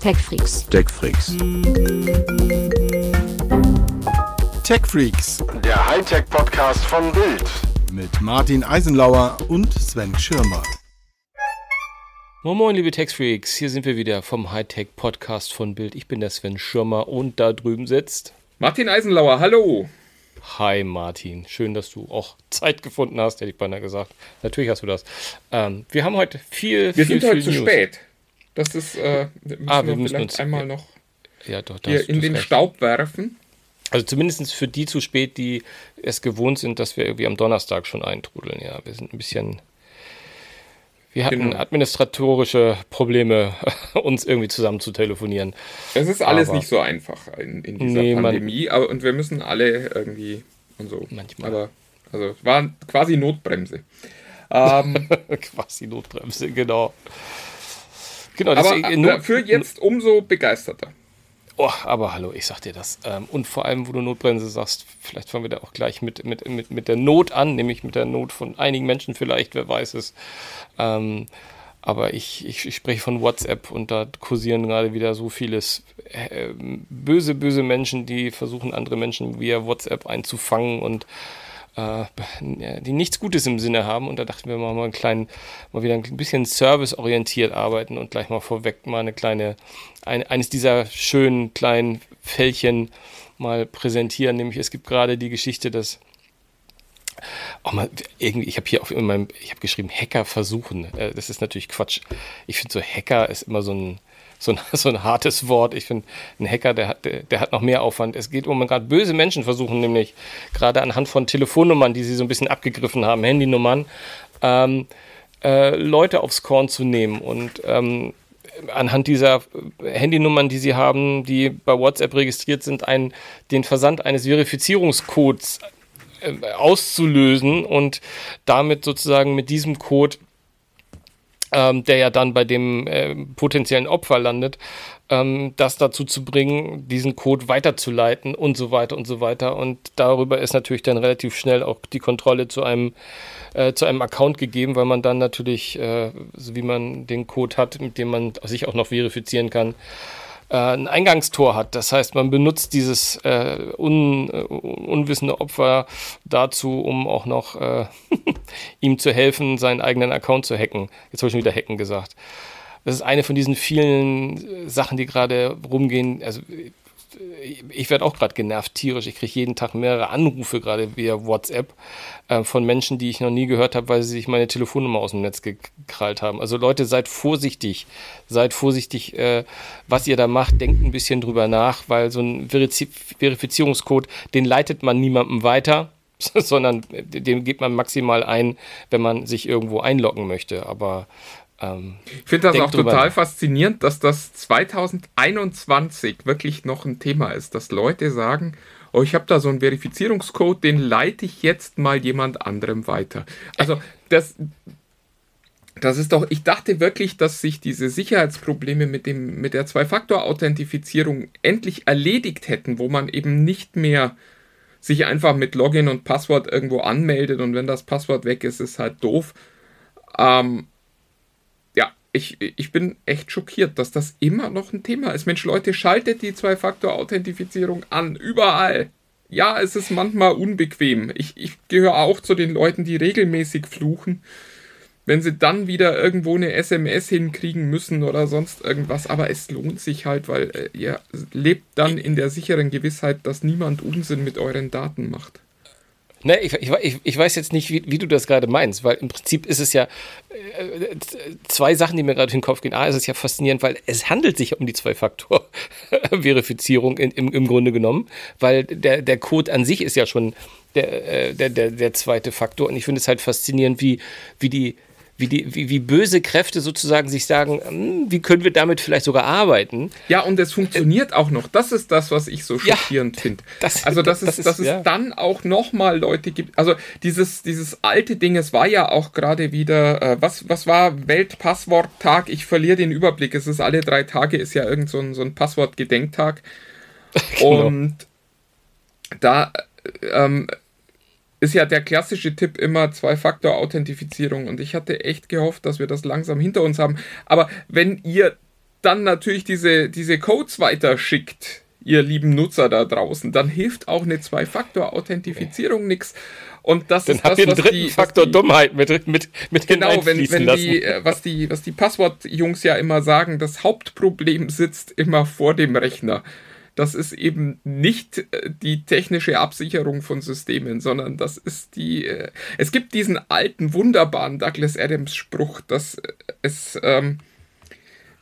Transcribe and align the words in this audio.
TechFreaks. 0.00 0.66
TechFreaks. 0.68 1.36
TechFreaks 4.64 5.38
Der 5.64 5.86
Hightech-Podcast 5.88 6.84
von 6.84 7.12
Bild. 7.12 7.44
mit 7.92 8.20
Martin 8.20 8.62
Eisenlauer 8.64 9.38
und 9.48 9.72
Sven 9.74 10.16
Schirmer. 10.18 10.62
Moin 12.44 12.56
Moin, 12.56 12.76
liebe 12.76 12.90
Techfreaks, 12.90 13.56
hier 13.56 13.70
sind 13.70 13.84
wir 13.84 13.96
wieder 13.96 14.22
vom 14.22 14.52
Hightech 14.52 14.88
Podcast 14.96 15.52
von 15.52 15.74
Bild. 15.74 15.94
Ich 15.94 16.06
bin 16.06 16.20
der 16.20 16.30
Sven 16.30 16.58
Schirmer 16.58 17.08
und 17.08 17.40
da 17.40 17.52
drüben 17.52 17.86
sitzt. 17.86 18.32
Martin 18.58 18.88
Eisenlauer, 18.88 19.40
hallo. 19.40 19.88
Hi 20.58 20.84
Martin, 20.84 21.44
schön, 21.48 21.74
dass 21.74 21.90
du 21.90 22.06
auch 22.10 22.36
Zeit 22.50 22.82
gefunden 22.82 23.20
hast, 23.20 23.40
hätte 23.40 23.50
ich 23.50 23.58
beinahe 23.58 23.80
gesagt. 23.80 24.12
Natürlich 24.42 24.70
hast 24.70 24.82
du 24.82 24.86
das. 24.86 25.04
Ähm, 25.50 25.84
wir 25.90 26.04
haben 26.04 26.16
heute 26.16 26.38
viel, 26.50 26.96
Wir 26.96 27.04
viel, 27.06 27.20
sind 27.20 27.24
heute 27.24 27.42
viel 27.42 27.42
zu 27.42 27.50
News. 27.60 27.68
spät. 27.68 28.00
Das 28.54 28.74
ist, 28.74 28.96
äh, 28.96 29.28
müssen 29.44 29.68
Ah, 29.68 29.82
wir 29.82 29.88
wir 29.88 29.96
müssen 29.96 30.08
vielleicht 30.16 30.30
uns- 30.32 30.40
einmal 30.40 30.60
ja. 30.60 30.66
noch 30.66 30.84
Ja, 31.46 31.62
doch, 31.62 31.78
hier 31.84 32.08
in 32.08 32.20
den 32.20 32.34
recht. 32.34 32.44
Staub 32.46 32.80
werfen. 32.80 33.36
Also 33.90 34.04
zumindest 34.04 34.52
für 34.52 34.68
die 34.68 34.84
zu 34.84 35.00
spät, 35.00 35.36
die 35.38 35.62
es 36.02 36.20
gewohnt 36.20 36.58
sind, 36.58 36.78
dass 36.78 36.96
wir 36.96 37.06
irgendwie 37.06 37.26
am 37.26 37.36
Donnerstag 37.36 37.86
schon 37.86 38.02
eintrudeln. 38.04 38.60
Ja, 38.60 38.80
wir 38.84 38.92
sind 38.94 39.12
ein 39.14 39.18
bisschen. 39.18 39.62
Wir 41.14 41.24
hatten 41.24 41.38
Genau. 41.50 41.56
administratorische 41.56 42.76
Probleme, 42.90 43.54
uns 43.94 44.24
irgendwie 44.24 44.48
zusammen 44.48 44.78
zu 44.80 44.92
telefonieren. 44.92 45.54
Es 45.94 46.06
ist 46.08 46.22
alles 46.22 46.48
Aber- 46.48 46.58
nicht 46.58 46.68
so 46.68 46.80
einfach 46.80 47.28
in, 47.38 47.62
in 47.64 47.78
dieser 47.78 48.02
Nee, 48.02 48.14
man- 48.14 48.24
Pandemie, 48.24 48.68
aber, 48.68 48.88
und 48.90 49.02
wir 49.02 49.12
müssen 49.12 49.40
alle 49.40 49.88
irgendwie 49.94 50.44
und 50.76 50.90
so. 50.90 51.06
Manchmal. 51.10 51.48
Aber 51.50 51.70
also 52.12 52.26
es 52.30 52.44
war 52.44 52.70
quasi 52.88 53.16
Notbremse. 53.16 53.84
Ähm, 54.50 55.08
Quasi 55.40 55.86
Notbremse, 55.86 56.50
genau. 56.50 56.92
Genau, 58.38 58.52
aber 58.52 58.62
deswegen, 58.62 59.02
Not- 59.02 59.10
dafür 59.10 59.44
jetzt 59.44 59.78
umso 59.78 60.22
begeisterter. 60.22 60.92
Oh, 61.60 61.72
aber 61.84 62.14
hallo, 62.14 62.32
ich 62.32 62.46
sag 62.46 62.60
dir 62.60 62.72
das. 62.72 63.00
Ähm, 63.04 63.26
und 63.32 63.48
vor 63.48 63.64
allem, 63.64 63.88
wo 63.88 63.92
du 63.92 64.00
Notbremse 64.00 64.48
sagst, 64.48 64.86
vielleicht 65.00 65.28
fangen 65.28 65.42
wir 65.42 65.48
da 65.50 65.58
auch 65.58 65.72
gleich 65.72 66.02
mit, 66.02 66.24
mit, 66.24 66.48
mit, 66.48 66.70
mit 66.70 66.86
der 66.86 66.94
Not 66.94 67.32
an, 67.32 67.56
nämlich 67.56 67.82
mit 67.82 67.96
der 67.96 68.04
Not 68.04 68.30
von 68.32 68.56
einigen 68.60 68.86
Menschen 68.86 69.14
vielleicht, 69.14 69.56
wer 69.56 69.68
weiß 69.68 69.94
es. 69.94 70.14
Ähm, 70.78 71.26
aber 71.82 72.14
ich, 72.14 72.46
ich, 72.46 72.64
ich 72.64 72.76
spreche 72.76 73.00
von 73.00 73.22
WhatsApp 73.22 73.72
und 73.72 73.90
da 73.90 74.06
kursieren 74.20 74.68
gerade 74.68 74.92
wieder 74.92 75.16
so 75.16 75.30
vieles 75.30 75.82
äh, 76.04 76.50
böse, 76.90 77.34
böse 77.34 77.64
Menschen, 77.64 78.06
die 78.06 78.30
versuchen, 78.30 78.72
andere 78.72 78.96
Menschen 78.96 79.40
via 79.40 79.64
WhatsApp 79.64 80.06
einzufangen 80.06 80.80
und 80.80 81.04
äh, 81.04 81.06
die 82.40 82.92
nichts 82.92 83.20
Gutes 83.20 83.46
im 83.46 83.58
Sinne 83.58 83.84
haben. 83.84 84.08
Und 84.08 84.18
da 84.18 84.24
dachten 84.24 84.48
wir 84.48 84.58
mal, 84.58 84.74
mal, 84.74 84.84
einen 84.84 84.92
kleinen, 84.92 85.28
mal 85.72 85.82
wieder 85.82 85.94
ein 85.94 86.16
bisschen 86.16 86.44
serviceorientiert 86.44 87.52
arbeiten 87.52 87.98
und 87.98 88.10
gleich 88.10 88.28
mal 88.28 88.40
vorweg 88.40 88.86
mal 88.86 89.00
eine 89.00 89.12
kleine, 89.12 89.56
ein, 90.04 90.22
eines 90.24 90.48
dieser 90.48 90.86
schönen 90.86 91.54
kleinen 91.54 92.00
Fällchen 92.20 92.90
mal 93.38 93.66
präsentieren. 93.66 94.36
Nämlich 94.36 94.58
es 94.58 94.70
gibt 94.70 94.86
gerade 94.86 95.18
die 95.18 95.28
Geschichte, 95.28 95.70
dass 95.70 96.00
auch 97.62 97.72
mal 97.72 97.90
irgendwie, 98.18 98.48
ich 98.48 98.56
habe 98.56 98.68
hier 98.68 98.82
auf 98.82 98.90
in 98.90 99.04
meinem, 99.04 99.28
ich 99.40 99.50
habe 99.50 99.60
geschrieben, 99.60 99.90
Hacker 99.90 100.24
versuchen. 100.24 100.92
Äh, 100.96 101.12
das 101.14 101.30
ist 101.30 101.40
natürlich 101.40 101.68
Quatsch. 101.68 102.00
Ich 102.46 102.58
finde 102.58 102.72
so 102.72 102.80
Hacker 102.80 103.28
ist 103.28 103.42
immer 103.42 103.62
so 103.62 103.72
ein, 103.72 104.00
so 104.38 104.52
ein, 104.52 104.60
so 104.72 104.88
ein 104.88 105.02
hartes 105.02 105.48
Wort. 105.48 105.74
Ich 105.74 105.84
finde, 105.84 106.06
ein 106.38 106.48
Hacker, 106.48 106.74
der 106.74 106.88
hat, 106.88 107.04
der, 107.04 107.22
der 107.24 107.40
hat 107.40 107.52
noch 107.52 107.60
mehr 107.60 107.82
Aufwand. 107.82 108.16
Es 108.16 108.30
geht 108.30 108.46
um 108.46 108.66
gerade 108.66 108.84
böse 108.84 109.12
Menschen 109.12 109.44
versuchen, 109.44 109.80
nämlich 109.80 110.14
gerade 110.54 110.82
anhand 110.82 111.08
von 111.08 111.26
Telefonnummern, 111.26 111.94
die 111.94 112.04
sie 112.04 112.14
so 112.14 112.24
ein 112.24 112.28
bisschen 112.28 112.48
abgegriffen 112.48 113.04
haben, 113.04 113.24
Handynummern, 113.24 113.86
ähm, 114.42 114.86
äh, 115.42 115.76
Leute 115.76 116.22
aufs 116.22 116.42
Korn 116.42 116.68
zu 116.68 116.84
nehmen 116.84 117.20
und 117.20 117.62
ähm, 117.64 118.14
anhand 118.74 119.06
dieser 119.06 119.42
Handynummern, 119.82 120.48
die 120.48 120.58
sie 120.58 120.74
haben, 120.74 121.24
die 121.24 121.50
bei 121.50 121.78
WhatsApp 121.78 122.14
registriert 122.14 122.62
sind, 122.62 122.88
einen, 122.88 123.14
den 123.50 123.64
Versand 123.64 124.04
eines 124.04 124.24
Verifizierungscodes 124.24 125.60
äh, 126.20 126.52
auszulösen 126.52 127.64
und 127.64 128.00
damit 128.44 128.84
sozusagen 128.84 129.34
mit 129.34 129.50
diesem 129.50 129.78
Code, 129.78 130.16
ähm, 131.52 131.84
der 131.84 131.96
ja 131.96 132.10
dann 132.10 132.34
bei 132.34 132.44
dem 132.44 132.86
äh, 132.86 133.14
potenziellen 133.36 133.86
Opfer 133.86 134.18
landet, 134.18 134.58
ähm, 135.08 135.54
das 135.56 135.76
dazu 135.76 136.04
zu 136.04 136.24
bringen, 136.24 136.88
diesen 136.88 137.16
Code 137.16 137.48
weiterzuleiten 137.48 138.34
und 138.34 138.56
so 138.56 138.70
weiter 138.70 138.96
und 138.96 139.06
so 139.06 139.20
weiter. 139.20 139.56
Und 139.56 139.78
darüber 139.96 140.38
ist 140.38 140.52
natürlich 140.52 140.82
dann 140.82 140.98
relativ 140.98 141.36
schnell 141.36 141.62
auch 141.62 141.78
die 141.92 141.98
Kontrolle 141.98 142.48
zu 142.48 142.62
einem 142.62 142.92
äh, 143.54 143.72
zu 143.72 143.86
einem 143.86 144.02
Account 144.02 144.38
gegeben, 144.38 144.76
weil 144.76 144.84
man 144.84 145.02
dann 145.02 145.18
natürlich, 145.18 145.78
äh, 145.78 146.10
so 146.34 146.54
wie 146.54 146.62
man 146.62 147.06
den 147.06 147.26
Code 147.26 147.56
hat, 147.56 147.80
mit 147.80 147.98
dem 147.98 148.08
man 148.08 148.32
sich 148.44 148.68
auch 148.68 148.74
noch 148.74 148.88
verifizieren 148.88 149.50
kann, 149.50 149.74
ein 150.56 150.88
Eingangstor 150.88 151.54
hat. 151.54 151.74
Das 151.74 151.92
heißt, 151.92 152.14
man 152.14 152.30
benutzt 152.30 152.72
dieses 152.72 153.16
äh, 153.24 153.72
un, 153.76 154.30
äh, 154.30 154.42
unwissende 154.42 155.40
Opfer 155.40 155.86
dazu, 156.24 156.80
um 156.80 157.06
auch 157.06 157.26
noch 157.26 157.60
äh, 157.60 157.86
ihm 158.80 158.98
zu 158.98 159.12
helfen, 159.12 159.58
seinen 159.58 159.80
eigenen 159.80 160.12
Account 160.12 160.46
zu 160.46 160.56
hacken. 160.56 160.88
Jetzt 161.12 161.22
habe 161.22 161.28
ich 161.28 161.32
schon 161.32 161.40
wieder 161.40 161.54
hacken 161.54 161.76
gesagt. 161.76 162.16
Das 162.84 162.94
ist 162.94 163.02
eine 163.02 163.22
von 163.22 163.34
diesen 163.34 163.54
vielen 163.54 164.66
äh, 164.66 164.68
Sachen, 164.70 164.96
die 164.96 165.06
gerade 165.06 165.56
rumgehen. 165.70 166.22
Also 166.22 166.40
äh, 166.40 166.70
ich 167.70 167.90
werde 167.90 168.04
auch 168.04 168.16
gerade 168.16 168.34
genervt 168.34 168.74
tierisch. 168.74 169.06
Ich 169.06 169.16
kriege 169.16 169.32
jeden 169.34 169.54
Tag 169.54 169.74
mehrere 169.74 170.10
Anrufe 170.10 170.60
gerade 170.60 170.96
via 170.96 171.24
WhatsApp 171.24 171.72
äh, 172.28 172.44
von 172.44 172.64
Menschen, 172.64 172.98
die 172.98 173.10
ich 173.10 173.20
noch 173.20 173.30
nie 173.30 173.46
gehört 173.46 173.74
habe, 173.74 173.88
weil 173.88 174.02
sie 174.02 174.10
sich 174.10 174.28
meine 174.28 174.46
Telefonnummer 174.46 174.98
aus 174.98 175.12
dem 175.12 175.22
Netz 175.22 175.42
gekrallt 175.42 176.22
haben. 176.22 176.40
Also 176.40 176.56
Leute, 176.56 176.84
seid 176.84 177.08
vorsichtig. 177.08 177.86
Seid 178.28 178.54
vorsichtig, 178.54 179.18
äh, 179.18 179.44
was 179.86 180.06
ihr 180.06 180.16
da 180.16 180.26
macht. 180.26 180.60
Denkt 180.60 180.82
ein 180.82 180.92
bisschen 180.92 181.20
drüber 181.20 181.48
nach, 181.48 181.84
weil 181.88 182.10
so 182.10 182.20
ein 182.20 182.48
Verifizierungscode, 182.48 184.06
den 184.34 184.44
leitet 184.44 184.82
man 184.82 185.00
niemandem 185.00 185.42
weiter, 185.42 185.90
sondern 186.18 186.82
den 186.90 187.44
gibt 187.44 187.60
man 187.60 187.74
maximal 187.74 188.22
ein, 188.24 188.56
wenn 188.90 189.00
man 189.00 189.26
sich 189.26 189.48
irgendwo 189.48 189.80
einloggen 189.80 190.26
möchte. 190.26 190.66
Aber 190.66 191.06
ähm, 191.60 191.96
Ich 192.06 192.24
finde 192.26 192.48
das 192.48 192.60
auch 192.60 192.70
total 192.70 193.10
faszinierend, 193.10 193.82
dass 193.82 193.98
das 193.98 194.32
2021 194.34 196.18
wirklich 196.24 196.64
noch 196.64 196.84
ein 196.84 196.98
Thema 196.98 197.30
ist, 197.32 197.54
dass 197.54 197.70
Leute 197.70 198.10
sagen, 198.10 198.54
oh, 198.92 199.02
ich 199.02 199.14
habe 199.14 199.24
da 199.26 199.40
so 199.40 199.48
einen 199.48 199.60
Verifizierungscode, 199.60 200.62
den 200.64 200.78
leite 200.78 201.26
ich 201.26 201.42
jetzt 201.42 201.78
mal 201.78 201.96
jemand 201.96 202.46
anderem 202.46 202.86
weiter. 202.86 203.26
Also 203.56 203.80
das, 204.08 204.36
das 205.80 205.98
ist 205.98 206.12
doch, 206.12 206.26
ich 206.30 206.42
dachte 206.42 206.80
wirklich, 206.80 207.16
dass 207.16 207.40
sich 207.40 207.60
diese 207.60 207.90
Sicherheitsprobleme 207.90 208.86
mit, 208.86 209.06
dem, 209.06 209.40
mit 209.40 209.54
der 209.54 209.66
Zwei-Faktor-Authentifizierung 209.66 211.28
endlich 211.42 211.86
erledigt 211.86 212.48
hätten, 212.48 212.78
wo 212.78 212.88
man 212.88 213.08
eben 213.08 213.44
nicht 213.44 213.76
mehr 213.76 214.16
sich 214.80 215.06
einfach 215.06 215.34
mit 215.34 215.54
Login 215.54 215.88
und 215.88 216.04
Passwort 216.04 216.50
irgendwo 216.50 216.80
anmeldet 216.80 217.40
und 217.40 217.54
wenn 217.54 217.66
das 217.66 217.82
Passwort 217.82 218.24
weg 218.24 218.44
ist, 218.44 218.60
ist 218.60 218.78
halt 218.78 219.02
doof. 219.02 219.34
Ähm, 220.16 220.68
ich, 222.12 222.38
ich 222.40 222.72
bin 222.72 222.96
echt 223.06 223.30
schockiert, 223.30 223.78
dass 223.78 223.90
das 223.90 224.16
immer 224.20 224.50
noch 224.50 224.72
ein 224.72 224.82
Thema 224.82 225.12
ist. 225.12 225.26
Mensch, 225.26 225.44
Leute, 225.44 225.74
schaltet 225.74 226.22
die 226.22 226.34
Zwei-Faktor-Authentifizierung 226.34 227.84
an, 227.90 228.16
überall. 228.16 228.90
Ja, 229.28 229.60
es 229.60 229.76
ist 229.76 229.90
manchmal 229.90 230.32
unbequem. 230.32 231.12
Ich, 231.14 231.34
ich 231.36 231.58
gehöre 231.68 231.96
auch 231.96 232.20
zu 232.20 232.34
den 232.34 232.52
Leuten, 232.52 232.84
die 232.84 232.96
regelmäßig 232.96 233.66
fluchen, 233.66 234.22
wenn 235.04 235.20
sie 235.20 235.34
dann 235.34 235.66
wieder 235.66 236.02
irgendwo 236.02 236.34
eine 236.34 236.52
SMS 236.54 237.10
hinkriegen 237.10 237.68
müssen 237.68 238.02
oder 238.02 238.26
sonst 238.26 238.64
irgendwas. 238.64 239.06
Aber 239.06 239.28
es 239.28 239.50
lohnt 239.50 239.80
sich 239.80 240.06
halt, 240.06 240.28
weil 240.28 240.50
äh, 240.50 240.70
ihr 240.72 241.00
lebt 241.32 241.66
dann 241.74 241.98
in 241.98 242.16
der 242.16 242.30
sicheren 242.30 242.70
Gewissheit, 242.70 243.20
dass 243.24 243.42
niemand 243.42 243.82
Unsinn 243.82 244.24
mit 244.24 244.38
euren 244.38 244.70
Daten 244.70 245.10
macht. 245.10 245.40
Ne, 246.24 246.40
ich, 246.40 246.52
ich, 246.54 246.72
ich, 247.02 247.16
weiß 247.16 247.36
jetzt 247.36 247.52
nicht, 247.52 247.70
wie, 247.70 247.84
wie 247.86 247.98
du 247.98 248.08
das 248.08 248.26
gerade 248.26 248.48
meinst, 248.48 248.82
weil 248.82 248.96
im 248.96 249.06
Prinzip 249.06 249.46
ist 249.46 249.60
es 249.60 249.72
ja 249.72 249.86
äh, 250.30 250.96
zwei 251.46 251.76
Sachen, 251.76 251.96
die 251.96 252.02
mir 252.02 252.16
gerade 252.16 252.32
in 252.32 252.38
den 252.38 252.42
Kopf 252.42 252.60
gehen. 252.60 252.74
A, 252.74 252.88
ist 252.88 252.96
es 252.96 253.06
ja 253.06 253.14
faszinierend, 253.14 253.62
weil 253.62 253.76
es 253.86 254.10
handelt 254.10 254.36
sich 254.36 254.58
um 254.58 254.66
die 254.66 254.72
Zwei-Faktor-Verifizierung 254.72 256.98
im, 256.98 257.28
im 257.28 257.46
Grunde 257.46 257.70
genommen, 257.70 258.08
weil 258.40 258.64
der, 258.64 259.02
der 259.02 259.18
Code 259.18 259.52
an 259.52 259.64
sich 259.64 259.80
ist 259.80 259.94
ja 259.94 260.06
schon 260.06 260.34
der, 260.74 261.28
äh, 261.28 261.34
der, 261.34 261.50
der, 261.50 261.70
der 261.70 261.92
zweite 261.92 262.32
Faktor. 262.32 262.66
Und 262.68 262.74
ich 262.76 262.84
finde 262.84 263.00
es 263.00 263.06
halt 263.06 263.20
faszinierend, 263.20 263.80
wie, 263.80 264.00
wie 264.40 264.48
die 264.48 264.74
wie, 265.20 265.26
die, 265.26 265.52
wie, 265.54 265.68
wie 265.68 265.80
böse 265.80 266.20
Kräfte 266.20 266.60
sozusagen 266.60 267.08
sich 267.08 267.26
sagen, 267.26 267.60
hm, 267.66 268.06
wie 268.08 268.20
können 268.22 268.44
wir 268.44 268.52
damit 268.52 268.80
vielleicht 268.80 269.04
sogar 269.04 269.24
arbeiten? 269.24 269.90
Ja, 270.06 270.20
und 270.20 270.38
es 270.38 270.52
funktioniert 270.52 271.12
auch 271.12 271.30
noch. 271.30 271.48
Das 271.48 271.72
ist 271.72 271.90
das, 271.90 272.12
was 272.12 272.28
ich 272.28 272.44
so 272.44 272.54
Ja, 272.64 272.76
schockierend 272.76 273.20
finde. 273.20 273.42
das- 273.60 273.84
Also, 273.84 274.02
dass 274.02 274.20
das 274.20 274.38
es, 274.38 274.44
dass 274.44 274.58
es 274.60 274.66
ja. 274.68 274.80
dann 274.80 275.12
auch 275.12 275.42
nochmal 275.42 275.98
Leute 275.98 276.30
gibt. 276.30 276.56
Also, 276.56 276.76
dieses, 277.02 277.42
dieses 277.42 277.82
alte 277.82 278.14
Ding, 278.14 278.36
es 278.36 278.52
war 278.52 278.68
ja 278.68 278.88
auch 278.88 279.12
gerade 279.12 279.50
wieder, 279.50 280.00
äh, 280.00 280.16
was, 280.20 280.48
was 280.48 280.68
war 280.68 281.08
Weltpassworttag? 281.08 282.28
Ich 282.28 282.46
verliere 282.46 282.76
den 282.76 282.92
Überblick. 282.92 283.34
Es 283.34 283.48
ist 283.48 283.60
alle 283.60 283.80
drei 283.80 284.04
Tage, 284.04 284.36
ist 284.36 284.54
ja 284.54 284.64
irgend 284.64 284.88
so 284.88 285.00
ein, 285.00 285.14
so 285.14 285.22
ein 285.22 285.34
Passwortgedenktag. 285.34 286.42
Genau. 287.38 287.66
Und 287.66 287.96
da 289.20 289.52
ähm, 290.12 290.46
ist 291.40 291.54
ja 291.54 291.64
der 291.66 291.82
klassische 291.82 292.34
Tipp 292.34 292.58
immer 292.58 292.90
Zwei-Faktor-Authentifizierung. 292.90 294.48
Und 294.48 294.60
ich 294.60 294.74
hatte 294.74 295.04
echt 295.04 295.28
gehofft, 295.28 295.66
dass 295.66 295.78
wir 295.78 295.86
das 295.86 296.04
langsam 296.04 296.40
hinter 296.40 296.62
uns 296.62 296.78
haben. 296.78 296.96
Aber 297.26 297.48
wenn 297.68 298.00
ihr 298.04 298.36
dann 298.82 299.04
natürlich 299.04 299.44
diese, 299.44 299.88
diese 299.88 300.18
Codes 300.18 300.58
weiterschickt, 300.58 301.62
ihr 301.84 302.02
lieben 302.02 302.30
Nutzer 302.30 302.68
da 302.68 302.84
draußen, 302.84 303.32
dann 303.32 303.48
hilft 303.48 303.88
auch 303.88 304.02
eine 304.02 304.20
Zwei-Faktor-Authentifizierung 304.20 305.86
nichts. 305.86 306.14
Und 306.62 306.90
das 306.90 307.06
Dann 307.06 307.16
ist 307.16 307.24
habt 307.24 307.32
das, 307.32 307.38
ihr 307.38 307.46
was 307.46 307.58
dritten 307.58 307.74
die, 307.76 307.88
Faktor 307.88 308.26
die, 308.26 308.32
Dummheit 308.32 308.74
mit, 308.74 309.06
mit, 309.06 309.28
mit 309.50 309.66
Genau, 309.66 310.04
wenn, 310.04 310.30
wenn 310.30 310.44
lassen. 310.44 310.62
die, 310.62 310.82
äh, 310.82 311.04
was 311.04 311.22
die, 311.22 311.48
was 311.48 311.62
die 311.62 311.72
Passwort-Jungs 311.72 312.62
ja 312.62 312.74
immer 312.74 313.00
sagen, 313.00 313.38
das 313.38 313.64
Hauptproblem 313.64 314.50
sitzt 314.50 314.92
immer 314.92 315.24
vor 315.24 315.54
dem 315.54 315.76
Rechner. 315.76 316.22
Das 316.78 316.94
ist 316.94 317.12
eben 317.12 317.60
nicht 317.64 318.18
äh, 318.30 318.50
die 318.62 318.84
technische 318.84 319.40
Absicherung 319.40 320.00
von 320.00 320.20
Systemen, 320.20 320.80
sondern 320.80 321.16
das 321.16 321.36
ist 321.36 321.74
die. 321.74 322.06
Äh, 322.06 322.30
es 322.56 322.70
gibt 322.70 322.94
diesen 322.94 323.18
alten, 323.28 323.72
wunderbaren 323.72 324.38
Douglas 324.38 324.76
Adams 324.76 325.12
Spruch, 325.16 325.60
dass 325.60 325.96
äh, 325.96 326.12
es 326.40 326.78
ähm, 326.84 327.18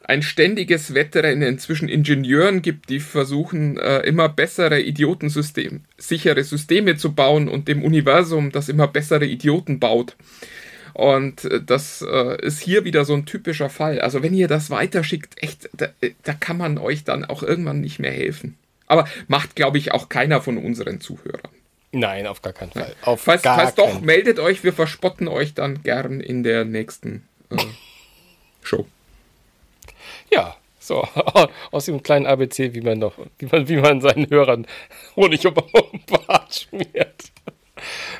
ein 0.04 0.22
ständiges 0.22 0.94
Wettrennen 0.94 1.58
zwischen 1.58 1.90
Ingenieuren 1.90 2.62
gibt, 2.62 2.88
die 2.88 3.00
versuchen, 3.00 3.76
äh, 3.76 3.98
immer 4.06 4.30
bessere 4.30 4.80
Idiotensystem, 4.80 5.82
sichere 5.98 6.42
Systeme 6.42 6.96
zu 6.96 7.14
bauen 7.14 7.48
und 7.48 7.68
dem 7.68 7.84
Universum, 7.84 8.52
das 8.52 8.70
immer 8.70 8.88
bessere 8.88 9.26
Idioten 9.26 9.80
baut. 9.80 10.16
Und 10.96 11.44
äh, 11.44 11.60
das 11.62 12.00
äh, 12.00 12.40
ist 12.40 12.58
hier 12.58 12.84
wieder 12.84 13.04
so 13.04 13.12
ein 13.12 13.26
typischer 13.26 13.68
Fall. 13.68 14.00
Also 14.00 14.22
wenn 14.22 14.32
ihr 14.32 14.48
das 14.48 14.70
weiterschickt, 14.70 15.34
echt, 15.42 15.68
da, 15.74 15.88
äh, 16.00 16.12
da 16.22 16.32
kann 16.32 16.56
man 16.56 16.78
euch 16.78 17.04
dann 17.04 17.26
auch 17.26 17.42
irgendwann 17.42 17.82
nicht 17.82 17.98
mehr 17.98 18.12
helfen. 18.12 18.56
Aber 18.86 19.06
macht, 19.28 19.56
glaube 19.56 19.76
ich, 19.76 19.92
auch 19.92 20.08
keiner 20.08 20.40
von 20.40 20.56
unseren 20.56 21.02
Zuhörern. 21.02 21.50
Nein, 21.92 22.26
auf 22.26 22.40
gar 22.40 22.54
keinen 22.54 22.72
Fall. 22.72 22.94
Auf 23.02 23.20
Falls, 23.20 23.42
gar 23.42 23.58
falls 23.58 23.74
doch, 23.74 24.00
meldet 24.00 24.38
euch, 24.38 24.64
wir 24.64 24.72
verspotten 24.72 25.28
euch 25.28 25.52
dann 25.52 25.82
gern 25.82 26.20
in 26.20 26.42
der 26.42 26.64
nächsten 26.64 27.28
äh, 27.50 27.56
Show. 28.62 28.86
Ja, 30.32 30.56
so 30.78 31.06
aus 31.72 31.84
dem 31.84 32.02
kleinen 32.02 32.24
ABC, 32.24 32.72
wie 32.72 32.80
man 32.80 33.00
noch, 33.00 33.18
wie 33.38 33.46
man, 33.52 33.68
wie 33.68 33.76
man 33.76 34.00
seinen 34.00 34.30
Hörern 34.30 34.66
Honig 35.14 35.46
um 35.46 35.54
den 35.54 36.00
Bart 36.06 36.54
schmiert. 36.54 37.32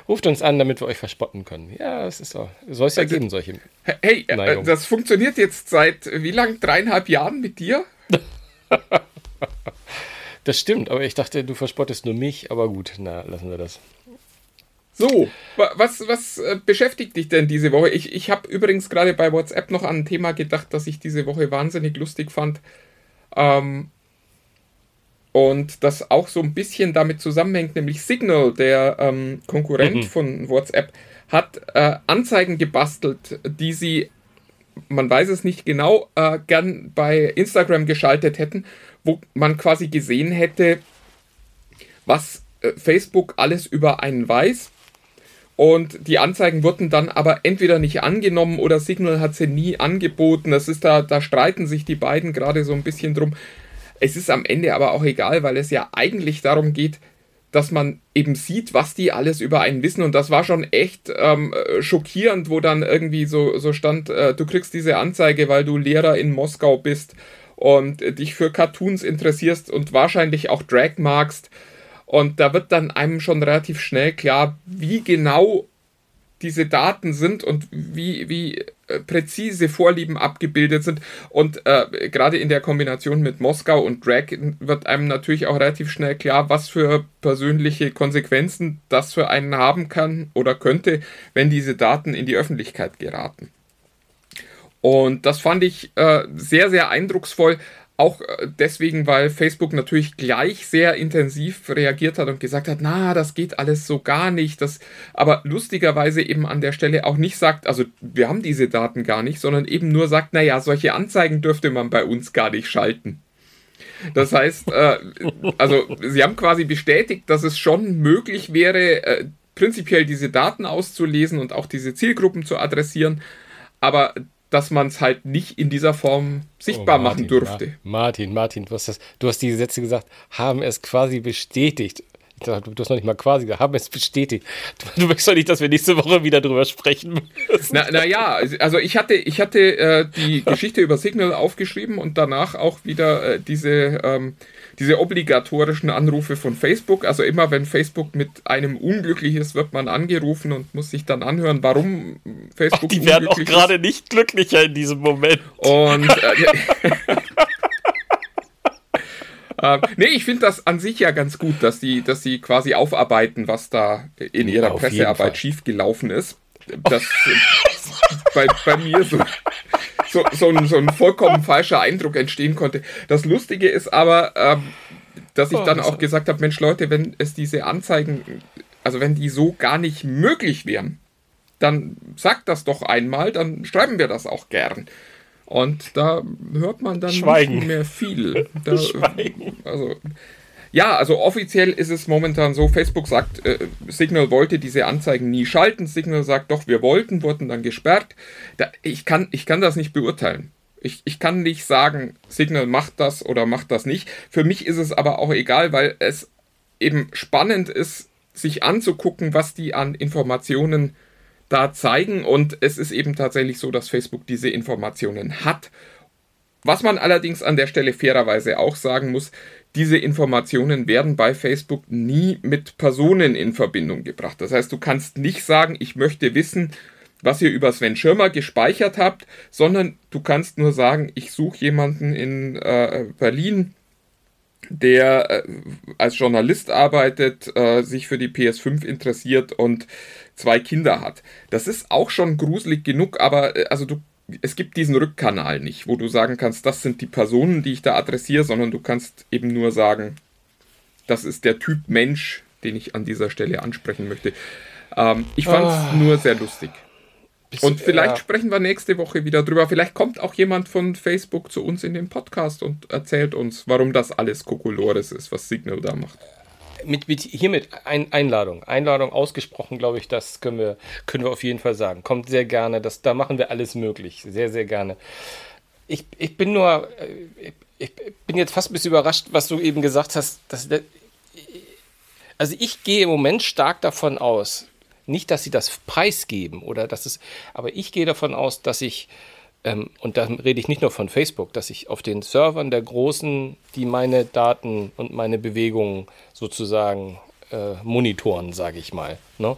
Ruft 0.09 0.27
uns 0.27 0.43
an, 0.43 0.59
damit 0.59 0.81
wir 0.81 0.87
euch 0.87 0.97
verspotten 0.99 1.45
können. 1.45 1.75
Ja, 1.79 2.07
es 2.07 2.21
ist 2.21 2.31
so. 2.33 2.49
Soll 2.69 2.89
es 2.89 2.97
ja 2.97 3.05
geben, 3.05 3.31
solche. 3.31 3.61
Hey, 3.83 4.25
äh, 4.29 4.37
Neigung. 4.37 4.65
das 4.65 4.87
funktioniert 4.87 5.37
jetzt 5.39 5.69
seit 5.71 6.07
äh, 6.07 6.23
wie 6.23 6.31
lang? 6.31 6.61
Dreieinhalb 6.61 7.09
Jahren 7.09 7.41
mit 7.41 7.59
dir? 7.59 7.85
Das 10.45 10.61
stimmt, 10.61 10.91
aber 10.93 11.03
ich 11.03 11.15
dachte, 11.15 11.43
du 11.43 11.55
verspottest 11.55 12.05
nur 12.05 12.15
mich, 12.15 12.53
aber 12.53 12.69
gut, 12.69 12.93
na, 12.99 13.23
lassen 13.23 13.51
wir 13.51 13.59
das. 13.59 13.81
So, 14.93 15.29
wa- 15.57 15.73
was, 15.75 16.07
was 16.07 16.39
äh, 16.39 16.61
beschäftigt 16.65 17.17
dich 17.17 17.29
denn 17.29 17.49
diese 17.49 17.73
Woche? 17.73 17.89
Ich, 17.91 18.13
ich 18.15 18.31
habe 18.31 18.49
übrigens 18.49 18.89
gerade 18.89 19.13
bei 19.13 19.33
WhatsApp 19.33 19.73
noch 19.73 19.83
an 19.83 19.97
ein 19.97 20.05
Thema 20.07 20.31
gedacht, 20.33 20.69
das 20.71 20.87
ich 20.87 21.01
diese 21.01 21.27
Woche 21.27 21.51
wahnsinnig 21.51 21.97
lustig 21.97 22.31
fand. 22.31 22.61
Ähm, 23.35 23.91
und 25.37 25.85
das 25.85 26.11
auch 26.11 26.29
so 26.29 26.41
ein 26.41 26.55
bisschen 26.55 26.95
damit 26.95 27.21
zusammenhängt, 27.21 27.77
nämlich 27.77 28.01
Signal, 28.01 28.55
der 28.55 28.97
ähm, 28.99 29.43
Konkurrent 29.47 29.97
Mhm. 29.97 30.03
von 30.05 30.49
WhatsApp, 30.49 30.95
hat 31.29 31.61
äh, 31.75 31.97
Anzeigen 32.07 32.57
gebastelt, 32.57 33.39
die 33.45 33.75
sie, 33.75 34.11
man 34.89 35.11
weiß 35.11 35.29
es 35.29 35.45
nicht 35.45 35.67
genau, 35.67 36.09
äh, 36.15 36.39
gern 36.47 36.91
bei 36.95 37.25
Instagram 37.25 37.85
geschaltet 37.85 38.39
hätten, 38.39 38.65
wo 39.05 39.21
man 39.35 39.59
quasi 39.59 39.89
gesehen 39.89 40.33
hätte, 40.33 40.79
was 42.07 42.43
äh, 42.63 42.73
Facebook 42.79 43.35
alles 43.37 43.67
über 43.67 44.03
einen 44.03 44.27
weiß. 44.27 44.71
Und 45.57 46.09
die 46.09 46.19
Anzeigen 46.19 46.63
wurden 46.63 46.89
dann 46.89 47.11
aber 47.11 47.41
entweder 47.43 47.79
nicht 47.79 48.03
angenommen 48.03 48.59
oder 48.59 48.81
Signal 48.81 49.21
hat 49.21 49.35
sie 49.35 49.49
nie 49.49 49.79
angeboten. 49.79 50.51
Das 50.51 50.67
ist 50.67 50.83
da, 50.83 51.03
da 51.03 51.21
streiten 51.21 51.67
sich 51.67 51.85
die 51.85 51.95
beiden 51.95 52.33
gerade 52.33 52.65
so 52.65 52.73
ein 52.73 52.83
bisschen 52.83 53.13
drum. 53.13 53.35
Es 54.01 54.17
ist 54.17 54.31
am 54.31 54.45
Ende 54.45 54.75
aber 54.75 54.93
auch 54.93 55.05
egal, 55.05 55.43
weil 55.43 55.57
es 55.57 55.71
ja 55.71 55.89
eigentlich 55.93 56.43
darum 56.43 56.73
geht, 56.73 56.99
dass 57.53 57.71
man 57.71 58.01
eben 58.15 58.35
sieht, 58.35 58.75
was 58.75 58.95
die 58.95 59.13
alles 59.13 59.41
über 59.41 59.61
einen 59.61 59.83
wissen. 59.83 60.03
Und 60.03 60.15
das 60.15 60.31
war 60.31 60.45
schon 60.45 60.65
echt 60.65 61.11
ähm, 61.17 61.55
äh, 61.55 61.81
schockierend, 61.83 62.51
wo 62.51 62.61
dann 62.61 62.83
irgendwie 62.83 63.25
so, 63.25 63.59
so 63.59 63.73
stand, 63.73 64.11
äh, 64.11 64.35
du 64.35 64.45
kriegst 64.45 64.75
diese 64.75 64.99
Anzeige, 64.99 65.49
weil 65.49 65.65
du 65.65 65.79
Lehrer 65.79 66.19
in 66.19 66.33
Moskau 66.33 66.77
bist 66.77 67.15
und 67.55 68.03
äh, 68.03 68.13
dich 68.13 68.35
für 68.35 68.53
Cartoons 68.53 69.03
interessierst 69.03 69.71
und 69.71 69.93
wahrscheinlich 69.93 70.51
auch 70.51 70.63
Drag 70.63 70.99
magst. 70.99 71.51
Und 72.05 72.39
da 72.41 72.53
wird 72.53 72.73
dann 72.73 72.91
einem 72.91 73.21
schon 73.21 73.43
relativ 73.43 73.81
schnell 73.81 74.13
klar, 74.13 74.59
wie 74.67 75.01
genau 75.01 75.67
diese 76.43 76.67
Daten 76.67 77.13
sind 77.13 77.43
und 77.43 77.67
wie, 77.71 78.29
wie 78.29 78.65
präzise 79.07 79.69
Vorlieben 79.69 80.17
abgebildet 80.17 80.85
sind. 80.85 81.01
Und 81.31 81.63
äh, 81.67 82.09
gerade 82.09 82.39
in 82.39 82.49
der 82.49 82.61
Kombination 82.61 83.21
mit 83.21 83.41
Moskau 83.41 83.81
und 83.81 84.05
Drag 84.07 84.27
wird 84.61 84.87
einem 84.87 85.09
natürlich 85.09 85.47
auch 85.47 85.59
relativ 85.59 85.91
schnell 85.91 86.15
klar, 86.15 86.49
was 86.49 86.69
für 86.69 87.05
persönliche 87.21 87.91
Konsequenzen 87.91 88.81
das 88.89 89.15
für 89.15 89.29
einen 89.29 89.55
haben 89.57 89.89
kann 89.89 90.31
oder 90.35 90.55
könnte, 90.55 91.01
wenn 91.35 91.51
diese 91.51 91.75
Daten 91.75 92.15
in 92.15 92.27
die 92.27 92.37
Öffentlichkeit 92.37 92.99
geraten. 92.99 93.51
Und 94.81 95.27
das 95.27 95.41
fand 95.41 95.65
ich 95.65 95.91
äh, 95.97 96.25
sehr, 96.37 96.71
sehr 96.71 96.91
eindrucksvoll. 96.91 97.59
Auch 97.99 98.21
äh, 98.21 98.49
deswegen, 98.59 99.07
weil 99.07 99.31
Facebook 99.31 99.73
natürlich 99.73 100.17
gleich 100.17 100.67
sehr 100.67 100.95
intensiv 100.95 101.69
reagiert 101.69 102.19
hat 102.19 102.29
und 102.29 102.41
gesagt 102.41 102.69
hat, 102.69 102.79
na, 102.81 103.15
das 103.15 103.35
geht 103.35 103.59
alles 103.59 103.87
so 103.87 104.01
gar 104.01 104.31
nicht. 104.31 104.61
Das, 104.61 104.81
aber 105.15 105.41
lustigerweise 105.45 106.21
eben 106.23 106.47
an 106.47 106.61
der 106.61 106.73
Stelle 106.73 107.05
auch 107.05 107.17
nicht 107.17 107.39
sagt, 107.39 107.67
also 107.67 107.85
wir 108.01 108.29
haben 108.29 108.43
diese 108.43 108.69
Daten 108.69 109.03
gar 109.03 109.23
nicht, 109.23 109.41
sondern 109.41 109.65
eben 109.65 109.89
nur 109.89 110.09
sagt, 110.09 110.35
naja, 110.35 110.61
solche 110.61 110.93
Anzeigen 110.93 111.41
dürfte 111.41 111.71
man 111.71 111.89
bei 111.89 112.05
uns 112.05 112.33
gar 112.33 112.51
nicht 112.51 112.69
schalten. 112.69 113.23
Das 114.15 114.33
heißt, 114.33 114.71
äh, 114.71 114.99
also 115.59 115.97
sie 116.03 116.23
haben 116.23 116.37
quasi 116.37 116.65
bestätigt, 116.65 117.25
dass 117.27 117.45
es 117.45 117.59
schon 117.59 117.99
möglich 117.99 118.53
wäre, 118.53 119.05
äh, 119.05 119.25
prinzipiell 119.55 120.05
diese 120.05 120.29
Daten 120.29 120.67
auszulesen 120.67 121.39
und 121.39 121.53
auch 121.53 121.67
diese 121.67 121.95
Zielgruppen 121.95 122.45
zu 122.45 122.59
adressieren, 122.59 123.23
aber 123.81 124.15
dass 124.51 124.71
man 124.71 124.87
es 124.87 125.01
halt 125.01 125.25
nicht 125.25 125.59
in 125.59 125.71
dieser 125.71 125.93
Form 125.95 126.43
sichtbar 126.59 126.97
Oh, 126.99 127.03
machen 127.03 127.23
Martin, 127.23 127.29
dürfte. 127.29 127.67
Ma- 127.83 127.99
Martin, 128.01 128.33
Martin, 128.35 128.65
du 128.65 128.75
hast, 128.75 128.89
das, 128.89 128.99
du 129.19 129.29
hast 129.29 129.43
diese 129.43 129.57
Sätze 129.59 129.81
gesagt, 129.81 130.07
haben 130.31 130.63
es 130.63 130.83
quasi 130.83 131.21
bestätigt. 131.21 132.03
Dachte, 132.45 132.71
Du 132.71 132.81
hast 132.83 132.91
noch 132.91 132.97
nicht 132.97 133.07
mal 133.07 133.15
quasi 133.15 133.47
gesagt, 133.47 133.61
haben 133.61 133.75
es 133.75 133.89
bestätigt. 133.89 134.45
Du, 134.95 135.01
du 135.01 135.07
möchtest 135.07 135.27
doch 135.29 135.35
nicht, 135.35 135.49
dass 135.49 135.61
wir 135.63 135.71
nächste 135.71 135.97
Woche 135.97 136.23
wieder 136.23 136.43
drüber 136.43 136.67
sprechen 136.67 137.15
müssen. 137.49 137.71
Na, 137.73 137.87
na 137.91 138.05
ja, 138.05 138.39
also 138.61 138.79
ich 138.79 138.97
hatte, 138.99 139.15
ich 139.15 139.41
hatte 139.41 139.79
äh, 139.79 140.05
die 140.17 140.45
Geschichte 140.45 140.83
über 140.83 140.99
Signal 140.99 141.33
aufgeschrieben 141.33 141.97
und 141.97 142.19
danach 142.19 142.55
auch 142.55 142.81
wieder 142.85 143.37
äh, 143.37 143.41
diese, 143.41 144.01
ähm, 144.05 144.37
diese 144.79 145.01
obligatorischen 145.01 145.91
Anrufe 145.91 146.37
von 146.37 146.55
Facebook. 146.55 147.05
Also 147.05 147.23
immer 147.23 147.51
wenn 147.51 147.65
Facebook 147.65 148.15
mit 148.15 148.29
einem 148.45 148.77
unglücklich 148.77 149.37
ist, 149.37 149.55
wird 149.55 149.73
man 149.73 149.89
angerufen 149.89 150.53
und 150.53 150.75
muss 150.75 150.91
sich 150.91 151.05
dann 151.05 151.23
anhören, 151.23 151.63
warum 151.63 152.21
Facebook 152.55 152.91
Die 152.91 153.05
werden 153.05 153.29
auch 153.29 153.39
gerade 153.39 153.79
nicht 153.79 154.11
glücklicher 154.11 154.65
in 154.65 154.75
diesem 154.75 154.99
Moment. 154.99 155.41
Und 155.57 156.09
äh, 156.09 156.47
ähm, 159.63 159.81
nee, 159.97 160.07
ich 160.07 160.25
finde 160.25 160.43
das 160.43 160.67
an 160.67 160.81
sich 160.81 160.99
ja 160.99 161.11
ganz 161.11 161.39
gut, 161.39 161.63
dass 161.63 161.81
die, 161.81 162.03
dass 162.03 162.23
sie 162.23 162.41
quasi 162.41 162.75
aufarbeiten, 162.75 163.49
was 163.49 163.71
da 163.71 164.09
in 164.33 164.49
ihrer 164.49 164.73
Auf 164.73 164.81
Pressearbeit 164.81 165.37
schiefgelaufen 165.37 166.11
ist. 166.11 166.39
Das 166.83 167.03
bei, 168.35 168.47
bei 168.65 168.77
mir 168.77 169.05
so, 169.05 169.19
so, 170.09 170.25
so, 170.33 170.49
ein, 170.49 170.67
so 170.67 170.77
ein 170.77 170.89
vollkommen 170.89 171.43
falscher 171.43 171.81
Eindruck 171.81 172.17
entstehen 172.17 172.55
konnte. 172.55 172.83
Das 173.09 173.25
Lustige 173.25 173.69
ist 173.69 173.93
aber, 173.93 174.33
ähm, 174.37 174.63
dass 175.35 175.53
ich 175.53 175.59
dann 175.61 175.81
auch 175.81 175.99
gesagt 175.99 176.29
habe, 176.29 176.41
Mensch 176.41 176.61
Leute, 176.61 176.91
wenn 176.91 177.15
es 177.19 177.35
diese 177.35 177.65
Anzeigen, 177.65 178.43
also 178.85 179.01
wenn 179.01 179.15
die 179.15 179.29
so 179.29 179.53
gar 179.53 179.79
nicht 179.79 180.05
möglich 180.05 180.67
wären, 180.67 180.99
dann 181.59 181.97
sagt 182.17 182.49
das 182.49 182.65
doch 182.65 182.83
einmal, 182.83 183.33
dann 183.33 183.65
schreiben 183.65 183.99
wir 183.99 184.09
das 184.09 184.27
auch 184.27 184.49
gern. 184.49 184.87
Und 185.47 185.97
da 185.97 186.23
hört 186.53 186.83
man 186.83 187.01
dann 187.01 187.13
Schweigen. 187.13 187.57
nicht 187.57 187.67
mehr 187.67 187.85
viel. 187.85 188.49
Da, 188.65 188.77
Schweigen. 188.77 189.57
Also, 189.65 189.95
ja, 190.77 190.95
also 190.95 191.19
offiziell 191.21 191.71
ist 191.71 191.89
es 191.89 192.07
momentan 192.07 192.53
so, 192.53 192.69
Facebook 192.69 193.09
sagt, 193.09 193.47
äh, 193.47 193.57
Signal 193.89 194.31
wollte 194.31 194.59
diese 194.59 194.85
Anzeigen 194.85 195.31
nie 195.31 195.47
schalten. 195.47 195.87
Signal 195.87 196.23
sagt, 196.23 196.51
doch, 196.51 196.67
wir 196.67 196.83
wollten, 196.83 197.23
wurden 197.23 197.49
dann 197.49 197.63
gesperrt. 197.63 198.15
Da, 198.59 198.71
ich, 198.83 199.07
kann, 199.07 199.29
ich 199.31 199.47
kann 199.47 199.63
das 199.63 199.77
nicht 199.77 199.95
beurteilen. 199.95 200.53
Ich, 200.83 201.01
ich 201.07 201.19
kann 201.19 201.43
nicht 201.43 201.65
sagen, 201.65 202.17
Signal 202.29 202.67
macht 202.67 203.01
das 203.01 203.25
oder 203.25 203.47
macht 203.47 203.71
das 203.71 203.87
nicht. 203.87 204.11
Für 204.29 204.45
mich 204.45 204.67
ist 204.67 204.77
es 204.77 204.93
aber 204.93 205.19
auch 205.19 205.33
egal, 205.33 205.73
weil 205.73 205.97
es 205.99 206.29
eben 206.79 207.09
spannend 207.15 207.71
ist, 207.71 208.11
sich 208.35 208.63
anzugucken, 208.63 209.33
was 209.33 209.55
die 209.55 209.73
an 209.73 209.95
Informationen 209.95 210.95
da 211.49 211.73
zeigen. 211.73 212.23
Und 212.23 212.59
es 212.61 212.77
ist 212.77 212.91
eben 212.91 213.17
tatsächlich 213.17 213.59
so, 213.59 213.71
dass 213.71 213.89
Facebook 213.89 214.27
diese 214.27 214.51
Informationen 214.51 215.43
hat. 215.43 215.71
Was 216.65 216.83
man 216.83 216.99
allerdings 216.99 217.43
an 217.43 217.57
der 217.57 217.69
Stelle 217.69 217.93
fairerweise 217.93 218.59
auch 218.59 218.77
sagen 218.77 219.13
muss, 219.13 219.31
diese 219.77 219.99
Informationen 219.99 220.89
werden 220.89 221.17
bei 221.17 221.35
Facebook 221.35 221.85
nie 221.89 222.39
mit 222.43 222.79
Personen 222.79 223.35
in 223.35 223.53
Verbindung 223.53 224.05
gebracht. 224.05 224.41
Das 224.41 224.51
heißt, 224.51 224.73
du 224.73 224.79
kannst 224.79 225.19
nicht 225.19 225.45
sagen, 225.45 225.77
ich 225.79 225.95
möchte 225.97 226.35
wissen, 226.35 226.73
was 227.23 227.43
ihr 227.43 227.51
über 227.51 227.73
Sven 227.73 227.97
Schirmer 227.97 228.31
gespeichert 228.31 228.99
habt, 228.99 229.27
sondern 229.51 229.99
du 230.11 230.21
kannst 230.21 230.59
nur 230.59 230.73
sagen, 230.73 231.13
ich 231.15 231.31
suche 231.33 231.59
jemanden 231.59 232.15
in 232.15 232.57
äh, 232.57 233.07
Berlin, 233.19 233.75
der 234.71 235.31
äh, 235.31 235.43
als 235.99 236.19
Journalist 236.19 236.71
arbeitet, 236.71 237.55
äh, 237.57 237.83
sich 237.83 238.09
für 238.09 238.19
die 238.19 238.29
PS5 238.29 238.85
interessiert 238.85 239.53
und 239.53 239.87
zwei 240.35 240.59
Kinder 240.59 241.01
hat. 241.01 241.23
Das 241.51 241.69
ist 241.69 241.91
auch 241.91 242.11
schon 242.11 242.37
gruselig 242.37 242.85
genug, 242.85 243.21
aber 243.21 243.57
äh, 243.57 243.67
also 243.67 243.85
du, 243.85 244.01
es 244.43 244.57
gibt 244.57 244.77
diesen 244.77 244.97
Rückkanal 244.97 245.61
nicht, 245.61 245.87
wo 245.87 245.97
du 245.97 246.09
sagen 246.09 246.37
kannst, 246.37 246.67
das 246.67 246.83
sind 246.83 247.01
die 247.01 247.07
Personen, 247.07 247.63
die 247.63 247.73
ich 247.73 247.83
da 247.83 247.95
adressiere, 247.95 248.45
sondern 248.45 248.71
du 248.71 248.81
kannst 248.81 249.25
eben 249.31 249.49
nur 249.49 249.71
sagen, 249.71 250.17
das 251.07 251.25
ist 251.25 251.45
der 251.45 251.59
Typ 251.59 251.81
Mensch, 251.87 252.43
den 252.65 252.75
ich 252.75 252.95
an 252.95 253.05
dieser 253.05 253.31
Stelle 253.31 253.63
ansprechen 253.63 254.09
möchte. 254.09 254.33
Ähm, 254.97 255.27
ich 255.37 255.45
fand 255.45 255.67
es 255.67 255.95
oh. 255.95 255.97
nur 255.97 256.19
sehr 256.19 256.35
lustig. 256.35 256.71
Und 257.63 257.81
vielleicht 257.81 258.11
ja. 258.11 258.17
sprechen 258.17 258.51
wir 258.51 258.59
nächste 258.59 258.99
Woche 258.99 259.25
wieder 259.25 259.43
drüber. 259.45 259.69
Vielleicht 259.69 259.95
kommt 259.95 260.19
auch 260.19 260.35
jemand 260.35 260.69
von 260.69 260.97
Facebook 260.97 261.53
zu 261.53 261.65
uns 261.65 261.85
in 261.85 261.95
den 261.95 262.09
Podcast 262.09 262.63
und 262.63 262.91
erzählt 262.91 263.35
uns, 263.35 263.69
warum 263.69 263.93
das 263.93 264.11
alles 264.11 264.45
Kokolores 264.45 265.13
ist, 265.13 265.31
was 265.31 265.49
Signal 265.49 265.81
da 265.81 265.95
macht. 265.95 266.19
Mit, 266.87 267.09
mit 267.09 267.21
hiermit 267.23 267.69
ein, 267.85 268.13
Einladung. 268.13 268.63
Einladung 268.65 269.13
ausgesprochen, 269.13 269.79
glaube 269.79 269.99
ich, 269.99 270.09
das 270.09 270.41
können 270.41 270.59
wir, 270.59 270.77
können 271.07 271.25
wir 271.25 271.31
auf 271.31 271.45
jeden 271.45 271.59
Fall 271.59 271.75
sagen. 271.75 272.03
Kommt 272.03 272.29
sehr 272.29 272.45
gerne. 272.45 272.81
Das, 272.81 273.03
da 273.03 273.15
machen 273.15 273.39
wir 273.39 273.51
alles 273.51 273.75
möglich. 273.75 274.25
Sehr, 274.29 274.51
sehr 274.51 274.65
gerne. 274.65 274.97
Ich, 275.89 276.05
ich 276.19 276.37
bin 276.37 276.53
nur, 276.53 276.89
äh, 276.99 277.53
ich, 277.79 277.93
bin 278.27 278.37
jetzt 278.37 278.53
fast 278.53 278.71
ein 278.71 278.73
bisschen 278.73 278.91
überrascht, 278.91 279.27
was 279.31 279.49
du 279.49 279.61
eben 279.61 279.83
gesagt 279.83 280.17
hast. 280.17 280.41
Dass, 280.49 280.69
also 282.39 282.57
ich 282.59 282.83
gehe 282.83 283.03
im 283.03 283.09
Moment 283.09 283.43
stark 283.43 283.81
davon 283.81 284.19
aus, 284.19 284.67
nicht, 285.07 285.31
dass 285.31 285.45
sie 285.45 285.51
das 285.51 285.71
preisgeben 285.87 286.63
oder 286.63 286.89
dass 286.89 287.07
es, 287.07 287.21
aber 287.55 287.75
ich 287.75 287.93
gehe 287.93 288.07
davon 288.07 288.35
aus, 288.35 288.63
dass 288.63 288.81
ich, 288.81 289.09
ähm, 289.67 289.91
und 290.01 290.17
da 290.17 290.25
rede 290.25 290.61
ich 290.61 290.69
nicht 290.69 290.81
nur 290.81 290.93
von 290.93 291.09
Facebook, 291.09 291.53
dass 291.53 291.71
ich 291.71 291.91
auf 291.91 292.01
den 292.01 292.23
Servern 292.23 292.71
der 292.71 292.81
Großen, 292.81 293.57
die 293.75 293.85
meine 293.85 294.25
Daten 294.25 294.93
und 294.97 295.13
meine 295.13 295.39
Bewegungen 295.39 296.07
sozusagen 296.33 297.19
äh, 297.51 297.75
monitoren, 297.83 298.53
sage 298.53 298.79
ich 298.79 298.95
mal, 298.95 299.19
ne? 299.39 299.57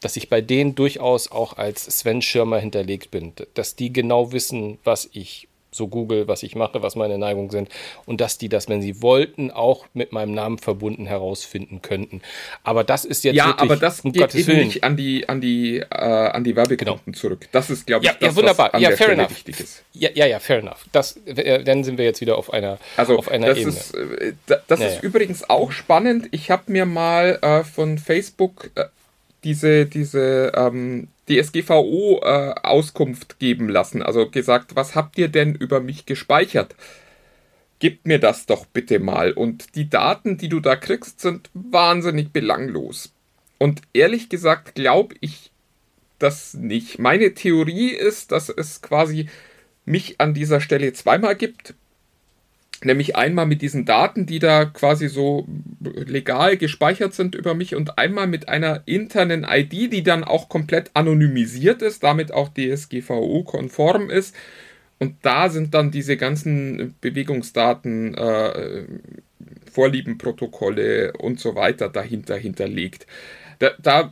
dass 0.00 0.16
ich 0.16 0.30
bei 0.30 0.40
denen 0.40 0.74
durchaus 0.74 1.30
auch 1.30 1.58
als 1.58 1.84
Sven 1.84 2.22
Schirmer 2.22 2.58
hinterlegt 2.58 3.10
bin, 3.10 3.34
dass 3.52 3.76
die 3.76 3.92
genau 3.92 4.32
wissen, 4.32 4.78
was 4.82 5.10
ich 5.12 5.46
so 5.70 5.88
google, 5.88 6.26
was 6.28 6.42
ich 6.42 6.54
mache, 6.54 6.82
was 6.82 6.96
meine 6.96 7.18
Neigungen 7.18 7.50
sind 7.50 7.68
und 8.06 8.20
dass 8.20 8.38
die 8.38 8.48
das, 8.48 8.68
wenn 8.68 8.82
sie 8.82 9.02
wollten, 9.02 9.50
auch 9.50 9.86
mit 9.94 10.12
meinem 10.12 10.34
Namen 10.34 10.58
verbunden 10.58 11.06
herausfinden 11.06 11.80
könnten. 11.82 12.22
Aber 12.64 12.84
das 12.84 13.04
ist 13.04 13.24
jetzt 13.24 13.36
ja, 13.36 13.46
wirklich, 13.46 13.70
aber 13.70 13.76
das 13.76 14.00
um 14.00 14.12
geht 14.12 14.22
Gottes 14.22 14.40
eben 14.40 14.48
Willen. 14.48 14.66
nicht 14.66 14.84
an 14.84 14.96
die 14.96 15.28
an 15.28 15.40
die 15.40 15.78
äh, 15.78 15.86
an 15.86 16.44
die 16.44 16.56
Werbekunden 16.56 17.00
genau. 17.04 17.16
zurück. 17.16 17.48
Das 17.52 17.70
ist, 17.70 17.86
glaube 17.86 18.04
ich, 18.04 18.10
ja, 18.10 18.16
das, 18.18 18.30
ja, 18.30 18.36
wunderbar. 18.36 18.72
ja, 18.74 18.88
der 18.88 18.96
fair 18.96 19.06
Stelle 19.06 19.22
enough. 19.22 19.30
wichtig 19.30 19.60
ist. 19.60 19.82
Ja, 19.92 20.10
ja, 20.14 20.26
ja, 20.26 20.38
fair 20.38 20.58
enough. 20.58 20.86
Das, 20.92 21.16
äh, 21.26 21.62
dann 21.62 21.84
sind 21.84 21.98
wir 21.98 22.04
jetzt 22.04 22.20
wieder 22.20 22.36
auf 22.36 22.52
einer 22.52 22.78
also 22.96 23.16
auf 23.16 23.30
einer 23.30 23.48
das 23.48 23.58
Ebene. 23.58 23.76
Ist, 23.76 23.94
äh, 23.94 24.32
das 24.46 24.80
naja. 24.80 24.92
ist 24.92 25.02
übrigens 25.02 25.48
auch 25.48 25.72
spannend. 25.72 26.28
Ich 26.32 26.50
habe 26.50 26.64
mir 26.66 26.86
mal 26.86 27.38
äh, 27.42 27.64
von 27.64 27.98
Facebook 27.98 28.70
äh, 28.74 28.84
diese 29.44 29.86
diese 29.86 30.52
ähm, 30.54 31.08
DSGVO-Auskunft 31.30 33.32
äh, 33.32 33.36
geben 33.38 33.68
lassen. 33.68 34.02
Also 34.02 34.28
gesagt, 34.28 34.76
was 34.76 34.94
habt 34.94 35.18
ihr 35.18 35.28
denn 35.28 35.54
über 35.54 35.80
mich 35.80 36.06
gespeichert? 36.06 36.74
Gebt 37.78 38.06
mir 38.06 38.18
das 38.18 38.46
doch 38.46 38.66
bitte 38.66 38.98
mal. 38.98 39.32
Und 39.32 39.76
die 39.76 39.88
Daten, 39.88 40.36
die 40.36 40.48
du 40.48 40.60
da 40.60 40.76
kriegst, 40.76 41.20
sind 41.20 41.50
wahnsinnig 41.54 42.32
belanglos. 42.32 43.12
Und 43.58 43.82
ehrlich 43.92 44.28
gesagt 44.28 44.74
glaube 44.74 45.14
ich 45.20 45.50
das 46.18 46.54
nicht. 46.54 46.98
Meine 46.98 47.34
Theorie 47.34 47.90
ist, 47.90 48.32
dass 48.32 48.48
es 48.48 48.82
quasi 48.82 49.28
mich 49.84 50.20
an 50.20 50.34
dieser 50.34 50.60
Stelle 50.60 50.92
zweimal 50.92 51.36
gibt. 51.36 51.74
Nämlich 52.82 53.14
einmal 53.14 53.46
mit 53.46 53.60
diesen 53.60 53.84
Daten, 53.84 54.24
die 54.24 54.38
da 54.38 54.64
quasi 54.64 55.08
so 55.08 55.46
legal 55.80 56.56
gespeichert 56.56 57.12
sind 57.12 57.34
über 57.34 57.54
mich 57.54 57.74
und 57.74 57.98
einmal 57.98 58.26
mit 58.26 58.48
einer 58.48 58.82
internen 58.86 59.44
ID, 59.48 59.92
die 59.92 60.02
dann 60.02 60.24
auch 60.24 60.48
komplett 60.48 60.90
anonymisiert 60.94 61.82
ist, 61.82 62.02
damit 62.02 62.32
auch 62.32 62.48
DSGVO-konform 62.48 64.08
ist. 64.08 64.34
Und 64.98 65.16
da 65.22 65.48
sind 65.50 65.74
dann 65.74 65.90
diese 65.90 66.16
ganzen 66.16 66.94
Bewegungsdaten, 67.00 68.14
äh, 68.14 68.84
Vorliebenprotokolle 69.70 71.12
und 71.14 71.38
so 71.38 71.54
weiter 71.54 71.88
dahinter 71.88 72.36
hinterlegt. 72.36 73.06
Da, 73.58 73.72
da, 73.78 74.10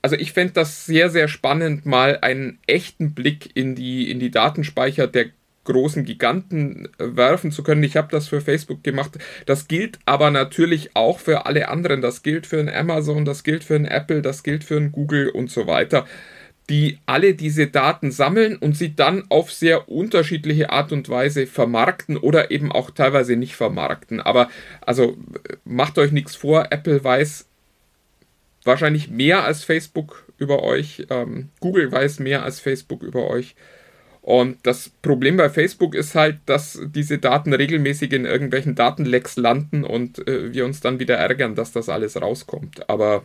also 0.00 0.16
ich 0.16 0.32
fände 0.32 0.54
das 0.54 0.86
sehr, 0.86 1.10
sehr 1.10 1.26
spannend, 1.26 1.86
mal 1.86 2.18
einen 2.22 2.58
echten 2.66 3.14
Blick 3.14 3.50
in 3.54 3.74
die, 3.74 4.10
in 4.10 4.20
die 4.20 4.30
Datenspeicher 4.30 5.08
der 5.08 5.26
großen 5.66 6.04
Giganten 6.04 6.88
äh, 6.98 7.16
werfen 7.16 7.52
zu 7.52 7.62
können. 7.62 7.82
Ich 7.82 7.96
habe 7.96 8.08
das 8.10 8.28
für 8.28 8.40
Facebook 8.40 8.82
gemacht. 8.82 9.18
Das 9.44 9.68
gilt 9.68 9.98
aber 10.06 10.30
natürlich 10.30 10.96
auch 10.96 11.18
für 11.18 11.44
alle 11.44 11.68
anderen. 11.68 12.00
Das 12.00 12.22
gilt 12.22 12.46
für 12.46 12.58
ein 12.58 12.70
Amazon, 12.70 13.24
das 13.24 13.44
gilt 13.44 13.64
für 13.64 13.76
ein 13.76 13.84
Apple, 13.84 14.22
das 14.22 14.42
gilt 14.42 14.64
für 14.64 14.76
ein 14.76 14.92
Google 14.92 15.28
und 15.28 15.50
so 15.50 15.66
weiter 15.66 16.06
die 16.68 16.98
alle 17.06 17.34
diese 17.34 17.68
Daten 17.68 18.10
sammeln 18.10 18.56
und 18.56 18.76
sie 18.76 18.96
dann 18.96 19.24
auf 19.28 19.52
sehr 19.52 19.88
unterschiedliche 19.88 20.70
Art 20.70 20.90
und 20.92 21.08
Weise 21.08 21.46
vermarkten 21.46 22.16
oder 22.16 22.50
eben 22.50 22.72
auch 22.72 22.90
teilweise 22.90 23.36
nicht 23.36 23.54
vermarkten. 23.54 24.20
Aber 24.20 24.48
also 24.80 25.16
macht 25.64 25.96
euch 25.98 26.10
nichts 26.10 26.34
vor, 26.34 26.68
Apple 26.70 27.02
weiß 27.02 27.46
wahrscheinlich 28.64 29.10
mehr 29.10 29.44
als 29.44 29.62
Facebook 29.62 30.24
über 30.38 30.62
euch, 30.64 31.06
ähm, 31.08 31.50
Google 31.60 31.90
weiß 31.90 32.18
mehr 32.18 32.42
als 32.42 32.58
Facebook 32.58 33.02
über 33.02 33.30
euch. 33.30 33.54
Und 34.26 34.58
das 34.64 34.88
Problem 35.02 35.36
bei 35.36 35.48
Facebook 35.48 35.94
ist 35.94 36.16
halt, 36.16 36.38
dass 36.46 36.80
diese 36.84 37.18
Daten 37.18 37.52
regelmäßig 37.52 38.12
in 38.12 38.24
irgendwelchen 38.24 38.74
Datenlecks 38.74 39.36
landen 39.36 39.84
und 39.84 40.26
äh, 40.26 40.52
wir 40.52 40.64
uns 40.64 40.80
dann 40.80 40.98
wieder 40.98 41.14
ärgern, 41.14 41.54
dass 41.54 41.70
das 41.70 41.88
alles 41.88 42.20
rauskommt. 42.20 42.90
Aber 42.90 43.22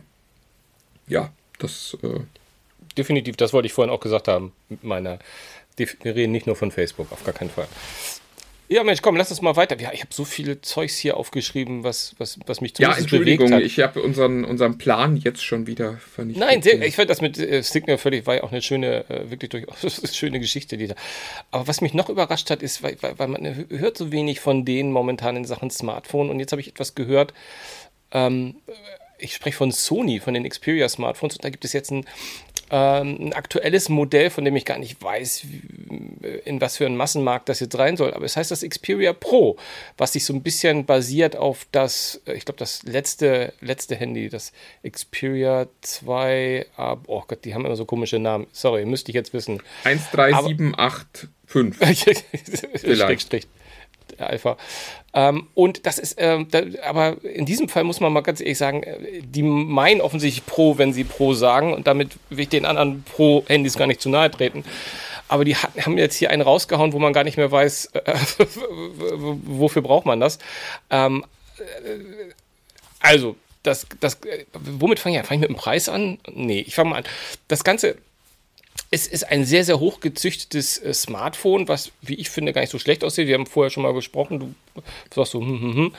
ja, 1.08 1.32
das. 1.58 1.98
Äh 2.04 2.20
Definitiv, 2.96 3.36
das 3.36 3.52
wollte 3.52 3.66
ich 3.66 3.72
vorhin 3.72 3.92
auch 3.92 3.98
gesagt 3.98 4.28
haben 4.28 4.52
mit 4.68 4.84
meiner. 4.84 5.18
Wir 5.76 6.14
reden 6.14 6.30
nicht 6.30 6.46
nur 6.46 6.54
von 6.54 6.70
Facebook, 6.70 7.10
auf 7.10 7.24
gar 7.24 7.34
keinen 7.34 7.50
Fall. 7.50 7.66
Ja, 8.72 8.84
Mensch, 8.84 9.02
komm, 9.02 9.16
lass 9.16 9.30
uns 9.30 9.42
mal 9.42 9.54
weiter. 9.54 9.78
Ja, 9.78 9.92
ich 9.92 10.00
habe 10.00 10.14
so 10.14 10.24
viele 10.24 10.62
Zeugs 10.62 10.96
hier 10.96 11.18
aufgeschrieben, 11.18 11.84
was, 11.84 12.14
was, 12.16 12.38
was 12.46 12.62
mich 12.62 12.72
Ja, 12.78 12.96
Entschuldigung, 12.96 13.52
ich 13.60 13.78
habe 13.80 14.00
unseren, 14.00 14.44
unseren 14.44 14.78
Plan 14.78 15.18
jetzt 15.18 15.44
schon 15.44 15.66
wieder 15.66 15.98
vernichtet. 15.98 16.42
Nein, 16.42 16.62
sehr, 16.62 16.80
ich 16.80 16.96
fand 16.96 17.10
das 17.10 17.20
mit 17.20 17.38
äh, 17.38 17.62
Signal 17.62 17.98
völlig, 17.98 18.26
war 18.26 18.36
ja 18.36 18.44
auch 18.44 18.50
eine 18.50 18.62
schöne, 18.62 19.04
äh, 19.10 19.30
wirklich 19.30 19.50
durchaus 19.50 20.00
schöne 20.16 20.40
Geschichte, 20.40 20.78
die 20.78 20.86
da. 20.86 20.94
Aber 21.50 21.68
was 21.68 21.82
mich 21.82 21.92
noch 21.92 22.08
überrascht 22.08 22.48
hat, 22.48 22.62
ist, 22.62 22.82
weil, 22.82 22.96
weil, 23.02 23.18
weil 23.18 23.28
man 23.28 23.66
hört 23.68 23.98
so 23.98 24.10
wenig 24.10 24.40
von 24.40 24.64
denen 24.64 24.90
momentan 24.90 25.36
in 25.36 25.44
Sachen 25.44 25.70
Smartphone 25.70 26.30
und 26.30 26.40
jetzt 26.40 26.52
habe 26.52 26.62
ich 26.62 26.68
etwas 26.68 26.94
gehört, 26.94 27.34
ähm, 28.10 28.56
ich 29.18 29.34
spreche 29.34 29.58
von 29.58 29.70
Sony, 29.70 30.18
von 30.18 30.32
den 30.32 30.48
Xperia 30.48 30.88
Smartphones 30.88 31.36
und 31.36 31.44
da 31.44 31.50
gibt 31.50 31.66
es 31.66 31.74
jetzt 31.74 31.90
ein 31.90 32.06
ein 32.72 33.32
aktuelles 33.34 33.88
Modell, 33.88 34.30
von 34.30 34.44
dem 34.44 34.56
ich 34.56 34.64
gar 34.64 34.78
nicht 34.78 35.02
weiß, 35.02 35.46
in 36.44 36.60
was 36.60 36.78
für 36.78 36.86
einen 36.86 36.96
Massenmarkt 36.96 37.48
das 37.48 37.60
jetzt 37.60 37.78
rein 37.78 37.96
soll. 37.96 38.14
Aber 38.14 38.24
es 38.24 38.36
heißt 38.36 38.50
das 38.50 38.62
Xperia 38.62 39.12
Pro, 39.12 39.58
was 39.98 40.14
sich 40.14 40.24
so 40.24 40.32
ein 40.32 40.42
bisschen 40.42 40.86
basiert 40.86 41.36
auf 41.36 41.66
das, 41.70 42.22
äh, 42.26 42.32
ich 42.32 42.46
glaube, 42.46 42.58
das 42.58 42.82
letzte, 42.84 43.52
letzte 43.60 43.94
Handy, 43.96 44.28
das 44.30 44.52
Xperia 44.88 45.66
2. 45.82 46.66
Ah, 46.76 46.96
oh 47.06 47.22
Gott, 47.26 47.44
die 47.44 47.54
haben 47.54 47.66
immer 47.66 47.76
so 47.76 47.84
komische 47.84 48.18
Namen. 48.18 48.46
Sorry, 48.52 48.86
müsste 48.86 49.10
ich 49.10 49.16
jetzt 49.16 49.34
wissen. 49.34 49.62
13785. 49.84 51.28
Vielleicht. 52.76 53.46
Alpha. 54.26 54.56
Ähm, 55.14 55.48
und 55.54 55.86
das 55.86 55.98
ist, 55.98 56.16
ähm, 56.18 56.48
da, 56.50 56.62
aber 56.84 57.22
in 57.24 57.44
diesem 57.44 57.68
Fall 57.68 57.84
muss 57.84 58.00
man 58.00 58.12
mal 58.12 58.22
ganz 58.22 58.40
ehrlich 58.40 58.58
sagen, 58.58 58.82
äh, 58.82 59.22
die 59.22 59.42
meinen 59.42 60.00
offensichtlich 60.00 60.46
Pro, 60.46 60.78
wenn 60.78 60.92
sie 60.92 61.04
Pro 61.04 61.34
sagen 61.34 61.74
und 61.74 61.86
damit 61.86 62.16
will 62.30 62.40
ich 62.40 62.48
den 62.48 62.64
anderen 62.64 63.02
Pro-Handys 63.02 63.76
gar 63.76 63.86
nicht 63.86 64.00
zu 64.00 64.08
nahe 64.08 64.30
treten. 64.30 64.64
Aber 65.28 65.44
die 65.44 65.56
haben 65.56 65.98
jetzt 65.98 66.16
hier 66.16 66.30
einen 66.30 66.42
rausgehauen, 66.42 66.92
wo 66.92 66.98
man 66.98 67.12
gar 67.12 67.24
nicht 67.24 67.36
mehr 67.36 67.50
weiß, 67.50 67.86
äh, 67.94 68.14
wofür 69.44 69.82
braucht 69.82 70.06
man 70.06 70.20
das. 70.20 70.38
Ähm, 70.90 71.24
äh, 71.58 72.32
also, 73.00 73.36
das, 73.62 73.86
das, 74.00 74.14
äh, 74.24 74.44
womit 74.52 74.98
fange 74.98 75.16
ich 75.16 75.20
an? 75.20 75.26
Fange 75.26 75.38
ich 75.38 75.48
mit 75.48 75.56
dem 75.56 75.60
Preis 75.60 75.88
an? 75.88 76.18
Nee, 76.32 76.60
ich 76.60 76.74
fange 76.74 76.90
mal 76.90 76.96
an. 76.96 77.04
Das 77.48 77.64
Ganze 77.64 77.96
es 78.94 79.06
ist 79.06 79.24
ein 79.30 79.46
sehr, 79.46 79.64
sehr 79.64 79.80
hochgezüchtetes 79.80 80.76
äh, 80.76 80.92
Smartphone, 80.92 81.66
was, 81.66 81.92
wie 82.02 82.14
ich 82.14 82.28
finde, 82.28 82.52
gar 82.52 82.60
nicht 82.60 82.70
so 82.70 82.78
schlecht 82.78 83.02
aussieht. 83.04 83.26
Wir 83.26 83.36
haben 83.36 83.46
vorher 83.46 83.70
schon 83.70 83.82
mal 83.82 83.94
gesprochen, 83.94 84.38
du 84.38 84.82
sagst 85.14 85.32
so, 85.32 85.40
hm, 85.40 85.60
hm, 85.60 85.74
hm. 85.74 85.94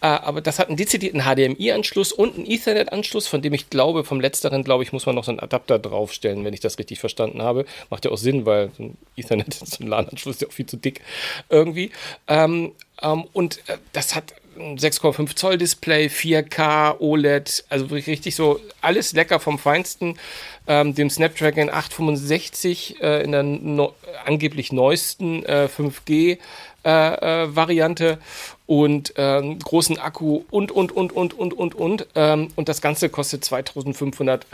Äh, 0.00 0.06
aber 0.06 0.40
das 0.40 0.58
hat 0.58 0.66
einen 0.66 0.76
dezidierten 0.76 1.22
HDMI-Anschluss 1.22 2.12
und 2.12 2.34
einen 2.34 2.50
Ethernet-Anschluss, 2.50 3.28
von 3.28 3.42
dem 3.42 3.54
ich 3.54 3.70
glaube, 3.70 4.02
vom 4.02 4.20
letzteren, 4.20 4.64
glaube 4.64 4.82
ich, 4.82 4.92
muss 4.92 5.06
man 5.06 5.14
noch 5.14 5.22
so 5.22 5.30
einen 5.30 5.38
Adapter 5.38 5.78
draufstellen, 5.78 6.44
wenn 6.44 6.52
ich 6.52 6.58
das 6.58 6.80
richtig 6.80 6.98
verstanden 6.98 7.42
habe. 7.42 7.64
Macht 7.90 8.04
ja 8.04 8.10
auch 8.10 8.18
Sinn, 8.18 8.44
weil 8.44 8.72
so 8.76 8.82
ein 8.82 8.98
Ethernet, 9.16 9.54
so 9.64 9.84
ein 9.84 9.86
LAN-Anschluss 9.86 10.34
ist 10.36 10.42
ja 10.42 10.48
auch 10.48 10.52
viel 10.52 10.66
zu 10.66 10.76
dick 10.76 11.00
irgendwie. 11.48 11.92
Ähm, 12.26 12.72
ähm, 13.00 13.24
und 13.32 13.58
äh, 13.68 13.78
das 13.92 14.16
hat 14.16 14.34
6,5 14.56 15.34
Zoll 15.36 15.58
Display, 15.58 16.06
4K, 16.06 17.00
OLED, 17.00 17.64
also 17.68 17.86
richtig 17.86 18.34
so 18.34 18.60
alles 18.80 19.12
lecker 19.12 19.40
vom 19.40 19.58
Feinsten. 19.58 20.18
Ähm, 20.66 20.94
dem 20.94 21.10
Snapdragon 21.10 21.70
865 21.70 23.02
äh, 23.02 23.24
in 23.24 23.32
der 23.32 23.42
no 23.42 23.94
angeblich 24.24 24.70
neuesten 24.70 25.44
äh, 25.44 25.68
5G 25.76 26.38
äh, 26.84 26.88
äh, 26.88 27.56
Variante 27.56 28.18
und 28.66 29.14
ähm, 29.16 29.58
großen 29.58 29.98
Akku 29.98 30.42
und 30.50 30.70
und 30.70 30.92
und 30.92 31.12
und 31.12 31.34
und 31.34 31.52
und 31.52 31.74
und 31.74 32.06
ähm, 32.14 32.48
und 32.54 32.68
das 32.68 32.80
Ganze 32.80 33.08
kostet 33.08 33.44
2500 33.44 34.46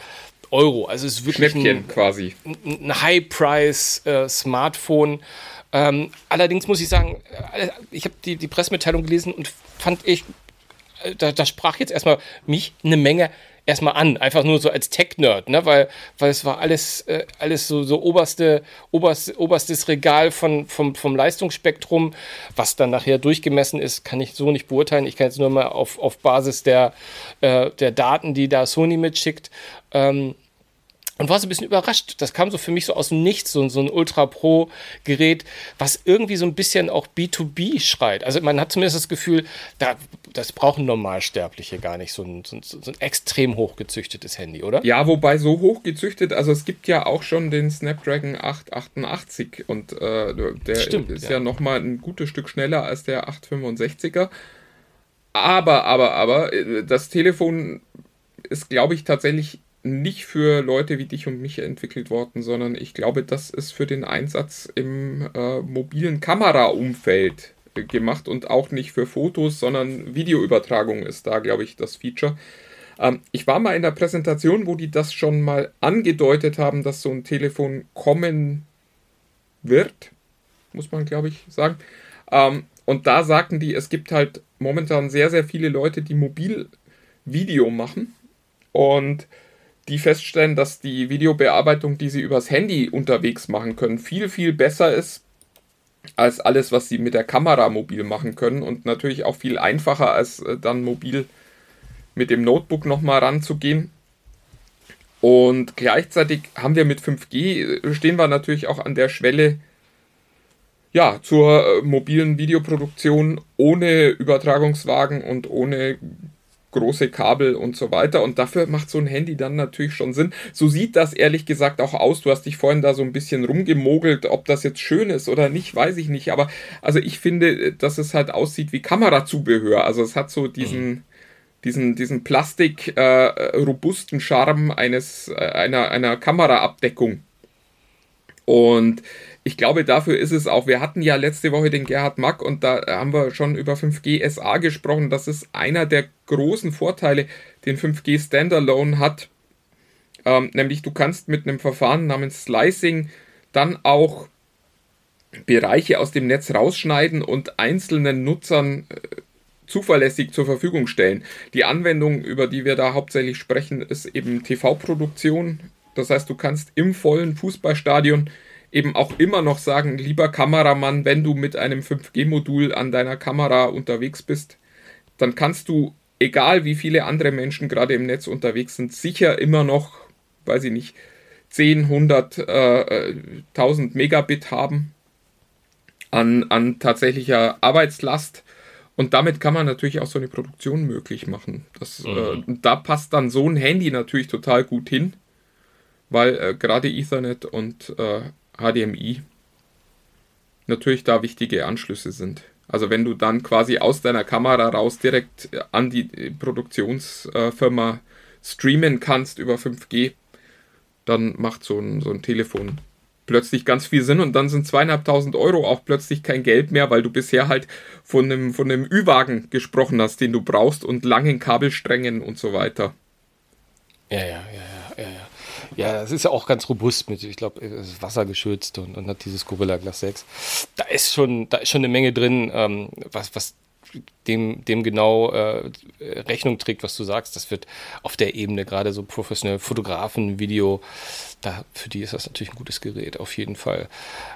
Euro. 0.50 0.86
Also 0.86 1.06
es 1.06 1.14
ist 1.14 1.26
wirklich 1.26 1.52
Schnäppchen 1.52 1.78
ein, 1.78 1.88
quasi. 1.88 2.34
ein 2.64 3.02
High-Price 3.02 4.06
äh, 4.06 4.28
Smartphone. 4.28 5.20
Ähm, 5.72 6.10
allerdings 6.28 6.66
muss 6.66 6.80
ich 6.80 6.88
sagen, 6.88 7.20
äh, 7.52 7.68
ich 7.90 8.04
habe 8.04 8.14
die, 8.24 8.36
die 8.36 8.48
Pressemitteilung 8.48 9.02
gelesen 9.02 9.32
und 9.32 9.52
fand 9.78 10.06
ich, 10.06 10.24
äh, 11.02 11.14
da, 11.14 11.32
da 11.32 11.44
sprach 11.44 11.78
jetzt 11.78 11.92
erstmal 11.92 12.18
mich 12.46 12.72
eine 12.82 12.96
Menge 12.96 13.30
erstmal 13.68 13.94
an, 13.94 14.16
einfach 14.16 14.44
nur 14.44 14.58
so 14.58 14.70
als 14.70 14.88
Tech-Nerd, 14.88 15.50
ne? 15.50 15.66
weil, 15.66 15.88
weil 16.16 16.30
es 16.30 16.46
war 16.46 16.58
alles, 16.58 17.02
äh, 17.02 17.26
alles 17.38 17.68
so, 17.68 17.82
so 17.82 18.02
oberste, 18.02 18.62
oberst, 18.90 19.36
oberstes 19.36 19.88
Regal 19.88 20.30
von, 20.30 20.66
vom, 20.66 20.94
vom 20.94 21.14
Leistungsspektrum. 21.14 22.14
Was 22.56 22.76
dann 22.76 22.88
nachher 22.88 23.18
durchgemessen 23.18 23.78
ist, 23.78 24.04
kann 24.04 24.22
ich 24.22 24.32
so 24.32 24.50
nicht 24.50 24.68
beurteilen. 24.68 25.06
Ich 25.06 25.16
kann 25.16 25.26
jetzt 25.26 25.38
nur 25.38 25.50
mal 25.50 25.66
auf, 25.66 25.98
auf 25.98 26.18
Basis 26.18 26.62
der, 26.62 26.94
äh, 27.42 27.70
der 27.72 27.90
Daten, 27.90 28.32
die 28.32 28.48
da 28.48 28.64
Sony 28.64 28.96
mitschickt, 28.96 29.50
ähm, 29.92 30.34
und 31.18 31.28
war 31.28 31.38
so 31.38 31.46
ein 31.46 31.48
bisschen 31.48 31.66
überrascht. 31.66 32.14
Das 32.18 32.32
kam 32.32 32.50
so 32.50 32.58
für 32.58 32.70
mich 32.70 32.86
so 32.86 32.94
aus 32.94 33.10
dem 33.10 33.22
Nichts, 33.22 33.52
so, 33.52 33.68
so 33.68 33.80
ein 33.80 33.90
Ultra 33.90 34.26
Pro-Gerät, 34.26 35.44
was 35.78 36.00
irgendwie 36.04 36.36
so 36.36 36.46
ein 36.46 36.54
bisschen 36.54 36.88
auch 36.88 37.08
B2B 37.08 37.80
schreit. 37.80 38.24
Also 38.24 38.40
man 38.40 38.60
hat 38.60 38.72
zumindest 38.72 38.96
das 38.96 39.08
Gefühl, 39.08 39.44
da, 39.78 39.96
das 40.32 40.52
brauchen 40.52 40.86
Normalsterbliche 40.86 41.78
gar 41.78 41.98
nicht, 41.98 42.12
so 42.12 42.22
ein, 42.22 42.44
so, 42.44 42.56
ein, 42.56 42.62
so 42.62 42.78
ein 42.90 43.00
extrem 43.00 43.56
hochgezüchtetes 43.56 44.38
Handy, 44.38 44.62
oder? 44.62 44.84
Ja, 44.84 45.06
wobei 45.06 45.38
so 45.38 45.58
hochgezüchtet, 45.60 46.32
also 46.32 46.52
es 46.52 46.64
gibt 46.64 46.86
ja 46.86 47.04
auch 47.04 47.22
schon 47.22 47.50
den 47.50 47.70
Snapdragon 47.70 48.36
888 48.36 49.68
und 49.68 49.92
äh, 50.00 50.34
der 50.66 50.76
Stimmt, 50.76 51.10
ist 51.10 51.24
ja, 51.24 51.32
ja 51.32 51.40
nochmal 51.40 51.80
ein 51.80 51.98
gutes 52.00 52.28
Stück 52.28 52.48
schneller 52.48 52.84
als 52.84 53.02
der 53.02 53.28
865er. 53.28 54.30
Aber, 55.32 55.84
aber, 55.84 56.14
aber, 56.14 56.52
äh, 56.52 56.84
das 56.84 57.08
Telefon 57.08 57.80
ist, 58.48 58.70
glaube 58.70 58.94
ich, 58.94 59.04
tatsächlich 59.04 59.60
nicht 59.82 60.26
für 60.26 60.62
Leute 60.62 60.98
wie 60.98 61.06
dich 61.06 61.26
und 61.26 61.40
mich 61.40 61.58
entwickelt 61.60 62.10
worden, 62.10 62.42
sondern 62.42 62.74
ich 62.74 62.94
glaube, 62.94 63.22
das 63.22 63.50
ist 63.50 63.72
für 63.72 63.86
den 63.86 64.04
Einsatz 64.04 64.68
im 64.74 65.30
äh, 65.34 65.60
mobilen 65.60 66.20
Kameraumfeld 66.20 67.54
gemacht 67.74 68.28
und 68.28 68.50
auch 68.50 68.70
nicht 68.70 68.92
für 68.92 69.06
Fotos, 69.06 69.60
sondern 69.60 70.14
Videoübertragung 70.14 71.04
ist 71.04 71.26
da, 71.26 71.38
glaube 71.38 71.64
ich, 71.64 71.76
das 71.76 71.96
Feature. 71.96 72.36
Ähm, 72.98 73.20
ich 73.30 73.46
war 73.46 73.60
mal 73.60 73.76
in 73.76 73.82
der 73.82 73.92
Präsentation, 73.92 74.66
wo 74.66 74.74
die 74.74 74.90
das 74.90 75.12
schon 75.12 75.40
mal 75.42 75.72
angedeutet 75.80 76.58
haben, 76.58 76.82
dass 76.82 77.02
so 77.02 77.10
ein 77.10 77.24
Telefon 77.24 77.84
kommen 77.94 78.66
wird, 79.62 80.10
muss 80.72 80.90
man, 80.90 81.04
glaube 81.04 81.28
ich, 81.28 81.44
sagen. 81.48 81.76
Ähm, 82.30 82.64
und 82.84 83.06
da 83.06 83.22
sagten 83.22 83.60
die, 83.60 83.74
es 83.74 83.88
gibt 83.88 84.10
halt 84.12 84.42
momentan 84.58 85.10
sehr, 85.10 85.30
sehr 85.30 85.44
viele 85.44 85.68
Leute, 85.68 86.02
die 86.02 86.14
mobil 86.14 86.68
Video 87.24 87.70
machen 87.70 88.14
und 88.72 89.26
die 89.88 89.98
feststellen, 89.98 90.54
dass 90.54 90.80
die 90.80 91.08
Videobearbeitung, 91.08 91.98
die 91.98 92.10
sie 92.10 92.20
übers 92.20 92.50
Handy 92.50 92.88
unterwegs 92.90 93.48
machen 93.48 93.76
können, 93.76 93.98
viel, 93.98 94.28
viel 94.28 94.52
besser 94.52 94.94
ist 94.94 95.22
als 96.16 96.40
alles, 96.40 96.72
was 96.72 96.88
sie 96.88 96.98
mit 96.98 97.14
der 97.14 97.24
Kamera 97.24 97.68
mobil 97.68 98.04
machen 98.04 98.34
können 98.34 98.62
und 98.62 98.84
natürlich 98.84 99.24
auch 99.24 99.36
viel 99.36 99.58
einfacher 99.58 100.12
als 100.12 100.40
äh, 100.40 100.56
dann 100.58 100.82
mobil 100.82 101.26
mit 102.14 102.30
dem 102.30 102.42
Notebook 102.42 102.86
nochmal 102.86 103.20
ranzugehen. 103.20 103.90
Und 105.20 105.76
gleichzeitig 105.76 106.42
haben 106.56 106.76
wir 106.76 106.84
mit 106.84 107.00
5G, 107.00 107.84
äh, 107.84 107.94
stehen 107.94 108.16
wir 108.16 108.28
natürlich 108.28 108.66
auch 108.68 108.78
an 108.78 108.94
der 108.94 109.08
Schwelle, 109.08 109.58
ja, 110.92 111.20
zur 111.22 111.64
äh, 111.64 111.82
mobilen 111.82 112.38
Videoproduktion 112.38 113.40
ohne 113.56 114.08
Übertragungswagen 114.08 115.22
und 115.22 115.48
ohne 115.50 115.98
große 116.70 117.10
Kabel 117.10 117.54
und 117.54 117.76
so 117.76 117.90
weiter. 117.90 118.22
Und 118.22 118.38
dafür 118.38 118.66
macht 118.66 118.90
so 118.90 118.98
ein 118.98 119.06
Handy 119.06 119.36
dann 119.36 119.56
natürlich 119.56 119.94
schon 119.94 120.12
Sinn. 120.12 120.32
So 120.52 120.68
sieht 120.68 120.96
das 120.96 121.12
ehrlich 121.12 121.46
gesagt 121.46 121.80
auch 121.80 121.94
aus. 121.94 122.20
Du 122.20 122.30
hast 122.30 122.42
dich 122.42 122.56
vorhin 122.56 122.82
da 122.82 122.94
so 122.94 123.02
ein 123.02 123.12
bisschen 123.12 123.44
rumgemogelt. 123.44 124.26
Ob 124.26 124.44
das 124.44 124.62
jetzt 124.62 124.80
schön 124.80 125.10
ist 125.10 125.28
oder 125.28 125.48
nicht, 125.48 125.74
weiß 125.74 125.96
ich 125.96 126.08
nicht. 126.08 126.30
Aber 126.32 126.48
also 126.82 126.98
ich 126.98 127.18
finde, 127.18 127.72
dass 127.72 127.98
es 127.98 128.14
halt 128.14 128.30
aussieht 128.30 128.72
wie 128.72 128.82
Kamerazubehör. 128.82 129.84
Also 129.84 130.02
es 130.02 130.16
hat 130.16 130.30
so 130.30 130.48
diesen. 130.48 130.88
Mhm. 130.88 131.02
Diesen, 131.64 131.96
diesen 131.96 132.22
plastik-robusten 132.22 134.18
äh, 134.18 134.20
Charme 134.20 134.70
eines, 134.70 135.26
äh, 135.26 135.34
einer, 135.34 135.90
einer 135.90 136.16
Kameraabdeckung. 136.16 137.24
Und 138.44 139.02
ich 139.48 139.56
glaube, 139.56 139.82
dafür 139.82 140.18
ist 140.18 140.32
es 140.32 140.46
auch. 140.46 140.66
Wir 140.66 140.78
hatten 140.78 141.00
ja 141.00 141.16
letzte 141.16 141.52
Woche 141.52 141.70
den 141.70 141.86
Gerhard 141.86 142.18
Mack 142.18 142.42
und 142.42 142.62
da 142.62 142.84
haben 142.86 143.14
wir 143.14 143.34
schon 143.34 143.56
über 143.56 143.72
5G 143.72 144.28
SA 144.28 144.58
gesprochen. 144.58 145.08
Das 145.08 145.26
ist 145.26 145.48
einer 145.54 145.86
der 145.86 146.04
großen 146.26 146.70
Vorteile, 146.70 147.26
den 147.64 147.78
5G 147.78 148.18
Standalone 148.18 148.98
hat. 148.98 149.30
Ähm, 150.26 150.50
nämlich 150.52 150.82
du 150.82 150.90
kannst 150.90 151.28
mit 151.28 151.48
einem 151.48 151.58
Verfahren 151.58 152.06
namens 152.06 152.44
Slicing 152.44 153.08
dann 153.52 153.78
auch 153.84 154.28
Bereiche 155.46 155.98
aus 155.98 156.10
dem 156.10 156.26
Netz 156.26 156.50
rausschneiden 156.50 157.22
und 157.22 157.58
einzelnen 157.58 158.24
Nutzern 158.24 158.84
äh, 158.90 159.22
zuverlässig 159.66 160.32
zur 160.32 160.44
Verfügung 160.44 160.88
stellen. 160.88 161.24
Die 161.54 161.64
Anwendung, 161.64 162.20
über 162.20 162.48
die 162.48 162.66
wir 162.66 162.76
da 162.76 162.92
hauptsächlich 162.92 163.38
sprechen, 163.38 163.80
ist 163.80 164.04
eben 164.04 164.42
TV-Produktion. 164.42 165.60
Das 165.94 166.10
heißt, 166.10 166.28
du 166.28 166.34
kannst 166.34 166.70
im 166.74 166.92
vollen 166.92 167.34
Fußballstadion 167.34 168.28
eben 168.70 168.94
auch 168.94 169.18
immer 169.18 169.42
noch 169.42 169.58
sagen, 169.58 169.98
lieber 169.98 170.28
Kameramann, 170.28 171.04
wenn 171.04 171.24
du 171.24 171.34
mit 171.34 171.56
einem 171.56 171.80
5G-Modul 171.80 172.74
an 172.74 172.92
deiner 172.92 173.16
Kamera 173.16 173.64
unterwegs 173.64 174.22
bist, 174.22 174.58
dann 175.16 175.34
kannst 175.34 175.68
du, 175.68 175.94
egal 176.18 176.64
wie 176.64 176.74
viele 176.74 177.04
andere 177.04 177.32
Menschen 177.32 177.68
gerade 177.68 177.94
im 177.94 178.06
Netz 178.06 178.26
unterwegs 178.26 178.76
sind, 178.76 178.92
sicher 178.92 179.38
immer 179.38 179.64
noch, 179.64 179.92
weiß 180.44 180.64
ich 180.64 180.72
nicht, 180.72 180.94
10, 181.50 181.84
100, 181.84 182.38
äh, 182.38 183.14
1000 183.54 183.94
Megabit 183.94 184.50
haben 184.50 184.94
an, 186.10 186.44
an 186.50 186.78
tatsächlicher 186.78 187.58
Arbeitslast. 187.62 188.44
Und 188.96 189.14
damit 189.14 189.40
kann 189.40 189.54
man 189.54 189.64
natürlich 189.64 190.00
auch 190.00 190.06
so 190.06 190.18
eine 190.18 190.28
Produktion 190.28 190.82
möglich 190.82 191.26
machen. 191.26 191.64
Das, 191.78 192.04
äh, 192.04 192.08
mhm. 192.08 192.44
äh, 192.46 192.58
da 192.60 192.76
passt 192.76 193.12
dann 193.12 193.30
so 193.30 193.48
ein 193.48 193.56
Handy 193.56 193.90
natürlich 193.90 194.26
total 194.26 194.64
gut 194.64 194.88
hin, 194.88 195.14
weil 196.10 196.36
äh, 196.36 196.54
gerade 196.54 196.88
Ethernet 196.88 197.44
und 197.44 197.94
äh, 197.98 198.22
HDMI 198.58 199.22
natürlich 200.66 201.04
da 201.04 201.22
wichtige 201.22 201.66
Anschlüsse 201.66 202.12
sind. 202.12 202.42
Also 202.68 202.90
wenn 202.90 203.04
du 203.04 203.14
dann 203.14 203.42
quasi 203.42 203.78
aus 203.78 204.02
deiner 204.02 204.24
Kamera 204.24 204.68
raus 204.68 204.98
direkt 204.98 205.48
an 205.72 205.88
die 205.88 206.04
Produktionsfirma 206.38 208.00
streamen 208.42 209.00
kannst 209.00 209.38
über 209.38 209.54
5G, 209.54 210.12
dann 211.06 211.34
macht 211.38 211.64
so 211.64 211.78
ein, 211.78 212.02
so 212.02 212.10
ein 212.10 212.20
Telefon 212.20 212.80
plötzlich 213.28 213.64
ganz 213.64 213.86
viel 213.86 214.02
Sinn 214.02 214.20
und 214.20 214.32
dann 214.34 214.48
sind 214.48 214.66
zweieinhalbtausend 214.66 215.36
Euro 215.36 215.66
auch 215.66 215.84
plötzlich 215.84 216.22
kein 216.24 216.42
Geld 216.42 216.72
mehr, 216.72 216.90
weil 216.90 217.02
du 217.02 217.10
bisher 217.10 217.46
halt 217.46 217.68
von 218.02 218.24
einem, 218.24 218.54
von 218.54 218.70
einem 218.70 218.84
Ü-Wagen 218.90 219.50
gesprochen 219.50 220.00
hast, 220.02 220.20
den 220.20 220.32
du 220.32 220.40
brauchst 220.40 220.84
und 220.84 221.04
langen 221.04 221.38
Kabelsträngen 221.38 222.22
und 222.22 222.38
so 222.38 222.52
weiter. 222.52 222.94
Ja, 224.10 224.18
ja, 224.18 224.24
ja, 224.26 224.42
ja, 224.96 225.04
ja. 225.04 225.08
Ja, 225.08 225.27
es 226.02 226.10
ist 226.10 226.24
ja 226.24 226.30
auch 226.30 226.46
ganz 226.46 226.68
robust 226.68 227.08
mit, 227.10 227.22
ich 227.22 227.36
glaube, 227.36 227.64
es 227.64 227.88
ist 227.88 228.02
wassergeschützt 228.02 228.78
und, 228.78 228.96
und 228.96 229.08
hat 229.08 229.24
dieses 229.24 229.44
Gorilla 229.44 229.76
Glass 229.76 230.00
6. 230.00 230.24
Da 230.76 230.84
ist 230.84 231.12
schon, 231.12 231.48
da 231.48 231.58
ist 231.58 231.70
schon 231.70 231.80
eine 231.80 231.88
Menge 231.88 232.12
drin, 232.12 232.50
ähm, 232.52 232.88
was, 233.12 233.34
was 233.34 233.54
dem, 234.26 234.64
dem 234.64 234.82
genau 234.82 235.30
äh, 235.30 235.70
Rechnung 236.00 236.58
trägt, 236.58 236.82
was 236.82 236.96
du 236.96 237.04
sagst. 237.04 237.34
Das 237.34 237.50
wird 237.50 237.66
auf 238.02 238.16
der 238.16 238.34
Ebene 238.34 238.64
gerade 238.64 238.92
so 238.92 239.02
professionelle 239.02 239.58
Fotografen, 239.58 240.38
Video, 240.38 240.80
da, 241.40 241.64
für 241.72 241.88
die 241.88 242.02
ist 242.02 242.12
das 242.12 242.26
natürlich 242.26 242.52
ein 242.52 242.56
gutes 242.56 242.80
Gerät, 242.80 243.20
auf 243.20 243.36
jeden 243.36 243.56
Fall. 243.56 243.88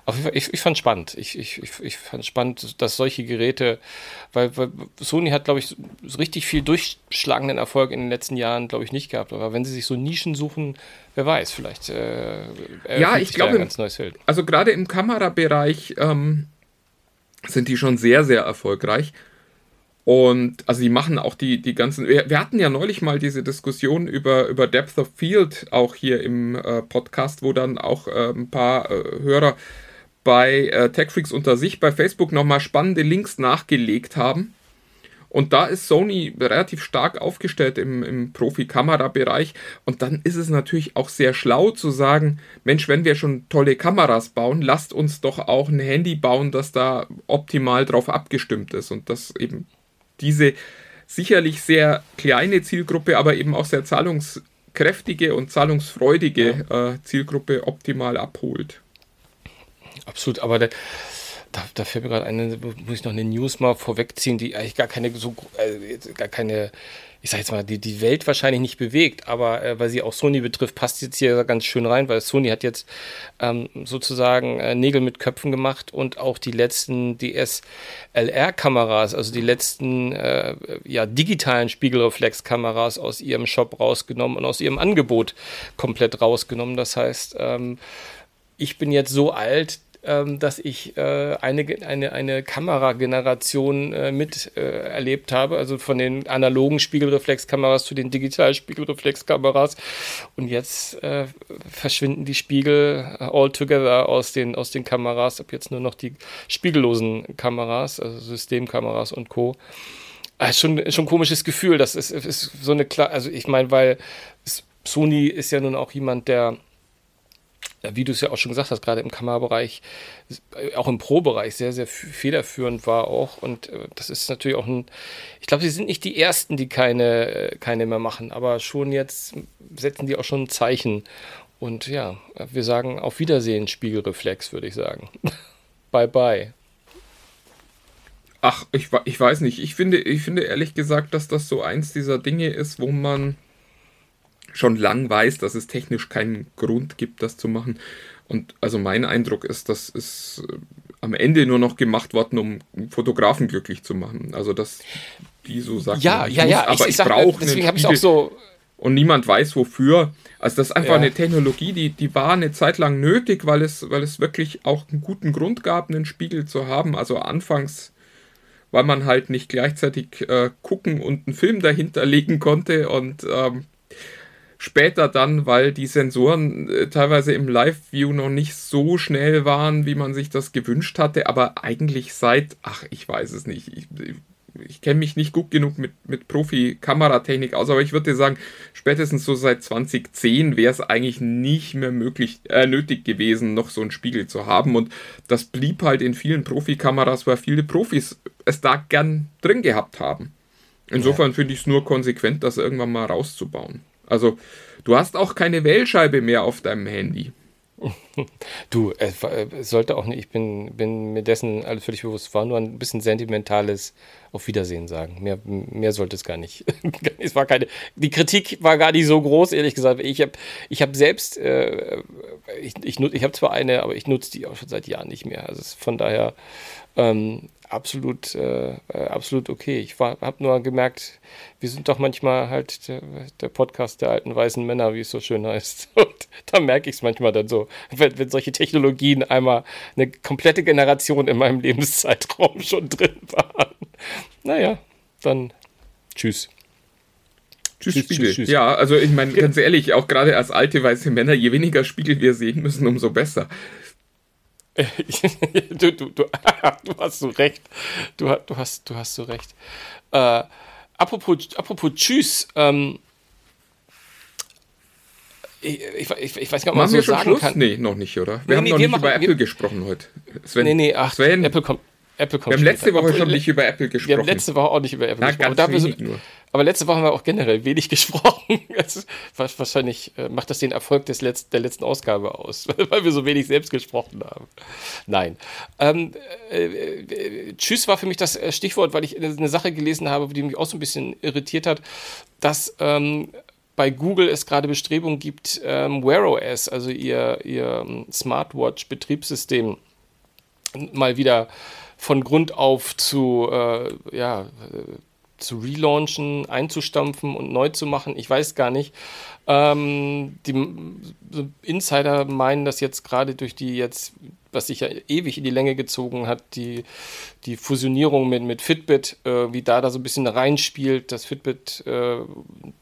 Auf 0.07 0.15
jeden 0.15 0.29
Fall 0.29 0.37
ich, 0.37 0.53
ich 0.55 0.61
fand 0.61 0.79
spannend. 0.79 1.15
Ich, 1.19 1.39
ich, 1.39 1.61
ich 1.81 1.99
fand 1.99 2.25
spannend, 2.25 2.81
dass 2.81 2.97
solche 2.97 3.25
Geräte, 3.25 3.79
weil, 4.33 4.57
weil 4.57 4.71
Sony 5.01 5.31
hat, 5.31 5.45
glaube 5.45 5.61
ich, 5.61 5.77
so 6.07 6.19
richtig 6.19 6.47
viel 6.47 6.63
durchschlagenden 6.63 7.59
Erfolg 7.59 7.91
in 7.91 8.01
den 8.01 8.09
letzten 8.09 8.37
Jahren, 8.37 8.69
glaube 8.69 8.85
ich, 8.85 8.93
nicht 8.93 9.11
gehabt. 9.11 9.33
Aber 9.33 9.53
wenn 9.53 9.65
sie 9.65 9.73
sich 9.73 9.85
so 9.85 9.97
Nischen 9.97 10.35
suchen, 10.35 10.77
wer 11.15 11.27
weiß, 11.27 11.51
vielleicht 11.51 11.89
äh, 11.89 12.45
ja, 12.99 13.19
ich 13.19 13.33
glaube, 13.33 13.53
ein 13.53 13.59
ganz 13.59 13.79
neues 13.79 13.97
Feld. 13.97 14.15
Also 14.27 14.45
gerade 14.45 14.71
im 14.71 14.89
Kamerabereich 14.89 15.95
ähm, 15.99 16.47
sind 17.47 17.69
die 17.69 17.77
schon 17.77 17.99
sehr, 17.99 18.25
sehr 18.25 18.43
erfolgreich. 18.43 19.13
Und 20.05 20.69
also 20.69 20.81
die 20.81 20.89
machen 20.89 21.19
auch 21.19 21.35
die, 21.35 21.63
die 21.63 21.75
ganzen. 21.75 22.09
Wir, 22.09 22.29
wir, 22.29 22.41
hatten 22.41 22.59
ja 22.59 22.69
neulich 22.69 23.03
mal 23.03 23.21
diese 23.21 23.43
Diskussion 23.43 24.09
über, 24.09 24.49
über 24.49 24.67
Depth 24.67 24.99
of 24.99 25.11
Field 25.15 25.67
auch 25.71 25.95
hier 25.95 26.23
im 26.23 26.57
äh, 26.57 26.83
Podcast, 26.83 27.43
wo 27.43 27.53
dann 27.53 27.79
auch 27.79 28.09
äh, 28.09 28.31
ein 28.31 28.51
paar 28.51 28.91
äh, 28.91 29.21
Hörer 29.23 29.57
bei 30.25 30.69
äh, 30.69 30.91
TechFreaks 30.91 31.33
unter 31.33 31.57
sich 31.57 31.79
bei 31.79 31.93
Facebook 31.93 32.33
nochmal 32.33 32.61
spannende 32.61 33.03
Links 33.03 33.39
nachgelegt 33.39 34.17
haben. 34.17 34.55
Und 35.29 35.55
da 35.55 35.65
ist 35.65 35.89
Sony 35.89 36.35
relativ 36.39 36.83
stark 36.83 37.19
aufgestellt 37.19 37.79
im, 37.79 38.03
im 38.03 38.35
Profi-Kamera-Bereich. 38.35 39.55
Und 39.87 40.03
dann 40.03 40.21
ist 40.25 40.37
es 40.37 40.51
natürlich 40.51 40.95
auch 40.95 41.09
sehr 41.09 41.33
schlau 41.33 41.71
zu 41.71 41.91
sagen, 41.91 42.39
Mensch, 42.65 42.87
wenn 42.87 43.07
wir 43.07 43.15
schon 43.15 43.49
tolle 43.49 43.77
Kameras 43.77 44.29
bauen, 44.29 44.61
lasst 44.61 44.93
uns 44.93 45.23
doch 45.23 45.39
auch 45.39 45.71
ein 45.71 45.81
Handy 45.81 46.17
bauen, 46.17 46.51
das 46.51 46.73
da 46.73 47.07
optimal 47.29 47.87
drauf 47.87 48.11
abgestimmt 48.11 48.75
ist. 48.75 48.91
Und 48.91 49.09
das 49.09 49.33
eben 49.39 49.69
diese 50.23 50.55
sicherlich 51.07 51.61
sehr 51.61 52.03
kleine 52.17 52.63
Zielgruppe, 52.63 53.19
aber 53.19 53.35
eben 53.35 53.55
auch 53.55 53.67
sehr 53.67 53.85
zahlungskräftige 53.85 55.35
und 55.35 55.51
zahlungsfreudige 55.53 56.67
ja. 56.69 56.93
äh, 56.93 57.03
Zielgruppe 57.03 57.67
optimal 57.67 58.17
abholt. 58.17 58.81
Absolut, 60.07 60.39
aber 60.39 60.59
der, 60.59 60.71
da, 61.53 61.63
da 61.75 61.85
fällt 61.85 62.05
mir 62.05 62.11
gerade 62.11 62.27
eine, 62.27 62.57
muss 62.57 62.99
ich 62.99 63.05
noch 63.05 63.13
eine 63.13 63.25
News 63.25 63.61
mal 63.61 63.75
vorwegziehen, 63.75 64.39
die 64.39 64.57
eigentlich 64.57 64.75
gar 64.75 64.89
keine 64.89 65.11
so 65.11 65.35
äh, 65.59 65.99
gar 66.15 66.29
keine, 66.29 66.73
ich 67.23 67.31
sag 67.31 67.39
jetzt 67.39 67.53
mal, 67.53 67.63
die 67.63 67.79
die 67.79 68.01
Welt 68.01 68.27
wahrscheinlich 68.27 68.61
nicht 68.61 68.79
bewegt, 68.79 69.29
aber 69.29 69.63
äh, 69.63 69.79
weil 69.79 69.89
sie 69.89 70.03
auch 70.03 70.13
Sony 70.13 70.41
betrifft, 70.41 70.75
passt 70.75 71.01
jetzt 71.03 71.19
hier 71.19 71.45
ganz 71.45 71.65
schön 71.65 71.87
rein, 71.87 72.09
weil 72.09 72.21
Sony 72.21 72.49
hat 72.49 72.65
jetzt 72.65 72.89
ähm, 73.39 73.69
sozusagen 73.85 74.59
äh, 74.59 74.75
Nägel 74.75 75.01
mit 75.01 75.21
Köpfen 75.21 75.53
gemacht 75.53 75.95
und 75.95 76.19
auch 76.19 76.37
die 76.37 76.51
letzten 76.51 77.19
DSLR-Kameras, 77.19 79.15
also 79.15 79.33
die 79.33 79.41
letzten 79.41 80.13
äh, 80.13 80.57
ja, 80.85 81.07
digitalen 81.07 81.69
Spiegelreflexkameras 81.69 82.99
aus 82.99 83.21
ihrem 83.21 83.47
Shop 83.47 83.79
rausgenommen 83.79 84.37
und 84.37 84.45
aus 84.45 84.61
ihrem 84.61 84.79
Angebot 84.79 85.37
komplett 85.77 86.21
rausgenommen. 86.21 86.77
Das 86.77 86.97
heißt, 86.97 87.37
ähm, 87.39 87.79
ich 88.57 88.79
bin 88.79 88.91
jetzt 88.91 89.11
so 89.11 89.31
alt, 89.31 89.79
ähm, 90.05 90.39
dass 90.39 90.59
ich 90.59 90.97
äh, 90.97 91.37
eine, 91.41 91.65
eine, 91.87 92.13
eine 92.13 92.43
Kamerageneration 92.43 93.93
äh, 93.93 94.13
mit 94.13 94.53
äh, 94.57 94.89
erlebt 94.89 95.33
habe, 95.33 95.57
also 95.57 95.79
von 95.79 95.99
den 95.99 96.27
analogen 96.27 96.81
Spiegelreflexkameras 96.81 97.85
zu 97.85 97.95
den 97.95 98.11
digitalen 98.11 98.55
Spiegelreflexkameras. 98.55 99.77
Und 100.37 100.49
jetzt 100.49 101.03
äh, 101.03 101.27
verschwinden 101.71 102.25
die 102.25 102.35
Spiegel 102.35 103.17
altogether 103.19 104.09
aus 104.09 104.33
den, 104.33 104.55
aus 104.55 104.71
den 104.71 104.85
Kameras. 104.85 105.41
Ab 105.41 105.53
jetzt 105.53 105.71
nur 105.71 105.81
noch 105.81 105.95
die 105.95 106.15
spiegellosen 106.49 107.37
Kameras, 107.37 108.01
also 108.01 108.19
Systemkameras 108.19 109.13
und 109.13 109.29
Co. 109.29 109.55
Ah, 110.39 110.53
schon, 110.53 110.91
schon 110.91 111.05
ein 111.05 111.09
komisches 111.09 111.45
Gefühl. 111.45 111.79
Das 111.79 111.95
ist, 111.95 112.11
ist 112.11 112.51
so 112.61 112.73
eine 112.73 112.85
klar, 112.85 113.11
also 113.11 113.31
ich 113.31 113.47
meine, 113.47 113.71
weil 113.71 113.99
Sony 114.85 115.27
ist 115.27 115.53
ja 115.53 115.61
nun 115.61 115.77
auch 115.77 115.93
jemand, 115.93 116.27
der 116.27 116.57
wie 117.83 118.05
du 118.05 118.13
es 118.13 118.21
ja 118.21 118.31
auch 118.31 118.37
schon 118.37 118.51
gesagt 118.51 118.71
hast, 118.71 118.83
gerade 118.83 119.01
im 119.01 119.11
Kamerabereich, 119.11 119.83
auch 120.77 120.89
im 120.89 120.99
Pro-Bereich 120.99 121.57
sehr, 121.57 121.73
sehr 121.73 121.87
federführend 121.87 122.87
war 122.87 123.09
auch. 123.09 123.39
Und 123.39 123.69
äh, 123.69 123.89
das 123.95 124.11
ist 124.11 124.29
natürlich 124.29 124.57
auch 124.57 124.67
ein, 124.67 124.87
ich 125.41 125.47
glaube, 125.47 125.63
sie 125.63 125.71
sind 125.71 125.87
nicht 125.87 126.05
die 126.05 126.17
Ersten, 126.17 126.57
die 126.57 126.69
keine, 126.69 127.53
äh, 127.53 127.57
keine 127.57 127.87
mehr 127.87 127.99
machen, 127.99 128.33
aber 128.33 128.61
schon 128.61 128.93
jetzt 128.93 129.35
setzen 129.75 130.07
die 130.07 130.17
auch 130.17 130.25
schon 130.25 130.45
ein 130.45 130.49
Zeichen. 130.49 131.05
Und 131.59 131.87
ja, 131.87 132.19
wir 132.51 132.65
sagen 132.65 132.99
auf 132.99 133.19
Wiedersehen, 133.21 133.69
Spiegelreflex, 133.69 134.53
würde 134.53 134.67
ich 134.67 134.75
sagen. 134.75 135.09
bye 135.91 136.09
bye. 136.09 136.53
Ach, 138.41 138.67
ich, 138.73 138.89
ich 139.05 139.21
weiß 139.21 139.41
nicht. 139.41 139.61
Ich 139.61 139.77
finde, 139.77 139.99
ich 139.99 140.23
finde 140.23 140.43
ehrlich 140.43 140.75
gesagt, 140.75 141.15
dass 141.15 141.29
das 141.29 141.49
so 141.49 141.63
eins 141.63 141.93
dieser 141.93 142.19
Dinge 142.19 142.49
ist, 142.49 142.81
wo 142.81 142.91
man 142.91 143.37
schon 144.53 144.77
lang 144.77 145.09
weiß, 145.11 145.39
dass 145.39 145.55
es 145.55 145.67
technisch 145.67 146.09
keinen 146.09 146.47
Grund 146.57 146.99
gibt, 146.99 147.23
das 147.23 147.37
zu 147.37 147.49
machen. 147.49 147.79
Und 148.29 148.55
also 148.61 148.79
mein 148.79 149.05
Eindruck 149.05 149.45
ist, 149.45 149.69
das 149.69 149.89
ist 149.89 150.43
äh, 150.49 150.57
am 151.01 151.15
Ende 151.15 151.45
nur 151.47 151.59
noch 151.59 151.77
gemacht 151.77 152.15
worden, 152.15 152.39
um 152.39 152.59
Fotografen 152.91 153.49
glücklich 153.49 153.83
zu 153.83 153.95
machen. 153.95 154.35
Also 154.35 154.53
dass 154.53 154.81
die 155.47 155.61
so 155.61 155.81
sagen, 155.81 156.01
ja, 156.01 156.27
ja, 156.27 156.45
ja, 156.45 156.63
aber 156.67 156.75
ich, 156.75 156.81
ich, 156.81 156.99
ich 156.99 157.05
brauche 157.05 157.41
deswegen 157.41 157.67
habe 157.67 157.77
ich 157.77 157.87
auch 157.87 157.97
so 157.97 158.37
und 158.83 158.95
niemand 158.95 159.29
weiß 159.29 159.55
wofür. 159.55 160.13
Also 160.41 160.57
das 160.57 160.71
ist 160.71 160.73
einfach 160.73 160.95
ja. 160.95 160.97
eine 160.97 161.13
Technologie, 161.13 161.73
die, 161.73 161.91
die 161.91 162.15
war 162.17 162.33
eine 162.33 162.51
Zeit 162.51 162.79
lang 162.79 162.99
nötig, 162.99 163.47
weil 163.47 163.63
es, 163.63 163.89
weil 163.91 164.03
es 164.03 164.19
wirklich 164.19 164.65
auch 164.65 164.89
einen 164.89 165.03
guten 165.03 165.33
Grund 165.33 165.63
gab, 165.63 165.89
einen 165.89 166.05
Spiegel 166.05 166.47
zu 166.47 166.67
haben. 166.67 166.97
Also 166.97 167.19
anfangs, 167.19 167.93
weil 168.73 168.83
man 168.83 169.05
halt 169.05 169.31
nicht 169.31 169.49
gleichzeitig 169.49 170.29
äh, 170.29 170.51
gucken 170.63 171.01
und 171.01 171.29
einen 171.29 171.37
Film 171.37 171.61
dahinter 171.61 172.05
legen 172.05 172.41
konnte 172.41 172.89
und 172.89 173.25
ähm, 173.33 173.67
Später 174.65 175.09
dann, 175.09 175.45
weil 175.45 175.73
die 175.73 175.89
Sensoren 175.89 176.69
äh, 176.69 176.89
teilweise 176.89 177.33
im 177.33 177.49
Live-View 177.49 178.13
noch 178.13 178.29
nicht 178.29 178.55
so 178.55 178.97
schnell 178.97 179.45
waren, 179.45 179.87
wie 179.87 179.97
man 179.97 180.15
sich 180.15 180.31
das 180.31 180.53
gewünscht 180.53 181.01
hatte, 181.01 181.27
aber 181.27 181.65
eigentlich 181.65 182.15
seit, 182.15 182.57
ach, 182.63 182.85
ich 182.91 183.09
weiß 183.09 183.33
es 183.33 183.49
nicht, 183.49 183.77
ich, 183.77 183.89
ich 184.65 184.81
kenne 184.81 185.01
mich 185.01 185.17
nicht 185.17 185.33
gut 185.33 185.51
genug 185.51 185.79
mit, 185.79 185.91
mit 186.07 186.29
Profi-Kameratechnik 186.29 187.55
aus, 187.55 187.71
aber 187.71 187.83
ich 187.83 187.93
würde 187.93 188.15
sagen, 188.15 188.37
spätestens 188.73 189.25
so 189.25 189.35
seit 189.35 189.65
2010 189.65 190.57
wäre 190.57 190.71
es 190.71 190.81
eigentlich 190.81 191.21
nicht 191.21 191.75
mehr 191.75 191.91
möglich, 191.91 192.39
äh, 192.49 192.69
nötig 192.69 193.05
gewesen, 193.05 193.55
noch 193.55 193.69
so 193.69 193.81
einen 193.81 193.91
Spiegel 193.91 194.29
zu 194.29 194.47
haben. 194.47 194.77
Und 194.77 194.93
das 195.27 195.43
blieb 195.43 195.83
halt 195.83 196.03
in 196.03 196.15
vielen 196.15 196.45
Profikameras, 196.45 197.27
weil 197.27 197.37
viele 197.37 197.65
Profis 197.65 198.17
es 198.45 198.61
da 198.61 198.77
gern 198.77 199.27
drin 199.41 199.63
gehabt 199.63 199.99
haben. 199.99 200.31
Insofern 200.89 201.31
ja. 201.31 201.35
finde 201.35 201.53
ich 201.53 201.63
es 201.63 201.67
nur 201.67 201.85
konsequent, 201.85 202.45
das 202.45 202.59
irgendwann 202.59 202.93
mal 202.93 203.07
rauszubauen. 203.07 203.81
Also, 204.13 204.37
du 204.85 204.95
hast 204.95 205.17
auch 205.17 205.35
keine 205.35 205.65
Wählscheibe 205.65 206.21
mehr 206.21 206.43
auf 206.43 206.61
deinem 206.61 206.87
Handy. 206.87 207.33
Du, 208.69 208.93
es, 208.99 209.21
sollte 209.71 209.97
auch 209.97 210.05
nicht, 210.05 210.19
ich 210.19 210.29
bin, 210.29 210.75
bin 210.77 211.15
mir 211.15 211.23
dessen 211.23 211.65
alles 211.65 211.85
völlig 211.85 212.03
bewusst, 212.03 212.35
war 212.35 212.45
nur 212.45 212.59
ein 212.59 212.79
bisschen 212.79 213.01
sentimentales 213.01 213.95
Auf 214.33 214.47
Wiedersehen 214.47 214.87
sagen. 214.87 215.23
Mehr, 215.23 215.39
mehr 215.45 215.93
sollte 215.93 216.15
es 216.15 216.23
gar 216.23 216.37
nicht. 216.37 216.67
es 217.19 217.35
war 217.35 217.47
keine, 217.47 217.67
die 217.97 218.11
Kritik 218.11 218.59
war 218.61 218.77
gar 218.77 218.93
nicht 218.93 219.07
so 219.07 219.21
groß, 219.21 219.53
ehrlich 219.53 219.75
gesagt. 219.75 220.01
Ich 220.01 220.21
habe 220.21 220.33
ich 220.69 220.83
hab 220.83 220.95
selbst, 220.95 221.39
äh, 221.39 222.03
ich, 222.61 222.75
ich, 222.85 223.01
ich 223.01 223.25
habe 223.25 223.33
zwar 223.33 223.53
eine, 223.53 223.83
aber 223.83 223.97
ich 223.97 224.07
nutze 224.07 224.31
die 224.31 224.47
auch 224.47 224.57
schon 224.57 224.69
seit 224.69 224.87
Jahren 224.87 225.09
nicht 225.09 225.25
mehr. 225.25 225.49
Also 225.49 225.63
von 225.79 225.97
daher 225.97 226.35
ähm, 226.97 227.49
absolut, 227.73 228.35
äh, 228.35 228.73
äh, 228.89 229.07
absolut 229.09 229.49
okay. 229.49 229.81
Ich 229.81 229.99
habe 229.99 230.43
nur 230.43 230.61
gemerkt, 230.61 231.21
wir 231.61 231.69
sind 231.69 231.89
doch 231.89 231.99
manchmal 231.99 232.51
halt 232.51 232.89
der, 232.89 233.03
der, 233.41 233.49
Podcast 233.49 234.03
der 234.03 234.11
alten 234.11 234.35
weißen 234.35 234.65
Männer, 234.65 234.95
wie 234.95 235.01
es 235.01 235.11
so 235.11 235.21
schön 235.21 235.47
heißt. 235.47 235.89
Und 235.95 236.29
da 236.47 236.61
merke 236.61 236.91
ich 236.91 236.97
es 236.97 237.03
manchmal 237.03 237.33
dann 237.33 237.49
so, 237.49 237.69
wenn, 237.91 238.19
wenn, 238.19 238.31
solche 238.31 238.53
Technologien 238.53 239.23
einmal 239.23 239.65
eine 239.97 240.11
komplette 240.11 240.63
Generation 240.63 241.29
in 241.29 241.39
meinem 241.39 241.61
Lebenszeitraum 241.61 242.61
schon 242.63 242.89
drin 242.89 243.17
waren. 243.31 243.75
Naja, 244.43 244.79
dann 245.23 245.53
tschüss. 246.15 246.49
Tschüss, 247.81 247.95
tschüss, 247.95 248.05
Spiegel. 248.05 248.33
Tschüss, 248.33 248.49
Ja, 248.49 248.75
also 248.75 248.97
ich 248.97 249.11
meine, 249.11 249.33
ganz 249.33 249.57
ehrlich, 249.57 249.93
auch 249.93 250.07
gerade 250.07 250.37
als 250.37 250.51
alte 250.51 250.83
weiße 250.83 251.11
Männer, 251.11 251.33
je 251.33 251.51
weniger 251.51 251.83
Spiegel 251.83 252.21
wir 252.21 252.35
sehen 252.35 252.63
müssen, 252.63 252.87
umso 252.87 253.11
besser. 253.11 253.49
du, 255.71 255.93
du, 255.93 256.11
du, 256.11 256.11
du, 256.85 256.97
hast 256.99 257.19
so 257.19 257.29
recht. 257.29 257.63
Du, 258.17 258.35
du, 258.47 258.57
hast, 258.57 258.89
du 258.89 258.95
hast 258.95 259.15
so 259.15 259.25
recht. 259.25 259.55
Äh, 260.13 260.43
apropos, 260.97 261.49
apropos 261.57 261.93
Tschüss. 261.95 262.49
Ähm, 262.55 262.99
ich, 265.61 266.11
ich, 266.11 266.37
ich, 266.37 266.53
weiß 266.53 266.65
gar 266.65 266.73
nicht, 266.73 266.73
ob 266.73 266.75
man 266.75 266.89
so 266.89 266.95
wir 266.95 267.03
schon 267.03 267.15
sagen 267.15 267.31
Schluss? 267.31 267.41
kann. 267.41 267.53
Nee, 267.57 267.77
noch 267.77 267.95
nicht, 267.95 268.19
oder? 268.19 268.41
Wir 268.47 268.49
nee, 268.49 268.57
haben 268.57 268.65
nee, 268.65 268.71
noch 268.71 268.79
wir 268.79 268.87
nicht 268.87 268.91
machen, 268.91 269.03
über 269.03 269.15
Apple 269.15 269.29
wir, 269.29 269.35
gesprochen 269.37 269.85
heute. 269.85 270.07
Sven, 270.45 270.65
nee, 270.65 270.75
nee, 270.75 270.95
ach, 270.95 271.15
Sven, 271.15 271.45
Apple 271.45 271.63
kommt, 271.63 271.81
Apple 272.23 272.39
kommt 272.39 272.55
wir 272.55 272.59
haben 272.59 272.65
letzte 272.65 272.95
Woche 272.95 273.15
schon 273.15 273.29
nicht 273.29 273.49
über 273.49 273.67
Apple 273.67 273.89
gesprochen. 273.89 274.09
Wir 274.09 274.19
haben 274.19 274.27
letzte 274.27 274.55
Woche 274.55 274.71
auch 274.71 274.81
nicht 274.81 274.93
über 274.95 275.09
Apple 275.09 275.21
Na, 275.21 275.31
gesprochen. 275.33 275.57
Ganz 275.57 275.85
wenig 275.85 275.99
nur. 275.99 276.21
Aber 276.53 276.65
letzte 276.65 276.87
Woche 276.87 276.97
haben 276.97 277.05
wir 277.05 277.13
auch 277.13 277.25
generell 277.25 277.65
wenig 277.65 277.89
gesprochen. 277.91 278.61
wahrscheinlich 279.37 280.13
äh, 280.17 280.29
macht 280.29 280.51
das 280.51 280.59
den 280.59 280.73
Erfolg 280.73 281.07
des 281.07 281.23
Letz 281.23 281.49
der 281.49 281.61
letzten 281.61 281.85
Ausgabe 281.85 282.39
aus, 282.39 282.67
weil 282.91 283.05
wir 283.05 283.13
so 283.13 283.25
wenig 283.25 283.47
selbst 283.47 283.71
gesprochen 283.71 284.23
haben. 284.23 284.47
Nein. 285.07 285.37
Ähm, 285.79 286.13
äh, 286.51 286.65
äh, 286.65 287.55
Tschüss 287.57 287.89
war 287.89 287.99
für 287.99 288.07
mich 288.07 288.19
das 288.19 288.37
äh, 288.37 288.53
Stichwort, 288.53 288.93
weil 288.93 289.05
ich 289.05 289.17
eine 289.17 289.49
Sache 289.49 289.73
gelesen 289.73 290.09
habe, 290.09 290.33
die 290.33 290.43
mich 290.43 290.57
auch 290.57 290.67
so 290.67 290.77
ein 290.77 290.81
bisschen 290.81 291.17
irritiert 291.23 291.67
hat, 291.67 291.81
dass 292.41 292.75
ähm, 292.79 293.31
bei 293.75 293.91
Google 293.91 294.29
es 294.29 294.45
gerade 294.47 294.69
Bestrebungen 294.69 295.19
gibt, 295.19 295.61
ähm, 295.65 296.05
Wear 296.05 296.29
OS, 296.29 296.69
also 296.69 296.91
ihr, 296.91 297.39
ihr 297.45 297.85
ähm, 297.87 298.07
Smartwatch-Betriebssystem, 298.13 299.79
mal 300.93 301.17
wieder 301.17 301.49
von 301.97 302.25
Grund 302.25 302.55
auf 302.55 302.97
zu, 302.97 303.49
äh, 303.51 303.95
ja, 304.11 304.47
zu 305.39 305.59
relaunchen, 305.59 306.49
einzustampfen 306.49 307.37
und 307.37 307.53
neu 307.53 307.69
zu 307.69 307.87
machen. 307.87 308.17
Ich 308.17 308.29
weiß 308.29 308.55
gar 308.55 308.71
nicht. 308.71 308.95
Ähm, 309.47 310.39
die 310.47 310.55
Insider 311.63 312.25
meinen, 312.25 312.65
dass 312.65 312.81
jetzt 312.81 313.03
gerade 313.03 313.35
durch 313.35 313.55
die 313.55 313.77
jetzt 313.77 314.13
was 314.53 314.67
sich 314.67 314.81
ja 314.81 314.89
ewig 315.09 315.39
in 315.39 315.45
die 315.45 315.51
Länge 315.51 315.75
gezogen 315.75 316.27
hat, 316.27 316.43
die, 316.55 316.85
die 317.47 317.57
Fusionierung 317.57 318.29
mit, 318.29 318.43
mit 318.43 318.61
Fitbit, 318.61 319.17
äh, 319.25 319.53
wie 319.53 319.63
da 319.63 319.81
da 319.81 319.91
so 319.91 319.99
ein 319.99 320.03
bisschen 320.03 320.27
reinspielt, 320.27 321.11
dass 321.11 321.25
Fitbit, 321.25 321.83
äh, 321.87 322.19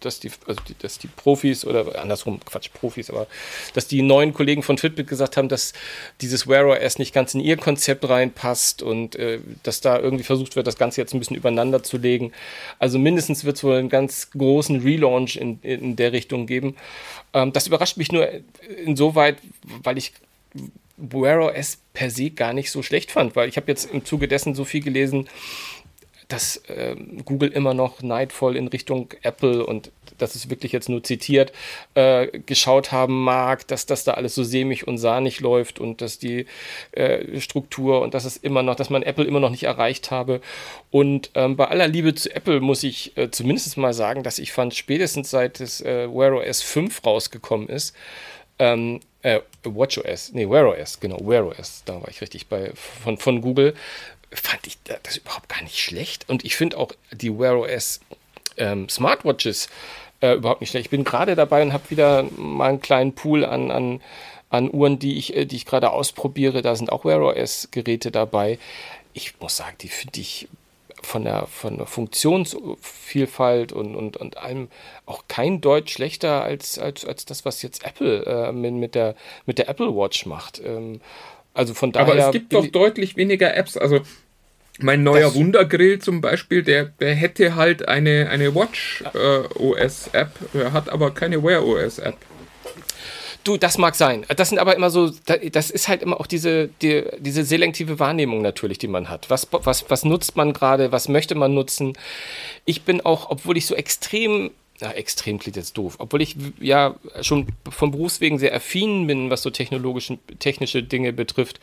dass, 0.01 0.19
die, 0.19 0.31
also 0.47 0.61
die, 0.69 0.75
dass 0.79 0.99
die 0.99 1.07
Profis 1.07 1.65
oder 1.65 2.01
andersrum, 2.03 2.41
Quatsch, 2.45 2.71
Profis, 2.73 3.09
aber 3.09 3.29
dass 3.75 3.87
die 3.87 4.03
neuen 4.03 4.35
Kollegen 4.35 4.63
von 4.63 4.79
Fitbit 4.79 5.07
gesagt 5.07 5.37
haben, 5.37 5.49
dass 5.49 5.73
dieses 6.21 6.49
Wear 6.49 6.67
OS 6.67 6.99
nicht 6.99 7.15
ganz 7.15 7.35
in 7.35 7.41
ihr 7.41 7.57
Konzept 7.57 8.09
reinpasst 8.09 8.83
und 8.83 9.15
äh, 9.17 9.39
dass 9.63 9.81
da 9.81 9.99
irgendwie 9.99 10.25
versucht 10.25 10.57
wird, 10.57 10.67
das 10.67 10.77
Ganze 10.77 11.01
jetzt 11.01 11.15
ein 11.15 11.21
bisschen 11.21 11.37
übereinander 11.37 11.83
zu 11.83 11.99
legen. 11.99 12.33
Also 12.81 12.99
mindestens 12.99 13.45
wird 13.45 13.57
es 13.57 13.65
wohl 13.65 13.77
einen 13.77 13.89
ganz 13.89 14.31
großen 14.33 14.81
Relaunch 14.81 15.37
in, 15.37 15.61
in 15.63 15.95
der 15.95 16.13
Richtung 16.13 16.49
geben. 16.51 16.77
Ähm, 17.33 17.53
das 17.55 17.67
überrascht 17.67 17.97
mich 17.97 18.13
nur 18.13 18.29
insoweit, 18.85 19.39
weil 19.83 19.97
ich 19.97 20.13
Wear 20.99 21.41
OS 21.41 21.79
per 21.95 22.11
se 22.11 22.31
gar 22.31 22.53
nicht 22.53 22.71
so 22.71 22.83
schlecht 22.83 23.11
fand, 23.11 23.35
weil 23.35 23.49
ich 23.49 23.57
habe 23.57 23.69
jetzt 23.69 23.91
im 23.91 24.05
Zuge 24.05 24.29
dessen 24.29 24.55
so 24.55 24.65
viel 24.65 24.83
gelesen, 24.83 25.29
dass 26.29 26.59
äh, 26.69 26.95
Google 27.25 27.51
immer 27.51 27.75
noch 27.75 28.03
neidvoll 28.03 28.57
in 28.57 28.69
Richtung 28.69 29.09
Apple 29.23 29.65
und 29.65 29.91
das 30.23 30.37
ist 30.37 30.51
wirklich 30.51 30.73
jetzt 30.73 30.89
nur 30.89 31.03
zitiert, 31.03 31.53
äh, 31.95 32.27
geschaut 32.41 32.93
haben 32.93 33.23
mag, 33.23 33.67
dass 33.69 33.87
das 33.87 34.05
da 34.05 34.15
alles 34.15 34.35
so 34.35 34.45
sämig 34.45 34.87
und 34.87 34.99
sahnig 34.99 35.41
läuft 35.41 35.79
und 35.79 36.01
dass 36.01 36.19
die 36.19 36.47
äh, 36.93 37.41
Struktur 37.41 38.01
und 38.01 38.15
dass 38.15 38.25
es 38.25 38.37
immer 38.37 38.63
noch, 38.63 38.77
dass 38.77 38.91
man 38.91 39.03
Apple 39.03 39.25
immer 39.25 39.41
noch 39.41 39.51
nicht 39.51 39.65
erreicht 39.65 40.11
habe. 40.11 40.41
Und 40.91 41.31
ähm, 41.35 41.57
bei 41.57 41.69
aller 41.69 41.89
Liebe 41.89 42.15
zu 42.15 42.35
Apple 42.35 42.61
muss 42.61 42.83
ich 42.83 43.17
äh, 43.17 43.31
zumindest 43.31 43.77
mal 43.77 43.95
sagen, 43.95 44.23
dass 44.23 44.39
ich 44.39 44.53
fand, 44.53 44.75
spätestens 44.75 45.31
seit 45.31 45.61
das 45.61 45.81
äh, 45.81 46.09
Wear 46.13 46.35
OS 46.35 46.63
5 46.63 47.05
rausgekommen 47.05 47.69
ist, 47.69 47.95
ähm, 48.59 49.01
äh, 49.23 49.41
WatchOS, 49.65 50.33
nee, 50.33 50.49
Wear 50.49 50.69
OS, 50.69 51.01
genau, 51.01 51.19
Wear 51.21 51.47
OS, 51.47 51.83
da 51.85 52.01
war 52.01 52.09
ich 52.09 52.21
richtig 52.21 52.47
bei, 52.49 52.73
von, 52.75 53.19
von 53.19 53.41
Google, 53.41 53.75
fand 54.31 54.67
ich 54.67 54.79
das 54.85 55.17
überhaupt 55.17 55.49
gar 55.49 55.63
nicht 55.63 55.79
schlecht. 55.79 56.29
Und 56.29 56.45
ich 56.45 56.57
finde 56.57 56.79
auch 56.79 56.93
die 57.13 57.37
Wear 57.37 57.59
OS 57.59 58.01
ähm, 58.57 58.89
Smartwatches 58.89 59.69
äh, 60.21 60.35
überhaupt 60.35 60.61
nicht 60.61 60.71
schlecht. 60.71 60.87
Ich 60.87 60.91
bin 60.91 61.05
gerade 61.05 61.35
dabei 61.35 61.63
und 61.63 61.73
habe 61.73 61.91
wieder 61.91 62.25
mal 62.37 62.69
einen 62.69 62.81
kleinen 62.81 63.15
Pool 63.15 63.45
an, 63.45 63.71
an, 63.71 64.01
an 64.49 64.73
Uhren, 64.73 64.99
die 64.99 65.19
ich, 65.19 65.37
äh, 65.37 65.47
die 65.47 65.57
ich 65.57 65.67
gerade 65.67 65.91
ausprobiere. 65.91 66.63
Da 66.63 66.75
sind 66.75 66.93
auch 66.93 67.05
Wear 67.05 67.21
OS 67.21 67.69
Geräte 67.71 68.11
dabei. 68.11 68.59
Ich 69.13 69.41
muss 69.41 69.57
sagen, 69.57 69.77
die 69.81 69.89
finde 69.89 70.21
ich 70.21 70.49
von 71.03 71.25
der, 71.25 71.47
von 71.47 71.79
der 71.79 71.87
Funktionsvielfalt 71.87 73.73
und, 73.73 73.97
und, 73.97 74.17
und 74.17 74.37
allem 74.37 74.69
auch 75.07 75.25
kein 75.29 75.61
Deut 75.61 75.91
schlechter 75.91 76.43
als, 76.43 76.79
als, 76.79 77.05
als 77.05 77.25
das, 77.25 77.45
was 77.45 77.63
jetzt 77.63 77.85
Apple 77.85 78.25
äh, 78.27 78.53
mit, 78.53 78.75
mit, 78.75 78.95
der, 78.95 79.15
mit 79.47 79.59
der 79.59 79.69
Apple 79.69 79.95
Watch 79.95 80.27
macht. 80.27 80.61
Ähm, 80.65 81.01
also 81.55 81.75
von 81.75 81.93
daher. 81.93 82.13
Aber 82.13 82.27
es 82.27 82.33
gibt 82.33 82.53
doch 82.53 82.67
deutlich 82.67 83.17
weniger 83.17 83.57
Apps. 83.57 83.77
Also 83.77 84.01
mein 84.79 85.03
neuer 85.03 85.27
das 85.29 85.35
Wundergrill 85.35 85.99
zum 85.99 86.21
Beispiel, 86.21 86.63
der, 86.63 86.85
der 86.85 87.15
hätte 87.15 87.57
halt 87.57 87.89
eine, 87.89 88.29
eine 88.31 88.55
Watch 88.55 89.05
äh, 89.15 89.59
OS 89.59 90.09
App, 90.13 90.31
er 90.55 90.73
hat 90.73 90.89
aber 90.89 91.13
keine 91.13 91.43
Wear 91.43 91.67
OS 91.67 91.99
App. 91.99 92.17
Du, 93.43 93.57
das 93.57 93.79
mag 93.79 93.95
sein. 93.95 94.27
Das 94.37 94.51
sind 94.51 94.59
aber 94.59 94.77
immer 94.77 94.91
so, 94.91 95.11
das 95.53 95.71
ist 95.71 95.89
halt 95.89 96.03
immer 96.03 96.21
auch 96.21 96.27
diese, 96.27 96.69
die, 96.83 97.05
diese 97.19 97.43
selektive 97.43 97.99
Wahrnehmung 97.99 98.43
natürlich, 98.43 98.77
die 98.77 98.89
man 98.89 99.09
hat. 99.09 99.31
Was, 99.31 99.49
was, 99.51 99.89
was 99.89 100.05
nutzt 100.05 100.37
man 100.37 100.53
gerade, 100.53 100.93
was 100.93 101.09
möchte 101.09 101.35
man 101.35 101.55
nutzen? 101.55 101.95
Ich 102.67 102.83
bin 102.83 103.01
auch, 103.01 103.31
obwohl 103.31 103.57
ich 103.57 103.65
so 103.65 103.75
extrem 103.75 104.51
na, 104.81 104.93
extrem 104.93 105.39
klingt 105.39 105.57
jetzt 105.57 105.77
doof. 105.77 105.97
Obwohl 105.99 106.23
ich 106.23 106.37
ja 106.59 106.97
schon 107.21 107.47
vom 107.69 107.91
Berufswegen 107.91 108.39
sehr 108.39 108.55
affin 108.55 109.07
bin, 109.07 109.31
was 109.31 109.43
so 109.43 109.51
technologische, 109.51 110.19
technische 110.39 110.83
Dinge 110.83 111.13
betrifft. 111.13 111.61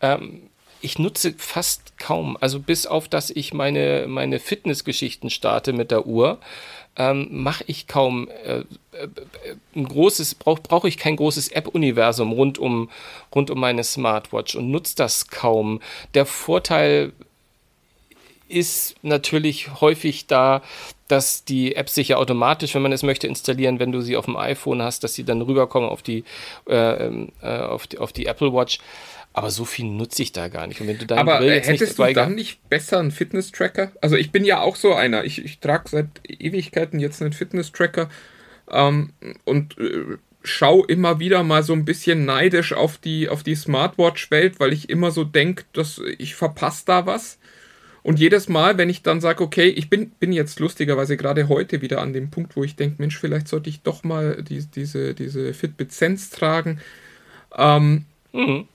Ähm, 0.00 0.48
ich 0.84 0.98
nutze 0.98 1.34
fast 1.36 1.98
kaum, 1.98 2.36
also 2.40 2.60
bis 2.60 2.86
auf, 2.86 3.08
dass 3.08 3.30
ich 3.30 3.54
meine, 3.54 4.04
meine 4.06 4.38
Fitnessgeschichten 4.38 5.30
starte 5.30 5.72
mit 5.72 5.90
der 5.90 6.06
Uhr, 6.06 6.38
ähm, 6.96 7.28
mache 7.30 7.64
ich 7.66 7.86
kaum 7.86 8.28
äh, 8.28 8.58
äh, 8.58 9.08
ein 9.74 9.88
großes, 9.88 10.36
brauche 10.36 10.60
brauch 10.60 10.84
ich 10.84 10.98
kein 10.98 11.16
großes 11.16 11.48
App-Universum 11.48 12.32
rund 12.32 12.58
um, 12.58 12.90
rund 13.34 13.50
um 13.50 13.58
meine 13.58 13.82
Smartwatch 13.82 14.54
und 14.54 14.70
nutze 14.70 14.94
das 14.96 15.28
kaum. 15.28 15.80
Der 16.12 16.26
Vorteil 16.26 17.12
ist 18.46 18.94
natürlich 19.02 19.80
häufig 19.80 20.26
da, 20.26 20.62
dass 21.08 21.44
die 21.44 21.76
Apps 21.76 21.94
sich 21.94 22.08
ja 22.08 22.18
automatisch, 22.18 22.74
wenn 22.74 22.82
man 22.82 22.92
es 22.92 23.02
möchte, 23.02 23.26
installieren, 23.26 23.78
wenn 23.78 23.90
du 23.90 24.02
sie 24.02 24.16
auf 24.16 24.26
dem 24.26 24.36
iPhone 24.36 24.82
hast, 24.82 25.02
dass 25.02 25.14
sie 25.14 25.24
dann 25.24 25.42
rüberkommen 25.42 25.88
auf 25.88 26.02
die, 26.02 26.24
äh, 26.68 27.06
ähm, 27.06 27.32
äh, 27.42 27.58
auf 27.58 27.86
die, 27.86 27.98
auf 27.98 28.12
die 28.12 28.26
Apple 28.26 28.52
Watch. 28.52 28.78
Aber 29.36 29.50
so 29.50 29.64
viel 29.64 29.86
nutze 29.86 30.22
ich 30.22 30.30
da 30.30 30.46
gar 30.46 30.68
nicht. 30.68 30.80
Und 30.80 30.86
wenn 30.86 30.96
du 30.96 31.12
Aber 31.16 31.38
Grill 31.38 31.52
jetzt 31.52 31.68
hättest 31.68 31.98
du 31.98 32.12
dann 32.12 32.36
nicht 32.36 32.68
besser 32.68 33.00
einen 33.00 33.10
Fitness-Tracker? 33.10 33.90
Also 34.00 34.14
ich 34.14 34.30
bin 34.30 34.44
ja 34.44 34.60
auch 34.60 34.76
so 34.76 34.94
einer. 34.94 35.24
Ich, 35.24 35.44
ich 35.44 35.58
trage 35.58 35.88
seit 35.88 36.06
Ewigkeiten 36.22 37.00
jetzt 37.00 37.20
einen 37.20 37.32
Fitness-Tracker 37.32 38.08
ähm, 38.70 39.10
und 39.44 39.76
äh, 39.78 40.18
schaue 40.44 40.86
immer 40.86 41.18
wieder 41.18 41.42
mal 41.42 41.64
so 41.64 41.72
ein 41.72 41.84
bisschen 41.84 42.24
neidisch 42.24 42.74
auf 42.74 42.96
die, 42.96 43.28
auf 43.28 43.42
die 43.42 43.56
Smartwatch-Welt, 43.56 44.60
weil 44.60 44.72
ich 44.72 44.88
immer 44.88 45.10
so 45.10 45.24
denke, 45.24 45.64
dass 45.72 46.00
ich 46.18 46.36
verpasse 46.36 46.84
da 46.86 47.04
was. 47.04 47.40
Und 48.04 48.20
jedes 48.20 48.48
Mal, 48.48 48.78
wenn 48.78 48.88
ich 48.88 49.02
dann 49.02 49.20
sage, 49.20 49.42
okay, 49.42 49.66
ich 49.66 49.90
bin, 49.90 50.10
bin 50.10 50.32
jetzt 50.32 50.60
lustigerweise 50.60 51.16
gerade 51.16 51.48
heute 51.48 51.82
wieder 51.82 52.00
an 52.00 52.12
dem 52.12 52.30
Punkt, 52.30 52.54
wo 52.54 52.62
ich 52.62 52.76
denke, 52.76 53.02
Mensch, 53.02 53.18
vielleicht 53.18 53.48
sollte 53.48 53.68
ich 53.68 53.82
doch 53.82 54.04
mal 54.04 54.44
die, 54.44 54.64
diese, 54.64 55.12
diese 55.12 55.52
Fitbit 55.54 55.90
Sense 55.90 56.30
tragen. 56.30 56.78
Ähm, 57.56 58.04
mhm 58.32 58.68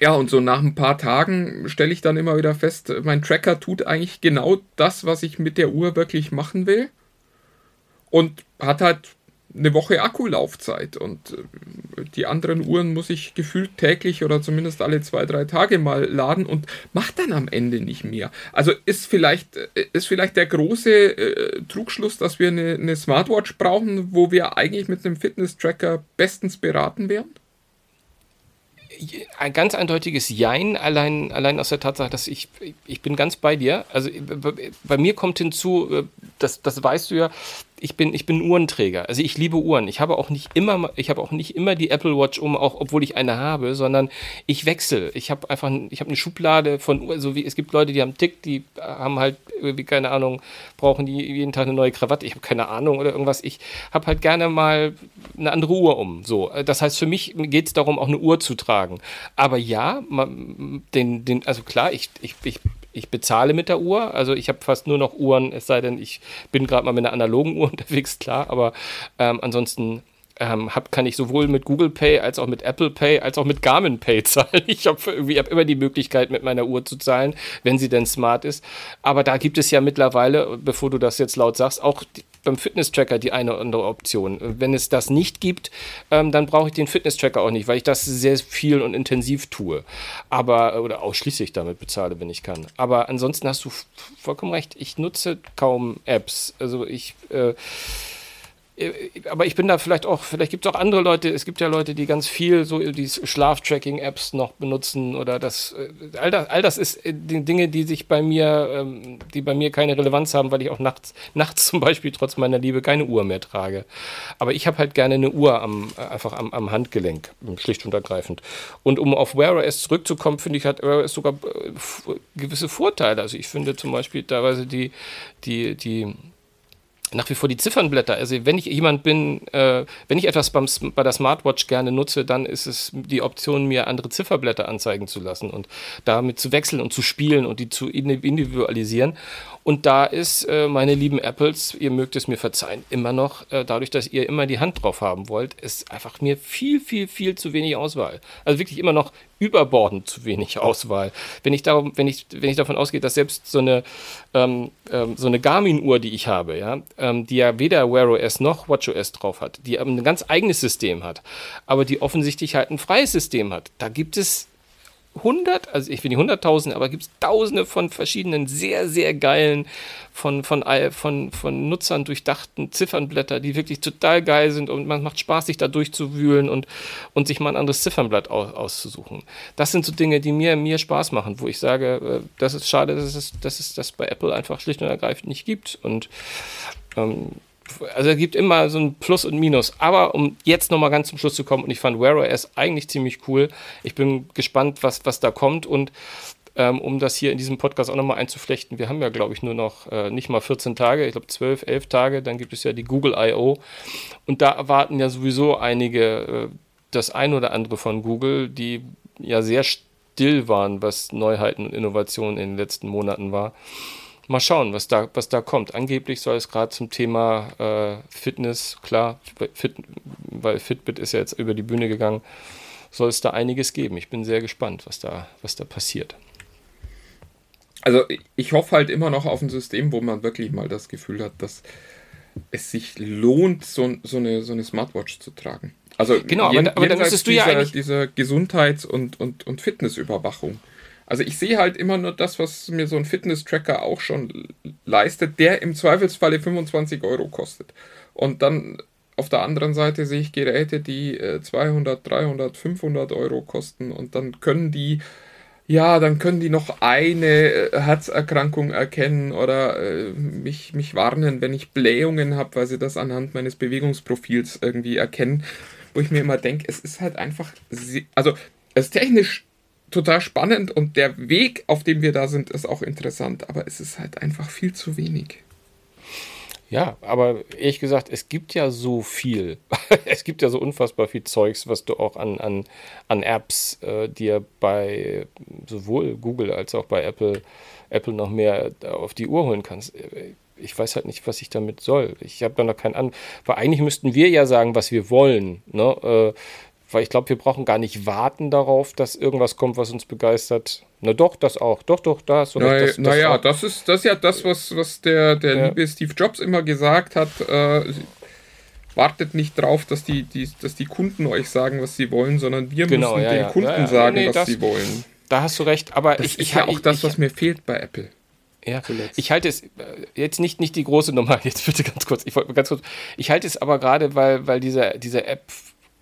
ja, 0.00 0.14
und 0.14 0.30
so 0.30 0.40
nach 0.40 0.60
ein 0.60 0.74
paar 0.74 0.98
Tagen 0.98 1.68
stelle 1.68 1.92
ich 1.92 2.00
dann 2.00 2.16
immer 2.16 2.36
wieder 2.36 2.54
fest, 2.54 2.92
mein 3.02 3.22
Tracker 3.22 3.60
tut 3.60 3.86
eigentlich 3.86 4.20
genau 4.20 4.60
das, 4.76 5.04
was 5.04 5.22
ich 5.22 5.38
mit 5.38 5.58
der 5.58 5.72
Uhr 5.72 5.96
wirklich 5.96 6.32
machen 6.32 6.66
will. 6.66 6.88
Und 8.10 8.44
hat 8.58 8.80
halt 8.80 9.16
eine 9.54 9.74
Woche 9.74 10.02
Akkulaufzeit. 10.02 10.96
Und 10.96 11.32
äh, 11.32 12.04
die 12.16 12.26
anderen 12.26 12.66
Uhren 12.66 12.94
muss 12.94 13.10
ich 13.10 13.34
gefühlt 13.34 13.76
täglich 13.76 14.24
oder 14.24 14.42
zumindest 14.42 14.82
alle 14.82 15.00
zwei, 15.00 15.26
drei 15.26 15.44
Tage 15.44 15.78
mal 15.78 16.04
laden 16.04 16.46
und 16.46 16.66
macht 16.92 17.18
dann 17.18 17.32
am 17.32 17.48
Ende 17.48 17.80
nicht 17.80 18.04
mehr. 18.04 18.30
Also 18.52 18.72
ist 18.86 19.06
vielleicht, 19.06 19.56
äh, 19.56 19.86
ist 19.92 20.06
vielleicht 20.06 20.36
der 20.36 20.46
große 20.46 20.90
äh, 20.90 21.62
Trugschluss, 21.68 22.18
dass 22.18 22.38
wir 22.38 22.48
eine, 22.48 22.74
eine 22.74 22.96
Smartwatch 22.96 23.58
brauchen, 23.58 24.08
wo 24.12 24.30
wir 24.30 24.56
eigentlich 24.56 24.88
mit 24.88 25.04
einem 25.04 25.16
Fitness-Tracker 25.16 26.04
bestens 26.16 26.56
beraten 26.56 27.08
wären? 27.08 27.30
Ein 29.38 29.52
ganz 29.52 29.74
eindeutiges 29.74 30.28
Jein, 30.28 30.76
allein, 30.76 31.32
allein 31.32 31.58
aus 31.60 31.68
der 31.68 31.80
Tatsache, 31.80 32.10
dass 32.10 32.26
ich, 32.28 32.48
ich 32.86 33.00
bin 33.00 33.16
ganz 33.16 33.36
bei 33.36 33.56
dir. 33.56 33.84
Also 33.92 34.10
bei 34.84 34.98
mir 34.98 35.14
kommt 35.14 35.38
hinzu, 35.38 35.88
äh, 35.90 36.04
das, 36.38 36.62
das 36.62 36.82
weißt 36.82 37.10
du 37.10 37.14
ja, 37.16 37.30
ich 37.82 37.96
bin, 37.96 38.14
ich 38.14 38.26
bin 38.26 38.40
Uhrenträger. 38.42 39.08
Also 39.08 39.22
ich 39.22 39.36
liebe 39.36 39.56
Uhren. 39.56 39.88
Ich 39.88 39.98
habe 39.98 40.16
auch 40.16 40.30
nicht 40.30 40.50
immer, 40.54 40.90
ich 40.94 41.10
habe 41.10 41.20
auch 41.20 41.32
nicht 41.32 41.56
immer 41.56 41.74
die 41.74 41.90
Apple 41.90 42.16
Watch 42.16 42.38
um, 42.38 42.56
auch 42.56 42.76
obwohl 42.80 43.02
ich 43.02 43.16
eine 43.16 43.36
habe, 43.36 43.74
sondern 43.74 44.08
ich 44.46 44.66
wechsle. 44.66 45.10
Ich 45.14 45.32
habe 45.32 45.50
einfach, 45.50 45.68
ich 45.90 45.98
habe 45.98 46.08
eine 46.08 46.16
Schublade 46.16 46.78
von 46.78 47.02
Uhren, 47.02 47.20
so 47.20 47.34
wie 47.34 47.44
es 47.44 47.56
gibt 47.56 47.72
Leute, 47.72 47.92
die 47.92 48.00
haben 48.00 48.16
Tick, 48.16 48.40
die 48.42 48.62
haben 48.80 49.18
halt 49.18 49.36
irgendwie 49.60 49.82
keine 49.82 50.10
Ahnung, 50.12 50.40
brauchen 50.76 51.06
die 51.06 51.26
jeden 51.26 51.50
Tag 51.50 51.66
eine 51.66 51.74
neue 51.74 51.90
Krawatte. 51.90 52.24
Ich 52.24 52.32
habe 52.32 52.40
keine 52.40 52.68
Ahnung 52.68 52.98
oder 52.98 53.10
irgendwas. 53.10 53.42
Ich 53.42 53.58
habe 53.90 54.06
halt 54.06 54.22
gerne 54.22 54.48
mal 54.48 54.94
eine 55.36 55.52
andere 55.52 55.72
Uhr 55.72 55.98
um. 55.98 56.22
So, 56.22 56.52
das 56.64 56.82
heißt 56.82 57.00
für 57.00 57.06
mich 57.06 57.34
geht 57.36 57.66
es 57.66 57.72
darum, 57.72 57.98
auch 57.98 58.06
eine 58.06 58.18
Uhr 58.18 58.38
zu 58.38 58.54
tragen. 58.54 59.00
Aber 59.34 59.56
ja, 59.56 60.02
den, 60.94 61.24
den, 61.24 61.46
also 61.46 61.64
klar, 61.64 61.92
ich, 61.92 62.10
ich, 62.20 62.36
ich 62.44 62.60
ich 62.92 63.08
bezahle 63.08 63.54
mit 63.54 63.68
der 63.68 63.80
Uhr. 63.80 64.14
Also 64.14 64.34
ich 64.34 64.48
habe 64.48 64.58
fast 64.60 64.86
nur 64.86 64.98
noch 64.98 65.14
Uhren, 65.14 65.52
es 65.52 65.66
sei 65.66 65.80
denn, 65.80 65.98
ich 65.98 66.20
bin 66.50 66.66
gerade 66.66 66.84
mal 66.84 66.92
mit 66.92 67.04
einer 67.04 67.12
analogen 67.12 67.56
Uhr 67.56 67.66
unterwegs, 67.70 68.18
klar. 68.18 68.50
Aber 68.50 68.72
ähm, 69.18 69.40
ansonsten 69.42 70.02
ähm, 70.40 70.74
hab, 70.74 70.90
kann 70.90 71.06
ich 71.06 71.16
sowohl 71.16 71.46
mit 71.46 71.64
Google 71.64 71.90
Pay 71.90 72.20
als 72.20 72.38
auch 72.38 72.46
mit 72.46 72.62
Apple 72.62 72.90
Pay 72.90 73.20
als 73.20 73.38
auch 73.38 73.44
mit 73.44 73.62
Garmin 73.62 73.98
Pay 73.98 74.22
zahlen. 74.24 74.62
Ich 74.66 74.86
habe 74.86 75.00
hab 75.00 75.48
immer 75.48 75.64
die 75.64 75.76
Möglichkeit, 75.76 76.30
mit 76.30 76.42
meiner 76.42 76.66
Uhr 76.66 76.84
zu 76.84 76.96
zahlen, 76.96 77.34
wenn 77.62 77.78
sie 77.78 77.88
denn 77.88 78.06
smart 78.06 78.44
ist. 78.44 78.64
Aber 79.02 79.24
da 79.24 79.36
gibt 79.36 79.58
es 79.58 79.70
ja 79.70 79.80
mittlerweile, 79.80 80.58
bevor 80.58 80.90
du 80.90 80.98
das 80.98 81.18
jetzt 81.18 81.36
laut 81.36 81.56
sagst, 81.56 81.82
auch 81.82 82.02
die, 82.16 82.24
beim 82.44 82.56
Fitness-Tracker 82.56 83.18
die 83.18 83.32
eine 83.32 83.52
oder 83.52 83.60
andere 83.60 83.84
Option. 83.84 84.38
Wenn 84.40 84.74
es 84.74 84.88
das 84.88 85.10
nicht 85.10 85.40
gibt, 85.40 85.70
ähm, 86.10 86.32
dann 86.32 86.46
brauche 86.46 86.68
ich 86.68 86.74
den 86.74 86.86
Fitness-Tracker 86.86 87.40
auch 87.40 87.50
nicht, 87.50 87.68
weil 87.68 87.76
ich 87.76 87.82
das 87.82 88.04
sehr 88.04 88.38
viel 88.38 88.80
und 88.82 88.94
intensiv 88.94 89.46
tue. 89.48 89.84
Aber, 90.30 90.82
oder 90.82 91.02
ausschließlich 91.02 91.52
damit 91.52 91.78
bezahle, 91.78 92.18
wenn 92.18 92.30
ich 92.30 92.42
kann. 92.42 92.66
Aber 92.76 93.08
ansonsten 93.08 93.46
hast 93.46 93.64
du 93.64 93.70
vollkommen 94.18 94.52
recht, 94.52 94.74
ich 94.78 94.98
nutze 94.98 95.38
kaum 95.56 95.98
Apps. 96.06 96.54
Also 96.58 96.86
ich. 96.86 97.14
Äh, 97.30 97.42
äh, 97.42 97.54
aber 99.30 99.46
ich 99.46 99.54
bin 99.54 99.68
da 99.68 99.78
vielleicht 99.78 100.06
auch, 100.06 100.22
vielleicht 100.22 100.50
gibt 100.50 100.66
es 100.66 100.72
auch 100.72 100.78
andere 100.78 101.00
Leute, 101.00 101.28
es 101.28 101.44
gibt 101.44 101.60
ja 101.60 101.68
Leute, 101.68 101.94
die 101.94 102.06
ganz 102.06 102.26
viel 102.26 102.64
so 102.64 102.78
die 102.78 103.08
Schlaftracking-Apps 103.08 104.34
noch 104.34 104.52
benutzen 104.52 105.16
oder 105.16 105.38
das, 105.38 105.72
äh, 105.72 106.18
all 106.18 106.30
das, 106.30 106.48
all 106.48 106.62
das 106.62 106.78
ist 106.78 107.04
äh, 107.04 107.12
die 107.14 107.44
Dinge, 107.44 107.68
die 107.68 107.84
sich 107.84 108.08
bei 108.08 108.22
mir, 108.22 108.68
ähm, 108.72 109.18
die 109.34 109.42
bei 109.42 109.54
mir 109.54 109.70
keine 109.70 109.96
Relevanz 109.96 110.34
haben, 110.34 110.50
weil 110.50 110.62
ich 110.62 110.70
auch 110.70 110.78
nachts, 110.78 111.14
nachts 111.34 111.66
zum 111.72 111.80
Beispiel 111.80 112.12
trotz 112.12 112.36
meiner 112.36 112.58
Liebe 112.58 112.82
keine 112.82 113.04
Uhr 113.04 113.24
mehr 113.24 113.40
trage. 113.40 113.84
Aber 114.38 114.52
ich 114.52 114.66
habe 114.66 114.78
halt 114.78 114.94
gerne 114.94 115.14
eine 115.14 115.30
Uhr 115.30 115.60
am, 115.60 115.92
einfach 115.96 116.32
am, 116.32 116.52
am 116.52 116.70
Handgelenk, 116.70 117.30
schlicht 117.58 117.84
und 117.84 117.94
ergreifend. 117.94 118.42
Und 118.82 118.98
um 118.98 119.14
auf 119.14 119.36
Wear 119.36 119.56
OS 119.56 119.82
zurückzukommen, 119.82 120.38
finde 120.38 120.58
ich, 120.58 120.66
hat 120.66 120.82
Wear 120.82 121.04
OS 121.04 121.12
sogar 121.14 121.34
gewisse 122.36 122.68
Vorteile. 122.68 123.22
Also 123.22 123.36
ich 123.36 123.48
finde 123.48 123.76
zum 123.76 123.92
Beispiel 123.92 124.22
teilweise 124.22 124.66
die, 124.66 124.92
die, 125.44 125.74
die 125.74 126.14
nach 127.14 127.28
wie 127.30 127.34
vor 127.34 127.48
die 127.48 127.56
Ziffernblätter. 127.56 128.14
Also 128.14 128.44
wenn 128.44 128.58
ich 128.58 128.66
jemand 128.66 129.02
bin, 129.02 129.46
äh, 129.48 129.84
wenn 130.08 130.18
ich 130.18 130.26
etwas 130.26 130.50
beim, 130.50 130.66
bei 130.94 131.02
der 131.02 131.12
Smartwatch 131.12 131.66
gerne 131.66 131.92
nutze, 131.92 132.24
dann 132.24 132.46
ist 132.46 132.66
es 132.66 132.90
die 132.92 133.22
Option, 133.22 133.66
mir 133.66 133.86
andere 133.86 134.08
Zifferblätter 134.08 134.68
anzeigen 134.68 135.06
zu 135.06 135.20
lassen 135.20 135.50
und 135.50 135.68
damit 136.04 136.38
zu 136.38 136.52
wechseln 136.52 136.80
und 136.80 136.92
zu 136.92 137.02
spielen 137.02 137.46
und 137.46 137.60
die 137.60 137.68
zu 137.68 137.88
individualisieren. 137.88 139.16
Und 139.64 139.86
da 139.86 140.04
ist, 140.04 140.44
äh, 140.44 140.66
meine 140.66 140.94
lieben 140.94 141.20
Apples, 141.20 141.74
ihr 141.74 141.92
mögt 141.92 142.16
es 142.16 142.26
mir 142.26 142.36
verzeihen, 142.36 142.84
immer 142.90 143.12
noch, 143.12 143.50
äh, 143.52 143.64
dadurch, 143.64 143.90
dass 143.90 144.08
ihr 144.08 144.28
immer 144.28 144.46
die 144.46 144.58
Hand 144.58 144.82
drauf 144.82 145.00
haben 145.00 145.28
wollt, 145.28 145.54
ist 145.60 145.92
einfach 145.92 146.20
mir 146.20 146.36
viel, 146.36 146.80
viel, 146.80 147.06
viel 147.06 147.36
zu 147.36 147.52
wenig 147.52 147.76
Auswahl. 147.76 148.20
Also 148.44 148.58
wirklich 148.58 148.78
immer 148.78 148.92
noch 148.92 149.12
überbordend 149.42 150.06
zu 150.06 150.24
wenig 150.24 150.58
Auswahl. 150.60 151.10
Wenn 151.42 151.52
ich, 151.52 151.62
darum, 151.62 151.92
wenn 151.96 152.06
ich, 152.06 152.26
wenn 152.30 152.48
ich 152.48 152.56
davon 152.56 152.76
ausgehe, 152.76 153.00
dass 153.00 153.14
selbst 153.14 153.50
so 153.50 153.58
eine, 153.58 153.82
ähm, 154.34 154.70
ähm, 154.92 155.16
so 155.16 155.26
eine 155.26 155.40
Garmin-Uhr, 155.40 155.98
die 155.98 156.14
ich 156.14 156.28
habe, 156.28 156.56
ja, 156.56 156.80
ähm, 156.96 157.26
die 157.26 157.36
ja 157.36 157.58
weder 157.58 157.92
Wear 157.92 158.08
OS 158.08 158.38
noch 158.38 158.68
WatchOS 158.68 159.10
drauf 159.10 159.40
hat, 159.40 159.58
die 159.66 159.80
ein 159.80 160.04
ganz 160.04 160.24
eigenes 160.28 160.60
System 160.60 161.02
hat, 161.02 161.22
aber 161.66 161.84
die 161.84 162.00
offensichtlich 162.00 162.54
halt 162.54 162.70
ein 162.70 162.78
freies 162.78 163.10
System 163.10 163.52
hat, 163.52 163.72
da 163.78 163.88
gibt 163.88 164.16
es 164.16 164.46
100, 165.16 165.74
also 165.74 165.90
ich 165.90 166.02
will 166.02 166.08
nicht 166.08 166.18
100.000, 166.18 166.72
aber 166.72 166.88
gibt 166.88 167.02
es 167.02 167.10
tausende 167.20 167.66
von 167.66 167.90
verschiedenen 167.90 168.46
sehr, 168.46 168.88
sehr 168.88 169.12
geilen, 169.12 169.66
von, 170.12 170.42
von, 170.42 170.64
von, 170.90 171.32
von 171.32 171.68
Nutzern 171.68 172.04
durchdachten 172.04 172.72
Ziffernblätter, 172.72 173.40
die 173.40 173.54
wirklich 173.54 173.80
total 173.80 174.22
geil 174.22 174.50
sind 174.50 174.70
und 174.70 174.86
man 174.86 175.02
macht 175.02 175.18
Spaß, 175.18 175.46
sich 175.46 175.56
da 175.56 175.68
durchzuwühlen 175.68 176.48
und, 176.48 176.66
und 177.14 177.28
sich 177.28 177.40
mal 177.40 177.50
ein 177.50 177.56
anderes 177.56 177.82
Ziffernblatt 177.82 178.30
aus, 178.30 178.54
auszusuchen. 178.54 179.22
Das 179.56 179.72
sind 179.72 179.84
so 179.84 179.92
Dinge, 179.92 180.20
die 180.20 180.32
mir, 180.32 180.56
mir 180.56 180.78
Spaß 180.78 181.12
machen, 181.12 181.40
wo 181.40 181.48
ich 181.48 181.58
sage, 181.58 182.22
äh, 182.22 182.28
das 182.38 182.54
ist 182.54 182.68
schade, 182.68 182.94
dass 182.94 183.14
es, 183.14 183.32
dass 183.40 183.60
es 183.60 183.74
das 183.74 183.92
bei 183.92 184.06
Apple 184.06 184.34
einfach 184.34 184.60
schlicht 184.60 184.82
und 184.82 184.88
ergreifend 184.88 185.28
nicht 185.28 185.44
gibt. 185.44 185.78
Und 185.82 186.08
ähm, 186.96 187.32
also 187.94 188.10
es 188.10 188.16
gibt 188.16 188.34
immer 188.34 188.70
so 188.70 188.78
ein 188.78 188.94
Plus 188.94 189.24
und 189.24 189.38
Minus. 189.38 189.72
Aber 189.78 190.14
um 190.14 190.36
jetzt 190.44 190.70
nochmal 190.70 190.90
ganz 190.90 191.08
zum 191.08 191.18
Schluss 191.18 191.34
zu 191.34 191.44
kommen, 191.44 191.64
und 191.64 191.70
ich 191.70 191.80
fand 191.80 192.00
Wear 192.00 192.16
OS 192.16 192.50
eigentlich 192.56 192.88
ziemlich 192.88 193.26
cool. 193.28 193.48
Ich 193.82 193.94
bin 193.94 194.28
gespannt, 194.34 194.82
was, 194.82 195.04
was 195.04 195.20
da 195.20 195.30
kommt 195.30 195.66
und 195.66 195.92
ähm, 196.54 196.80
um 196.80 196.98
das 196.98 197.16
hier 197.16 197.32
in 197.32 197.38
diesem 197.38 197.56
Podcast 197.56 197.90
auch 197.90 197.96
nochmal 197.96 198.18
einzuflechten, 198.18 198.78
wir 198.78 198.88
haben 198.88 199.00
ja, 199.00 199.08
glaube 199.08 199.32
ich, 199.32 199.42
nur 199.42 199.54
noch 199.54 199.90
äh, 199.90 200.10
nicht 200.10 200.28
mal 200.28 200.40
14 200.40 200.76
Tage, 200.76 201.06
ich 201.06 201.12
glaube 201.12 201.26
12, 201.26 201.64
11 201.66 201.86
Tage, 201.86 202.22
dann 202.22 202.36
gibt 202.36 202.52
es 202.52 202.62
ja 202.62 202.74
die 202.74 202.84
Google 202.84 203.14
I.O. 203.16 203.58
Und 204.26 204.42
da 204.42 204.50
erwarten 204.50 205.00
ja 205.00 205.08
sowieso 205.08 205.56
einige 205.56 206.50
äh, 206.50 206.56
das 206.90 207.10
ein 207.10 207.32
oder 207.32 207.52
andere 207.52 207.78
von 207.78 208.02
Google, 208.02 208.50
die 208.50 208.84
ja 209.18 209.40
sehr 209.40 209.62
still 209.62 210.46
waren, 210.46 210.82
was 210.82 211.10
Neuheiten 211.12 211.64
und 211.64 211.74
Innovationen 211.74 212.36
in 212.36 212.50
den 212.50 212.56
letzten 212.58 212.88
Monaten 212.88 213.32
war 213.32 213.54
mal 214.28 214.40
schauen, 214.40 214.72
was 214.72 214.88
da, 214.88 215.08
was 215.14 215.28
da 215.28 215.40
kommt. 215.40 215.74
Angeblich 215.74 216.20
soll 216.20 216.36
es 216.36 216.48
gerade 216.48 216.70
zum 216.70 216.90
Thema 216.90 217.48
äh, 217.58 218.02
Fitness, 218.08 218.78
klar, 218.82 219.20
Fit, 219.54 219.74
weil 220.24 220.58
Fitbit 220.58 220.98
ist 220.98 221.12
ja 221.12 221.20
jetzt 221.20 221.32
über 221.32 221.54
die 221.54 221.62
Bühne 221.62 221.88
gegangen, 221.88 222.22
soll 222.90 223.08
es 223.08 223.20
da 223.20 223.30
einiges 223.30 223.72
geben. 223.72 223.96
Ich 223.96 224.10
bin 224.10 224.24
sehr 224.24 224.40
gespannt, 224.40 224.86
was 224.86 225.00
da, 225.00 225.28
was 225.42 225.56
da 225.56 225.64
passiert. 225.64 226.16
Also 227.82 228.04
ich 228.36 228.52
hoffe 228.52 228.76
halt 228.76 228.90
immer 228.90 229.10
noch 229.10 229.26
auf 229.26 229.42
ein 229.42 229.50
System, 229.50 229.90
wo 229.92 230.00
man 230.00 230.22
wirklich 230.22 230.52
mal 230.52 230.68
das 230.68 230.88
Gefühl 230.88 231.22
hat, 231.22 231.32
dass 231.38 231.62
es 232.50 232.70
sich 232.70 232.98
lohnt, 232.98 233.64
so, 233.64 233.96
so, 234.04 234.18
eine, 234.18 234.42
so 234.42 234.52
eine 234.52 234.62
Smartwatch 234.62 235.18
zu 235.18 235.32
tragen. 235.32 235.74
Also 235.98 236.22
genau, 236.24 236.44
aber, 236.44 236.76
aber 236.76 236.88
dann 236.88 236.98
müsstest 236.98 237.26
du 237.26 237.32
ja 237.32 237.44
eigentlich 237.44 237.72
dieser 237.72 238.06
Gesundheits- 238.06 238.84
und, 238.84 239.20
und, 239.20 239.46
und 239.46 239.60
Fitnessüberwachung. 239.60 240.60
Also 241.12 241.24
ich 241.24 241.36
sehe 241.36 241.58
halt 241.58 241.76
immer 241.76 241.98
nur 241.98 242.12
das, 242.12 242.38
was 242.38 242.68
mir 242.68 242.86
so 242.86 242.96
ein 242.96 243.04
Fitness-Tracker 243.04 243.82
auch 243.82 244.00
schon 244.00 244.48
leistet, 244.86 245.38
der 245.38 245.60
im 245.60 245.74
Zweifelsfalle 245.74 246.40
25 246.40 247.04
Euro 247.04 247.28
kostet. 247.28 247.74
Und 248.14 248.40
dann 248.40 248.78
auf 249.16 249.28
der 249.28 249.42
anderen 249.42 249.74
Seite 249.74 250.06
sehe 250.06 250.20
ich 250.20 250.32
Geräte, 250.32 250.80
die 250.80 251.20
200, 251.42 252.08
300, 252.08 252.56
500 252.56 253.12
Euro 253.12 253.42
kosten 253.42 253.92
und 253.92 254.14
dann 254.14 254.40
können 254.40 254.72
die 254.72 255.00
ja, 255.66 255.98
dann 255.98 256.18
können 256.18 256.40
die 256.40 256.48
noch 256.48 256.80
eine 256.80 257.26
äh, 257.26 257.78
Herzerkrankung 257.78 258.70
erkennen 258.70 259.32
oder 259.32 259.78
äh, 259.82 260.12
mich, 260.14 260.72
mich 260.72 260.94
warnen, 260.94 261.42
wenn 261.42 261.52
ich 261.52 261.72
Blähungen 261.72 262.36
habe, 262.36 262.56
weil 262.56 262.66
sie 262.66 262.78
das 262.78 262.96
anhand 262.96 263.34
meines 263.34 263.56
Bewegungsprofils 263.56 264.60
irgendwie 264.62 264.96
erkennen. 264.96 265.44
Wo 265.92 266.00
ich 266.00 266.10
mir 266.10 266.20
immer 266.20 266.38
denke, 266.38 266.64
es 266.68 266.80
ist 266.80 267.02
halt 267.02 267.16
einfach, 267.16 267.52
also 268.14 268.32
es 268.74 268.86
ist 268.86 268.92
technisch 268.92 269.44
total 269.92 270.20
spannend 270.20 270.70
und 270.70 270.96
der 270.96 271.16
Weg, 271.28 271.64
auf 271.66 271.84
dem 271.84 272.02
wir 272.02 272.12
da 272.12 272.28
sind, 272.28 272.50
ist 272.50 272.68
auch 272.68 272.82
interessant, 272.82 273.48
aber 273.48 273.66
es 273.66 273.80
ist 273.80 273.98
halt 273.98 274.20
einfach 274.20 274.50
viel 274.50 274.72
zu 274.72 274.96
wenig. 274.96 275.38
Ja, 276.72 276.96
aber 277.02 277.44
ehrlich 277.58 277.80
gesagt, 277.80 278.08
es 278.10 278.30
gibt 278.30 278.54
ja 278.54 278.70
so 278.70 279.02
viel. 279.02 279.58
es 280.06 280.24
gibt 280.24 280.40
ja 280.40 280.48
so 280.48 280.58
unfassbar 280.58 281.06
viel 281.06 281.22
Zeugs, 281.22 281.66
was 281.66 281.84
du 281.84 281.98
auch 281.98 282.16
an, 282.16 282.40
an, 282.40 282.64
an 283.08 283.22
Apps 283.22 283.78
äh, 283.82 284.08
dir 284.08 284.42
bei 284.58 285.26
sowohl 285.68 286.16
Google 286.16 286.50
als 286.50 286.74
auch 286.74 286.86
bei 286.86 287.02
Apple, 287.04 287.42
Apple 287.90 288.14
noch 288.14 288.30
mehr 288.30 288.70
auf 288.90 289.12
die 289.12 289.26
Uhr 289.26 289.44
holen 289.44 289.62
kannst. 289.62 289.92
Ich 290.56 290.78
weiß 290.78 290.96
halt 290.96 291.04
nicht, 291.04 291.26
was 291.26 291.42
ich 291.42 291.50
damit 291.50 291.80
soll. 291.82 292.16
Ich 292.20 292.42
habe 292.42 292.54
da 292.56 292.64
noch 292.64 292.78
keinen 292.78 292.94
an. 292.94 293.12
Weil 293.44 293.56
eigentlich 293.56 293.82
müssten 293.82 294.14
wir 294.14 294.30
ja 294.30 294.46
sagen, 294.46 294.74
was 294.74 294.90
wir 294.90 295.10
wollen. 295.10 295.62
Ne? 295.66 296.32
Äh, 296.34 296.40
weil 296.92 297.02
ich 297.02 297.08
glaube, 297.08 297.28
wir 297.28 297.36
brauchen 297.36 297.64
gar 297.64 297.78
nicht 297.78 298.06
warten 298.06 298.50
darauf, 298.50 298.92
dass 298.92 299.14
irgendwas 299.14 299.56
kommt, 299.56 299.76
was 299.76 299.90
uns 299.90 300.04
begeistert. 300.04 300.84
Na 301.00 301.12
doch, 301.12 301.36
das 301.36 301.56
auch. 301.56 301.82
Doch, 301.82 302.00
doch, 302.00 302.20
das. 302.22 302.54
Naja, 302.54 302.78
das, 302.78 302.96
das, 302.96 302.98
naja, 302.98 303.38
das, 303.38 303.62
ist, 303.62 303.88
das 303.88 304.00
ist 304.00 304.04
ja 304.04 304.14
das, 304.14 304.44
was, 304.44 304.74
was 304.76 305.00
der, 305.00 305.36
der 305.36 305.56
ja. 305.56 305.66
liebe 305.66 305.86
Steve 305.86 306.12
Jobs 306.16 306.40
immer 306.40 306.62
gesagt 306.62 307.16
hat. 307.16 307.28
Äh, 307.48 307.92
wartet 308.94 309.34
nicht 309.34 309.58
drauf, 309.58 309.84
dass 309.86 310.04
die, 310.04 310.24
die, 310.24 310.48
dass 310.60 310.74
die 310.74 310.84
Kunden 310.84 311.26
euch 311.26 311.48
sagen, 311.48 311.80
was 311.80 311.96
sie 311.96 312.10
wollen, 312.10 312.38
sondern 312.38 312.70
wir 312.70 312.86
genau, 312.86 313.14
müssen 313.14 313.24
ja, 313.24 313.30
den 313.30 313.40
ja. 313.42 313.48
Kunden 313.48 313.86
sagen, 313.86 314.16
nee, 314.16 314.26
was 314.28 314.34
das, 314.34 314.46
sie 314.46 314.60
wollen. 314.60 315.04
Da 315.28 315.42
hast 315.42 315.58
du 315.58 315.62
recht, 315.62 315.96
aber 315.96 316.16
das 316.16 316.26
ich, 316.26 316.32
ist 316.38 316.40
ich, 316.40 316.54
ja 316.54 316.68
auch 316.68 316.72
ich, 316.72 316.82
das, 316.82 317.02
was 317.02 317.16
mir 317.16 317.30
fehlt 317.30 317.64
bei 317.64 317.78
Apple. 317.78 318.10
Ja, 318.64 318.82
Zuletzt. 318.82 319.18
ich 319.18 319.30
halte 319.32 319.48
es 319.48 319.62
äh, 319.62 319.68
jetzt 320.14 320.38
nicht, 320.38 320.60
nicht 320.60 320.76
die 320.76 320.84
große 320.84 321.12
Nummer, 321.12 321.40
jetzt 321.44 321.66
bitte 321.66 321.82
ganz 321.82 322.06
kurz, 322.06 322.22
ich 322.24 322.34
ganz 322.34 322.68
kurz, 322.68 322.82
ich 323.16 323.30
halte 323.30 323.46
es 323.46 323.56
aber 323.56 323.78
gerade, 323.78 324.14
weil, 324.14 324.46
weil 324.46 324.60
diese, 324.60 324.94
diese 324.98 325.26
App 325.26 325.42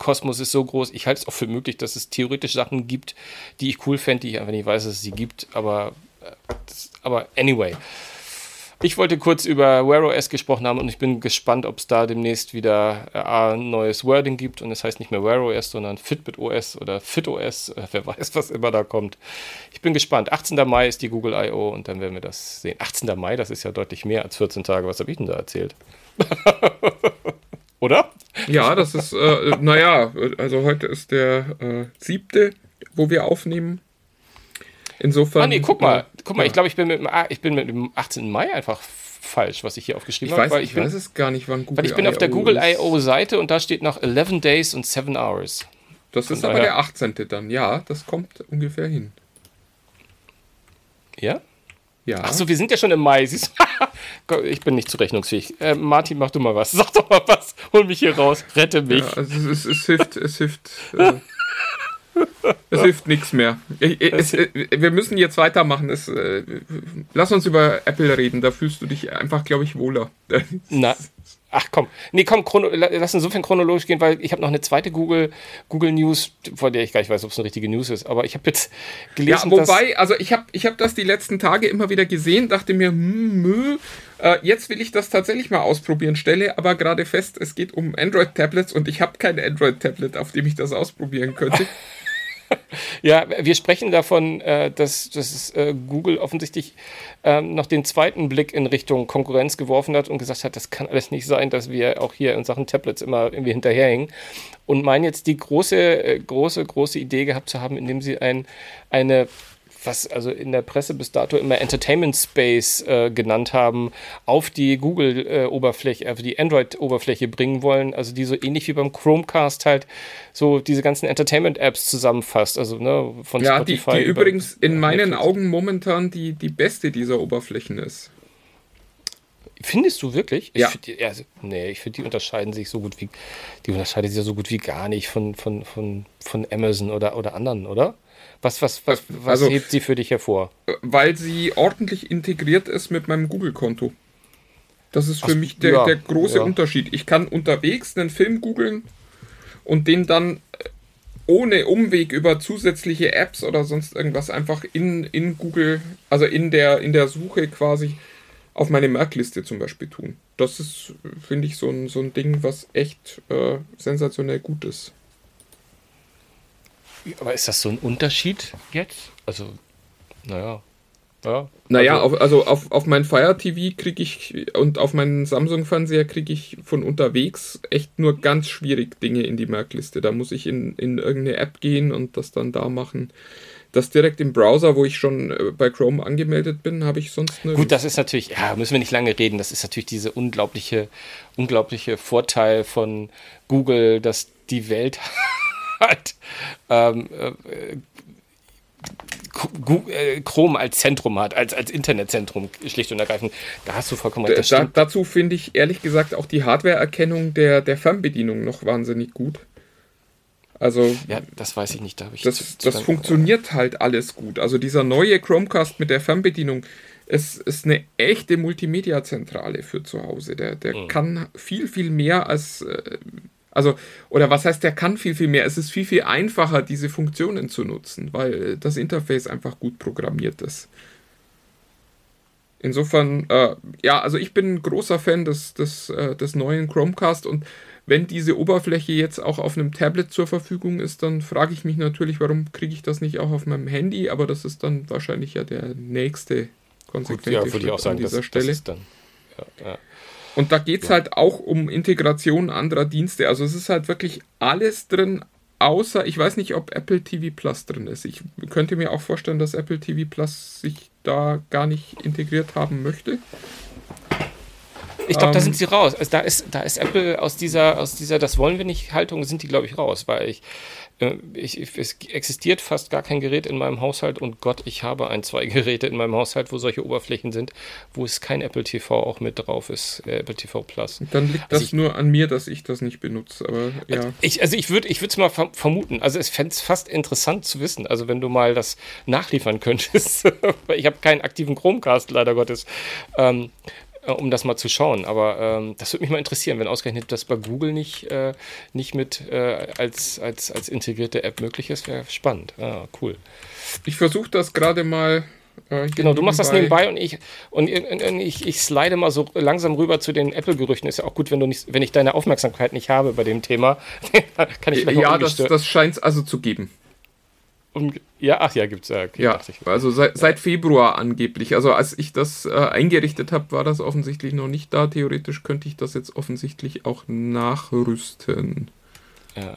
Kosmos 0.00 0.40
ist 0.40 0.50
so 0.50 0.64
groß. 0.64 0.90
Ich 0.92 1.06
halte 1.06 1.20
es 1.20 1.28
auch 1.28 1.32
für 1.32 1.46
möglich, 1.46 1.76
dass 1.76 1.94
es 1.94 2.08
theoretisch 2.08 2.54
Sachen 2.54 2.88
gibt, 2.88 3.14
die 3.60 3.68
ich 3.68 3.86
cool 3.86 3.98
fände, 3.98 4.22
die 4.22 4.30
ich 4.30 4.40
einfach 4.40 4.50
nicht 4.50 4.66
weiß, 4.66 4.84
dass 4.84 4.94
es 4.94 5.02
sie 5.02 5.12
gibt. 5.12 5.46
Aber, 5.52 5.92
äh, 6.22 6.32
das, 6.66 6.90
aber 7.02 7.28
anyway. 7.36 7.76
Ich 8.82 8.96
wollte 8.96 9.18
kurz 9.18 9.44
über 9.44 9.86
Wear 9.86 10.02
OS 10.04 10.30
gesprochen 10.30 10.66
haben 10.66 10.78
und 10.78 10.88
ich 10.88 10.96
bin 10.96 11.20
gespannt, 11.20 11.66
ob 11.66 11.76
es 11.76 11.86
da 11.86 12.06
demnächst 12.06 12.54
wieder 12.54 13.08
äh, 13.12 13.18
ein 13.18 13.68
neues 13.68 14.06
Wording 14.06 14.38
gibt 14.38 14.62
und 14.62 14.72
es 14.72 14.84
heißt 14.84 15.00
nicht 15.00 15.10
mehr 15.10 15.22
Wear 15.22 15.42
OS, 15.42 15.70
sondern 15.70 15.98
Fitbit 15.98 16.38
OS 16.38 16.80
oder 16.80 16.98
Fit 16.98 17.28
OS. 17.28 17.68
Äh, 17.68 17.82
wer 17.92 18.06
weiß, 18.06 18.34
was 18.34 18.50
immer 18.50 18.70
da 18.70 18.84
kommt. 18.84 19.18
Ich 19.70 19.82
bin 19.82 19.92
gespannt. 19.92 20.32
18. 20.32 20.66
Mai 20.66 20.88
ist 20.88 21.02
die 21.02 21.10
Google 21.10 21.34
I.O. 21.34 21.68
und 21.68 21.88
dann 21.88 22.00
werden 22.00 22.14
wir 22.14 22.22
das 22.22 22.62
sehen. 22.62 22.76
18. 22.78 23.20
Mai, 23.20 23.36
das 23.36 23.50
ist 23.50 23.64
ja 23.64 23.70
deutlich 23.70 24.06
mehr 24.06 24.24
als 24.24 24.38
14 24.38 24.64
Tage. 24.64 24.86
Was 24.86 24.98
habe 24.98 25.10
ich 25.10 25.18
denn 25.18 25.26
da 25.26 25.34
erzählt? 25.34 25.74
Oder? 27.80 28.10
Ja, 28.46 28.74
das 28.74 28.94
ist, 28.94 29.12
äh, 29.14 29.56
naja, 29.60 30.12
also 30.36 30.62
heute 30.62 30.86
ist 30.86 31.10
der 31.10 31.56
äh, 31.60 31.86
siebte, 31.98 32.52
wo 32.94 33.08
wir 33.08 33.24
aufnehmen. 33.24 33.80
Insofern. 34.98 35.42
Ah, 35.42 35.46
nee, 35.46 35.60
guck 35.60 35.80
mal, 35.80 36.04
guck 36.24 36.36
mal, 36.36 36.42
ja. 36.42 36.46
ich 36.46 36.52
glaube, 36.52 36.68
ich 36.68 36.76
bin 36.76 36.88
mit 36.88 37.00
dem, 37.00 37.08
ich 37.30 37.40
bin 37.40 37.54
mit 37.54 37.68
dem 37.68 37.90
18. 37.94 38.30
Mai 38.30 38.52
einfach 38.52 38.80
falsch, 38.82 39.64
was 39.64 39.78
ich 39.78 39.86
hier 39.86 39.96
aufgeschrieben 39.96 40.36
habe. 40.36 40.50
Weil 40.50 40.62
ich, 40.62 40.74
bin, 40.74 40.84
weiß 40.84 40.92
es 40.92 41.14
gar 41.14 41.30
nicht, 41.30 41.48
wann 41.48 41.64
Google 41.64 41.78
Weil 41.78 41.86
ich 41.86 41.96
bin 41.96 42.06
auf 42.06 42.18
der 42.18 42.28
Google 42.28 42.58
I.O. 42.62 42.98
Seite 42.98 43.38
und 43.38 43.50
da 43.50 43.60
steht 43.60 43.82
noch 43.82 44.02
11 44.02 44.40
Days 44.42 44.74
und 44.74 44.84
7 44.84 45.16
Hours. 45.16 45.66
Das 46.12 46.26
Von 46.26 46.36
ist 46.36 46.44
aber 46.44 46.60
der 46.60 46.76
18. 46.76 47.14
dann, 47.28 47.50
ja, 47.50 47.82
das 47.86 48.04
kommt 48.04 48.44
ungefähr 48.50 48.88
hin. 48.88 49.12
Ja? 51.18 51.40
Ja. 52.04 52.24
Achso, 52.24 52.48
wir 52.48 52.56
sind 52.56 52.70
ja 52.70 52.76
schon 52.76 52.90
im 52.90 53.00
Mai. 53.00 53.26
Ich 54.32 54.60
bin 54.60 54.74
nicht 54.74 54.90
zurechnungsfähig. 54.90 55.60
Äh, 55.60 55.74
Martin, 55.74 56.18
mach 56.18 56.30
du 56.30 56.40
mal 56.40 56.54
was. 56.54 56.70
Sag 56.72 56.92
doch 56.92 57.08
mal 57.08 57.22
was. 57.26 57.54
Hol 57.72 57.84
mich 57.84 57.98
hier 57.98 58.16
raus. 58.16 58.44
Rette 58.54 58.82
mich. 58.82 59.00
Ja, 59.00 59.12
also 59.14 59.50
es, 59.50 59.64
es, 59.64 59.86
hilft, 59.86 60.16
es 60.16 60.38
hilft. 60.38 60.70
Äh, 60.96 61.14
es 62.70 62.80
hilft 62.82 63.06
nichts 63.08 63.32
mehr. 63.32 63.58
Es, 63.78 64.32
es, 64.32 64.48
wir 64.52 64.90
müssen 64.90 65.18
jetzt 65.18 65.36
weitermachen. 65.36 65.90
Es, 65.90 66.08
äh, 66.08 66.42
lass 67.14 67.32
uns 67.32 67.46
über 67.46 67.86
Apple 67.86 68.16
reden. 68.16 68.40
Da 68.40 68.50
fühlst 68.50 68.82
du 68.82 68.86
dich 68.86 69.12
einfach, 69.12 69.44
glaube 69.44 69.64
ich, 69.64 69.76
wohler. 69.76 70.10
Na, 70.68 70.96
ach 71.50 71.66
komm. 71.70 71.88
Nee, 72.12 72.24
komm, 72.24 72.44
chrono, 72.44 72.68
lass 72.72 73.14
insofern 73.14 73.42
chronologisch 73.42 73.86
gehen, 73.86 74.00
weil 74.00 74.22
ich 74.22 74.32
habe 74.32 74.40
noch 74.40 74.48
eine 74.48 74.60
zweite 74.60 74.90
Google, 74.90 75.30
Google 75.68 75.92
News, 75.92 76.32
von 76.54 76.72
der 76.72 76.82
ich 76.82 76.92
gar 76.92 77.00
nicht 77.00 77.10
weiß, 77.10 77.24
ob 77.24 77.30
es 77.30 77.38
eine 77.38 77.44
richtige 77.44 77.68
News 77.68 77.90
ist. 77.90 78.06
Aber 78.06 78.24
ich 78.24 78.34
habe 78.34 78.44
jetzt 78.46 78.72
gelesen, 79.14 79.50
ja, 79.50 79.58
wobei, 79.58 79.96
also 79.98 80.14
ich 80.18 80.32
habe 80.32 80.44
ich 80.52 80.66
hab 80.66 80.78
das 80.78 80.94
die 80.94 81.02
letzten 81.02 81.38
Tage 81.38 81.66
immer 81.66 81.90
wieder 81.90 82.06
gesehen, 82.06 82.48
dachte 82.48 82.74
mir, 82.74 82.88
hm, 82.88 83.42
mö, 83.42 83.78
äh, 84.18 84.38
jetzt 84.42 84.68
will 84.68 84.80
ich 84.80 84.92
das 84.92 85.10
tatsächlich 85.10 85.50
mal 85.50 85.60
ausprobieren, 85.60 86.16
stelle 86.16 86.58
aber 86.58 86.74
gerade 86.74 87.04
fest, 87.04 87.36
es 87.40 87.54
geht 87.54 87.74
um 87.74 87.94
Android-Tablets 87.96 88.72
und 88.72 88.88
ich 88.88 89.00
habe 89.00 89.18
kein 89.18 89.38
Android-Tablet, 89.38 90.16
auf 90.16 90.32
dem 90.32 90.46
ich 90.46 90.54
das 90.54 90.72
ausprobieren 90.72 91.34
könnte. 91.34 91.66
Ja, 93.02 93.26
wir 93.38 93.54
sprechen 93.54 93.90
davon, 93.90 94.40
äh, 94.40 94.70
dass, 94.70 95.10
dass 95.10 95.50
äh, 95.50 95.74
Google 95.88 96.18
offensichtlich 96.18 96.74
ähm, 97.24 97.54
noch 97.54 97.66
den 97.66 97.84
zweiten 97.84 98.28
Blick 98.28 98.52
in 98.52 98.66
Richtung 98.66 99.06
Konkurrenz 99.06 99.56
geworfen 99.56 99.96
hat 99.96 100.08
und 100.08 100.18
gesagt 100.18 100.44
hat, 100.44 100.56
das 100.56 100.70
kann 100.70 100.86
alles 100.86 101.10
nicht 101.10 101.26
sein, 101.26 101.50
dass 101.50 101.70
wir 101.70 102.02
auch 102.02 102.14
hier 102.14 102.34
in 102.34 102.44
Sachen 102.44 102.66
Tablets 102.66 103.02
immer 103.02 103.32
irgendwie 103.32 103.52
hinterherhängen. 103.52 104.08
Und 104.66 104.84
meinen 104.84 105.04
jetzt 105.04 105.26
die 105.26 105.36
große, 105.36 106.04
äh, 106.04 106.18
große, 106.20 106.64
große 106.64 106.98
Idee 106.98 107.24
gehabt 107.24 107.48
zu 107.48 107.60
haben, 107.60 107.76
indem 107.76 108.02
sie 108.02 108.18
ein, 108.18 108.46
eine 108.90 109.28
was 109.84 110.06
also 110.06 110.30
in 110.30 110.52
der 110.52 110.62
Presse 110.62 110.94
bis 110.94 111.12
dato 111.12 111.36
immer 111.36 111.60
Entertainment 111.60 112.16
Space 112.16 112.82
äh, 112.82 113.10
genannt 113.10 113.52
haben, 113.52 113.92
auf 114.26 114.50
die 114.50 114.76
Google-Oberfläche, 114.76 116.04
äh, 116.04 116.10
auf 116.10 116.22
die 116.22 116.38
Android-Oberfläche 116.38 117.28
bringen 117.28 117.62
wollen, 117.62 117.94
also 117.94 118.14
die 118.14 118.24
so 118.24 118.34
ähnlich 118.40 118.68
wie 118.68 118.72
beim 118.72 118.92
Chromecast 118.92 119.66
halt 119.66 119.86
so 120.32 120.60
diese 120.60 120.82
ganzen 120.82 121.06
Entertainment-Apps 121.06 121.90
zusammenfasst, 121.90 122.58
also 122.58 122.76
ne, 122.76 123.14
von 123.22 123.42
ja, 123.42 123.56
Spotify. 123.56 123.90
Ja, 123.90 123.96
die, 123.96 124.04
die 124.04 124.10
übrigens 124.10 124.54
in 124.54 124.78
meinen 124.78 125.10
Netflix. 125.10 125.22
Augen 125.22 125.46
momentan 125.48 126.10
die, 126.10 126.32
die 126.32 126.48
beste 126.48 126.90
dieser 126.90 127.20
Oberflächen 127.20 127.78
ist. 127.78 128.10
Findest 129.62 130.02
du 130.02 130.14
wirklich? 130.14 130.52
Ja. 130.54 130.70
Ich 130.72 130.80
find, 130.80 131.02
also, 131.02 131.24
nee, 131.42 131.70
ich 131.70 131.80
finde, 131.80 131.96
die 131.96 132.04
unterscheiden 132.04 132.54
sich 132.54 132.70
so 132.70 132.80
gut 132.80 132.98
wie, 133.00 133.10
die 133.66 133.72
unterscheiden 133.72 134.08
sich 134.08 134.16
ja 134.16 134.22
so 134.22 134.34
gut 134.34 134.50
wie 134.50 134.56
gar 134.56 134.88
nicht 134.88 135.08
von, 135.08 135.34
von, 135.34 135.64
von, 135.64 136.06
von 136.20 136.46
Amazon 136.50 136.90
oder, 136.90 137.16
oder 137.16 137.34
anderen, 137.34 137.66
oder? 137.66 137.94
Was, 138.42 138.62
was, 138.62 138.82
was, 138.86 139.02
was 139.08 139.26
also, 139.26 139.48
hebt 139.48 139.70
sie 139.70 139.80
für 139.80 139.94
dich 139.94 140.10
hervor? 140.10 140.50
Weil 140.80 141.16
sie 141.16 141.52
ordentlich 141.56 142.10
integriert 142.10 142.68
ist 142.68 142.90
mit 142.90 143.06
meinem 143.06 143.28
Google-Konto. 143.28 143.92
Das 144.92 145.08
ist 145.08 145.20
für 145.20 145.32
Ach, 145.32 145.36
mich 145.36 145.58
der, 145.58 145.72
ja, 145.72 145.84
der 145.84 145.96
große 145.96 146.38
ja. 146.38 146.42
Unterschied. 146.42 146.88
Ich 146.92 147.06
kann 147.06 147.28
unterwegs 147.28 147.96
einen 147.96 148.10
Film 148.10 148.40
googeln 148.40 148.82
und 149.64 149.86
den 149.86 150.06
dann 150.06 150.38
äh, 150.58 150.64
ohne 151.26 151.66
Umweg 151.66 152.12
über 152.12 152.40
zusätzliche 152.40 153.12
Apps 153.12 153.44
oder 153.44 153.64
sonst 153.64 153.94
irgendwas 153.94 154.30
einfach 154.30 154.64
in, 154.72 155.04
in 155.04 155.36
Google, 155.36 155.80
also 156.08 156.24
in 156.24 156.50
der, 156.50 156.80
in 156.80 156.92
der 156.92 157.08
Suche 157.08 157.46
quasi 157.46 157.96
auf 158.54 158.68
meine 158.68 158.88
Merkliste 158.88 159.44
zum 159.44 159.58
Beispiel 159.58 159.88
tun. 159.88 160.16
Das 160.36 160.58
ist, 160.58 160.94
finde 161.26 161.46
ich, 161.46 161.56
so 161.56 161.70
ein, 161.70 161.88
so 161.88 162.00
ein 162.00 162.12
Ding, 162.12 162.42
was 162.42 162.66
echt 162.72 163.22
äh, 163.28 163.58
sensationell 163.76 164.40
gut 164.40 164.64
ist. 164.64 164.92
Aber 167.20 167.34
ist 167.34 167.48
das 167.48 167.60
so 167.60 167.68
ein 167.68 167.78
Unterschied 167.78 168.52
jetzt? 168.72 169.10
Also, 169.26 169.52
naja. 170.24 170.62
Ja, 171.24 171.50
naja, 171.68 172.02
also, 172.02 172.16
auf, 172.16 172.20
also 172.20 172.46
auf, 172.46 172.72
auf 172.72 172.86
mein 172.86 173.04
Fire 173.04 173.36
TV 173.36 173.76
kriege 173.76 174.02
ich 174.02 174.46
und 174.56 174.78
auf 174.78 174.94
meinen 174.94 175.26
Samsung-Fernseher 175.26 176.06
kriege 176.06 176.32
ich 176.32 176.56
von 176.64 176.82
unterwegs 176.82 177.60
echt 177.68 177.98
nur 177.98 178.18
ganz 178.20 178.48
schwierig 178.48 178.98
Dinge 179.00 179.22
in 179.22 179.36
die 179.36 179.44
Merkliste. 179.44 180.00
Da 180.00 180.12
muss 180.12 180.32
ich 180.32 180.46
in, 180.46 180.74
in 180.76 180.96
irgendeine 180.96 181.36
App 181.36 181.60
gehen 181.60 181.92
und 181.92 182.16
das 182.16 182.30
dann 182.30 182.52
da 182.52 182.70
machen. 182.70 183.12
Das 183.72 183.90
direkt 183.90 184.20
im 184.20 184.32
Browser, 184.32 184.74
wo 184.76 184.84
ich 184.84 184.96
schon 184.96 185.30
äh, 185.30 185.52
bei 185.56 185.68
Chrome 185.68 186.04
angemeldet 186.04 186.62
bin, 186.62 186.84
habe 186.84 186.98
ich 186.98 187.12
sonst 187.12 187.40
eine. 187.44 187.52
Gut, 187.52 187.70
das 187.70 187.84
ist 187.84 187.98
natürlich, 187.98 188.30
ja, 188.30 188.56
müssen 188.56 188.72
wir 188.72 188.78
nicht 188.78 188.90
lange 188.90 189.16
reden. 189.16 189.38
Das 189.38 189.52
ist 189.52 189.62
natürlich 189.62 189.86
diese 189.86 190.12
unglaubliche, 190.12 190.88
unglaubliche 191.36 191.98
Vorteil 191.98 192.64
von 192.64 193.10
Google, 193.46 194.00
dass 194.00 194.28
die 194.48 194.70
Welt 194.70 194.98
halt 195.80 196.14
ähm, 196.68 197.08
äh, 197.12 197.76
äh, 199.88 200.20
Chrome 200.22 200.58
als 200.58 200.78
Zentrum 200.78 201.18
hat, 201.18 201.34
als, 201.34 201.54
als 201.54 201.70
Internetzentrum, 201.70 202.50
schlicht 202.66 202.92
und 202.92 202.98
ergreifend. 202.98 203.32
Da 203.64 203.74
hast 203.74 203.90
du 203.90 203.96
vollkommen 203.96 204.26
recht. 204.26 204.50
Da, 204.52 204.64
dazu 204.64 205.04
finde 205.04 205.34
ich 205.34 205.54
ehrlich 205.54 205.82
gesagt 205.82 206.14
auch 206.14 206.26
die 206.26 206.44
Hardware-Erkennung 206.44 207.34
der, 207.34 207.60
der 207.60 207.76
Fernbedienung 207.76 208.44
noch 208.44 208.64
wahnsinnig 208.64 209.14
gut. 209.14 209.38
Also. 210.58 210.94
Ja, 211.08 211.20
das 211.36 211.56
weiß 211.56 211.74
ich 211.74 211.80
nicht. 211.80 212.00
Da 212.00 212.10
ich 212.12 212.22
das 212.22 212.36
zu, 212.36 212.58
zu 212.58 212.70
das 212.70 212.80
funktioniert 212.82 213.52
halt 213.52 213.80
alles 213.80 214.14
gut. 214.14 214.38
Also 214.38 214.58
dieser 214.58 214.84
neue 214.84 215.18
Chromecast 215.20 215.80
mit 215.80 215.90
der 215.90 216.00
Fernbedienung 216.00 216.66
ist, 217.06 217.38
ist 217.38 217.64
eine 217.64 217.84
echte 217.96 218.36
Multimedia-Zentrale 218.36 219.62
für 219.62 219.82
zu 219.82 220.02
Hause. 220.02 220.36
Der, 220.36 220.54
der 220.54 220.76
mhm. 220.76 220.88
kann 220.88 221.28
viel, 221.34 221.66
viel 221.66 221.90
mehr 221.90 222.28
als 222.28 222.62
äh, 222.62 222.98
also, 223.50 223.74
oder 224.08 224.30
was 224.30 224.44
heißt, 224.44 224.62
der 224.62 224.72
kann 224.72 224.96
viel, 224.96 225.14
viel 225.14 225.28
mehr. 225.28 225.44
Es 225.44 225.58
ist 225.58 225.70
viel, 225.70 225.84
viel 225.84 226.02
einfacher, 226.02 226.62
diese 226.62 226.88
Funktionen 226.88 227.48
zu 227.48 227.64
nutzen, 227.64 228.10
weil 228.12 228.56
das 228.56 228.76
Interface 228.76 229.26
einfach 229.26 229.58
gut 229.58 229.78
programmiert 229.78 230.40
ist. 230.42 230.68
Insofern, 232.62 233.28
äh, 233.30 233.56
ja, 233.82 234.00
also 234.00 234.18
ich 234.18 234.34
bin 234.34 234.54
ein 234.54 234.62
großer 234.62 234.98
Fan 234.98 235.24
des, 235.24 235.54
des, 235.54 235.88
äh, 235.88 236.14
des 236.14 236.36
neuen 236.36 236.68
Chromecast 236.68 237.26
und 237.26 237.44
wenn 237.86 238.06
diese 238.06 238.38
Oberfläche 238.38 238.92
jetzt 238.92 239.18
auch 239.18 239.38
auf 239.38 239.56
einem 239.56 239.72
Tablet 239.72 240.12
zur 240.12 240.26
Verfügung 240.26 240.78
ist, 240.78 241.02
dann 241.02 241.22
frage 241.22 241.54
ich 241.54 241.64
mich 241.64 241.78
natürlich, 241.78 242.20
warum 242.20 242.52
kriege 242.52 242.74
ich 242.74 242.82
das 242.82 243.00
nicht 243.00 243.18
auch 243.18 243.30
auf 243.30 243.46
meinem 243.46 243.66
Handy, 243.66 244.10
aber 244.10 244.26
das 244.26 244.44
ist 244.44 244.62
dann 244.62 244.88
wahrscheinlich 244.90 245.34
ja 245.34 245.42
der 245.44 245.74
nächste 245.74 246.48
konsequente 246.86 247.30
Gut, 247.30 247.46
ja, 247.46 247.50
Schritt 247.50 247.64
ich 247.64 247.70
auch 247.70 247.78
sagen, 247.78 247.96
an 247.96 248.02
dieser 248.04 248.18
das, 248.18 248.26
Stelle. 248.26 248.46
Das 248.46 248.62
dann, 248.62 248.78
ja, 249.38 249.64
ja. 249.64 249.78
Und 250.40 250.52
da 250.52 250.56
geht 250.56 250.84
es 250.84 250.88
ja. 250.88 250.94
halt 250.94 251.12
auch 251.12 251.38
um 251.38 251.68
Integration 251.68 252.48
anderer 252.48 252.86
Dienste. 252.86 253.28
Also 253.28 253.44
es 253.44 253.54
ist 253.54 253.68
halt 253.68 253.88
wirklich 253.88 254.22
alles 254.38 254.88
drin, 254.88 255.22
außer 255.58 256.06
ich 256.06 256.16
weiß 256.16 256.38
nicht, 256.38 256.54
ob 256.54 256.74
Apple 256.74 257.02
TV 257.02 257.30
Plus 257.36 257.66
drin 257.66 257.86
ist. 257.86 258.06
Ich 258.06 258.22
könnte 258.48 258.76
mir 258.76 258.90
auch 258.90 259.02
vorstellen, 259.02 259.38
dass 259.38 259.52
Apple 259.52 259.78
TV 259.78 260.08
Plus 260.08 260.62
sich 260.62 260.90
da 261.02 261.42
gar 261.50 261.66
nicht 261.66 262.00
integriert 262.02 262.54
haben 262.54 262.82
möchte. 262.82 263.18
Ich 265.08 265.18
glaube, 265.18 265.34
da 265.34 265.40
sind 265.40 265.52
ähm. 265.52 265.58
sie 265.58 265.64
raus. 265.64 265.94
Also 265.94 266.10
da 266.10 266.20
ist, 266.20 266.46
da 266.52 266.60
ist 266.60 266.78
Apple 266.78 267.20
aus 267.20 267.36
dieser, 267.36 267.78
aus 267.78 267.96
dieser, 267.96 268.18
das 268.18 268.38
wollen 268.38 268.56
wir 268.56 268.64
nicht 268.64 268.94
Haltung, 268.94 269.24
sind 269.24 269.42
die, 269.42 269.48
glaube 269.48 269.66
ich, 269.66 269.76
raus, 269.76 270.08
weil 270.08 270.26
ich 270.26 270.40
äh, 271.00 271.16
ich, 271.34 271.58
es 271.58 271.96
existiert 272.08 272.60
fast 272.60 272.90
gar 272.90 273.02
kein 273.02 273.20
Gerät 273.20 273.46
in 273.46 273.58
meinem 273.58 273.80
Haushalt 273.80 274.18
und 274.18 274.40
Gott, 274.40 274.62
ich 274.64 274.82
habe 274.82 275.10
ein, 275.10 275.22
zwei 275.22 275.46
Geräte 275.60 275.86
in 275.86 275.96
meinem 275.96 276.14
Haushalt, 276.14 276.52
wo 276.52 276.58
solche 276.58 276.84
Oberflächen 276.84 277.32
sind, 277.32 277.52
wo 277.92 278.04
es 278.04 278.20
kein 278.20 278.42
Apple 278.42 278.64
TV 278.64 279.02
auch 279.02 279.20
mit 279.20 279.38
drauf 279.38 279.70
ist, 279.70 280.02
äh, 280.06 280.18
Apple 280.18 280.34
TV 280.34 280.62
Plus. 280.62 281.02
Dann 281.10 281.32
liegt 281.32 281.44
also 281.44 281.48
das 281.50 281.62
ich, 281.62 281.72
nur 281.72 281.94
an 281.94 282.08
mir, 282.08 282.26
dass 282.26 282.46
ich 282.46 282.62
das 282.62 282.80
nicht 282.80 283.00
benutze, 283.00 283.48
aber 283.48 283.72
ja. 283.88 284.12
Ich, 284.20 284.42
also 284.42 284.56
ich 284.56 284.70
würde 284.70 284.88
ich 284.88 285.02
es 285.02 285.16
mal 285.16 285.30
vermuten, 285.30 286.02
also 286.02 286.18
es 286.18 286.28
fände 286.28 286.52
es 286.52 286.60
fast 286.60 286.88
interessant 286.88 287.44
zu 287.44 287.60
wissen, 287.60 287.86
also 287.86 288.06
wenn 288.06 288.20
du 288.20 288.28
mal 288.28 288.54
das 288.54 288.76
nachliefern 289.06 289.60
könntest, 289.60 290.24
ich 290.68 290.86
habe 290.86 290.96
keinen 291.00 291.22
aktiven 291.22 291.54
Chromecast, 291.54 292.10
leider 292.10 292.34
Gottes, 292.34 292.66
ähm, 293.16 293.50
äh, 294.02 294.12
um 294.12 294.30
das 294.30 294.44
mal 294.44 294.56
zu 294.56 294.68
schauen. 294.68 295.04
Aber 295.04 295.38
ähm, 295.38 295.74
das 295.78 295.92
würde 295.92 296.02
mich 296.02 296.10
mal 296.10 296.18
interessieren, 296.18 296.58
wenn 296.58 296.66
ausgerechnet 296.66 297.12
das 297.12 297.24
bei 297.24 297.36
Google 297.36 297.72
nicht, 297.72 298.10
äh, 298.10 298.32
nicht 298.72 298.94
mit 298.94 299.22
äh, 299.30 299.68
als, 299.78 300.18
als, 300.18 300.50
als 300.50 300.68
integrierte 300.68 301.22
App 301.24 301.40
möglich 301.40 301.70
ist, 301.70 301.86
wäre 301.86 302.04
spannend. 302.08 302.54
Ah, 302.58 302.86
cool. 303.00 303.16
Ich 303.84 303.96
versuche 303.96 304.30
das 304.30 304.52
gerade 304.52 304.84
mal. 304.84 305.24
Äh, 305.68 305.88
genau, 305.88 306.14
du 306.14 306.22
machst 306.22 306.38
das 306.38 306.52
nebenbei 306.52 306.88
und 306.88 306.96
ich 306.96 307.18
und 307.50 307.68
ich, 307.68 308.46
ich 308.46 308.62
slide 308.62 308.96
mal 308.96 309.10
so 309.10 309.26
langsam 309.34 309.74
rüber 309.74 310.00
zu 310.00 310.12
den 310.12 310.32
Apple-Gerüchten. 310.32 310.88
Ist 310.88 310.98
ja 310.98 311.04
auch 311.04 311.14
gut, 311.14 311.30
wenn 311.30 311.40
du 311.40 311.46
nicht, 311.46 311.66
wenn 311.72 311.82
ich 311.82 311.92
deine 311.92 312.14
Aufmerksamkeit 312.14 312.72
nicht 312.72 312.88
habe 312.88 313.12
bei 313.12 313.24
dem 313.24 313.42
Thema, 313.42 313.76
kann 314.62 314.72
ich 314.72 314.80
vielleicht 314.80 314.98
Ja, 314.98 315.18
das, 315.18 315.36
das 315.36 315.66
scheint 315.66 315.94
es 315.94 316.02
also 316.02 316.22
zu 316.22 316.40
geben. 316.40 316.70
Um, 317.72 317.92
ja, 318.18 318.38
ach 318.40 318.54
ja, 318.54 318.66
gibt's 318.66 318.88
ja. 318.88 319.04
Okay, 319.04 319.22
ja, 319.22 319.40
also 319.64 319.90
seit, 319.90 320.18
seit, 320.18 320.40
Februar 320.40 320.98
angeblich. 320.98 321.54
Also 321.54 321.72
als 321.72 321.96
ich 321.96 322.12
das 322.12 322.44
äh, 322.44 322.50
eingerichtet 322.50 323.30
habe, 323.30 323.52
war 323.52 323.62
das 323.62 323.80
offensichtlich 323.80 324.34
noch 324.34 324.48
nicht 324.48 324.74
da. 324.74 324.88
Theoretisch 324.88 325.44
könnte 325.44 325.68
ich 325.68 325.76
das 325.76 325.94
jetzt 325.94 326.16
offensichtlich 326.16 326.84
auch 326.84 327.04
nachrüsten. 327.06 328.70
Ja. 329.36 329.56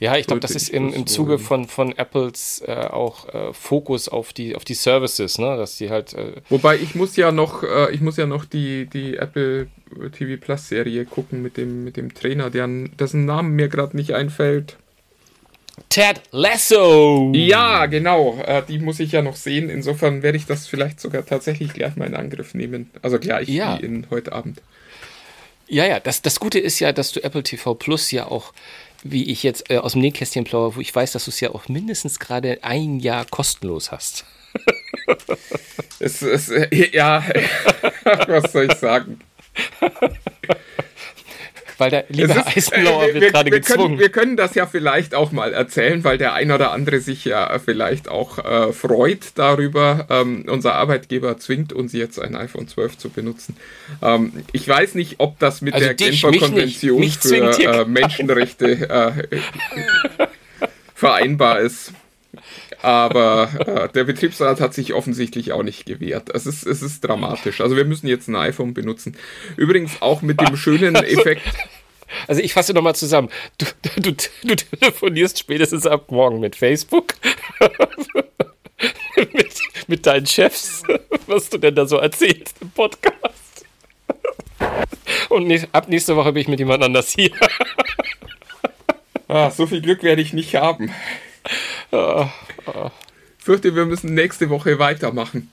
Ja, 0.00 0.16
ich 0.16 0.26
glaube, 0.26 0.40
das 0.40 0.50
ist 0.50 0.68
im, 0.70 0.92
im 0.92 1.06
Zuge 1.06 1.38
von, 1.38 1.68
von 1.68 1.96
Apples 1.96 2.60
äh, 2.66 2.72
auch 2.72 3.28
äh, 3.28 3.52
Fokus 3.52 4.08
auf 4.08 4.32
die, 4.32 4.56
auf 4.56 4.64
die 4.64 4.74
Services, 4.74 5.38
ne? 5.38 5.56
Dass 5.56 5.76
die 5.76 5.90
halt. 5.90 6.12
Äh 6.14 6.40
Wobei 6.48 6.76
ich 6.76 6.96
muss 6.96 7.14
ja 7.14 7.30
noch, 7.30 7.62
äh, 7.62 7.92
ich 7.92 8.00
muss 8.00 8.16
ja 8.16 8.26
noch 8.26 8.44
die, 8.44 8.86
die 8.86 9.16
Apple 9.16 9.68
TV 10.10 10.44
Plus 10.44 10.68
Serie 10.68 11.04
gucken 11.04 11.40
mit 11.40 11.56
dem, 11.56 11.84
mit 11.84 11.96
dem 11.96 12.14
Trainer, 12.14 12.50
deren, 12.50 12.96
dessen 12.96 13.26
Namen 13.26 13.54
mir 13.54 13.68
gerade 13.68 13.96
nicht 13.96 14.12
einfällt. 14.12 14.76
Ted 15.88 16.22
Lasso. 16.30 17.32
Ja, 17.34 17.86
genau. 17.86 18.38
Äh, 18.46 18.62
die 18.66 18.78
muss 18.78 19.00
ich 19.00 19.12
ja 19.12 19.22
noch 19.22 19.36
sehen. 19.36 19.68
Insofern 19.68 20.22
werde 20.22 20.38
ich 20.38 20.46
das 20.46 20.66
vielleicht 20.66 21.00
sogar 21.00 21.24
tatsächlich 21.24 21.72
gleich 21.72 21.96
mal 21.96 22.06
in 22.06 22.14
Angriff 22.14 22.54
nehmen. 22.54 22.90
Also 23.02 23.18
gleich 23.18 23.48
ja. 23.48 23.78
wie 23.78 23.84
in 23.84 24.06
heute 24.10 24.32
Abend. 24.32 24.60
Ja, 25.68 25.86
ja. 25.86 26.00
Das, 26.00 26.22
das 26.22 26.40
Gute 26.40 26.58
ist 26.58 26.78
ja, 26.80 26.92
dass 26.92 27.12
du 27.12 27.22
Apple 27.22 27.42
TV 27.42 27.74
Plus 27.74 28.10
ja 28.10 28.26
auch, 28.26 28.52
wie 29.02 29.30
ich 29.30 29.42
jetzt 29.42 29.70
äh, 29.70 29.78
aus 29.78 29.92
dem 29.92 30.02
Nähkästchen 30.02 30.44
plaue, 30.44 30.76
wo 30.76 30.80
ich 30.80 30.94
weiß, 30.94 31.12
dass 31.12 31.24
du 31.24 31.30
es 31.30 31.40
ja 31.40 31.50
auch 31.50 31.68
mindestens 31.68 32.18
gerade 32.18 32.58
ein 32.62 33.00
Jahr 33.00 33.24
kostenlos 33.24 33.90
hast. 33.90 34.24
es, 35.98 36.22
es, 36.22 36.52
ja, 36.92 37.24
was 38.26 38.52
soll 38.52 38.68
ich 38.70 38.78
sagen? 38.78 39.20
weil 41.82 41.90
der 41.90 42.04
liebe 42.08 42.32
ist, 42.32 42.72
Eisenlauer 42.72 43.04
äh, 43.04 43.14
wird 43.14 43.22
wir, 43.22 43.32
gerade 43.32 43.50
wir, 43.50 43.58
gezwungen. 43.58 43.82
können, 43.82 43.98
wir 43.98 44.08
können 44.10 44.36
das 44.36 44.54
ja 44.54 44.66
vielleicht 44.66 45.14
auch 45.14 45.32
mal 45.32 45.52
erzählen, 45.52 46.04
weil 46.04 46.16
der 46.16 46.34
ein 46.34 46.50
oder 46.52 46.70
andere 46.70 47.00
sich 47.00 47.24
ja 47.24 47.58
vielleicht 47.58 48.08
auch 48.08 48.38
äh, 48.38 48.72
freut 48.72 49.32
darüber. 49.34 50.06
Ähm, 50.08 50.44
unser 50.48 50.74
Arbeitgeber 50.74 51.38
zwingt 51.38 51.72
uns 51.72 51.92
jetzt 51.92 52.20
ein 52.20 52.36
iPhone 52.36 52.68
12 52.68 52.98
zu 52.98 53.10
benutzen. 53.10 53.56
Ähm, 54.00 54.32
ich 54.52 54.66
weiß 54.68 54.94
nicht, 54.94 55.16
ob 55.18 55.38
das 55.38 55.60
mit 55.60 55.74
Also 55.74 55.86
der 55.86 55.94
dich, 55.94 56.22
Genfer 56.22 56.30
nicht. 56.30 56.42
Konvention 56.42 57.00
Mich 57.00 57.18
für 57.18 57.36
äh. 57.36 57.84
Menschenrechte 57.84 58.88
äh, 58.88 59.38
vereinbar 60.94 61.60
ist. 61.60 61.92
Aber 62.82 63.50
äh, 63.66 63.88
der 63.92 64.04
Betriebsrat 64.04 64.60
hat 64.60 64.74
sich 64.74 64.92
offensichtlich 64.92 65.52
auch 65.52 65.62
nicht 65.62 65.86
gewehrt. 65.86 66.30
Es 66.34 66.46
ist, 66.46 66.66
es 66.66 66.82
ist 66.82 67.02
dramatisch. 67.02 67.60
Also 67.60 67.76
wir 67.76 67.84
müssen 67.84 68.08
jetzt 68.08 68.28
ein 68.28 68.36
iPhone 68.36 68.74
benutzen. 68.74 69.16
Übrigens 69.56 70.02
auch 70.02 70.22
mit 70.22 70.40
dem 70.40 70.56
schönen 70.56 70.96
Effekt. 70.96 71.42
Also 72.28 72.42
ich 72.42 72.52
fasse 72.52 72.74
nochmal 72.74 72.94
zusammen. 72.94 73.28
Du, 73.58 73.66
du, 74.00 74.12
du 74.44 74.54
telefonierst 74.56 75.38
spätestens 75.38 75.86
ab 75.86 76.10
morgen 76.10 76.40
mit 76.40 76.56
Facebook, 76.56 77.14
mit, 79.32 79.54
mit 79.86 80.06
deinen 80.06 80.26
Chefs, 80.26 80.82
was 81.26 81.48
du 81.48 81.58
denn 81.58 81.74
da 81.74 81.86
so 81.86 81.98
erzählst 81.98 82.56
im 82.60 82.70
Podcast. 82.70 83.64
Und 85.28 85.46
näch- 85.46 85.68
ab 85.72 85.88
nächste 85.88 86.16
Woche 86.16 86.32
bin 86.32 86.42
ich 86.42 86.48
mit 86.48 86.58
jemand 86.58 86.82
anders 86.82 87.10
hier. 87.10 87.30
Ah, 89.28 89.50
so 89.50 89.66
viel 89.66 89.80
Glück 89.80 90.02
werde 90.02 90.20
ich 90.20 90.32
nicht 90.34 90.54
haben. 90.56 90.92
Fürchte, 93.38 93.74
wir 93.74 93.86
müssen 93.86 94.14
nächste 94.14 94.48
Woche 94.48 94.78
weitermachen. 94.78 95.50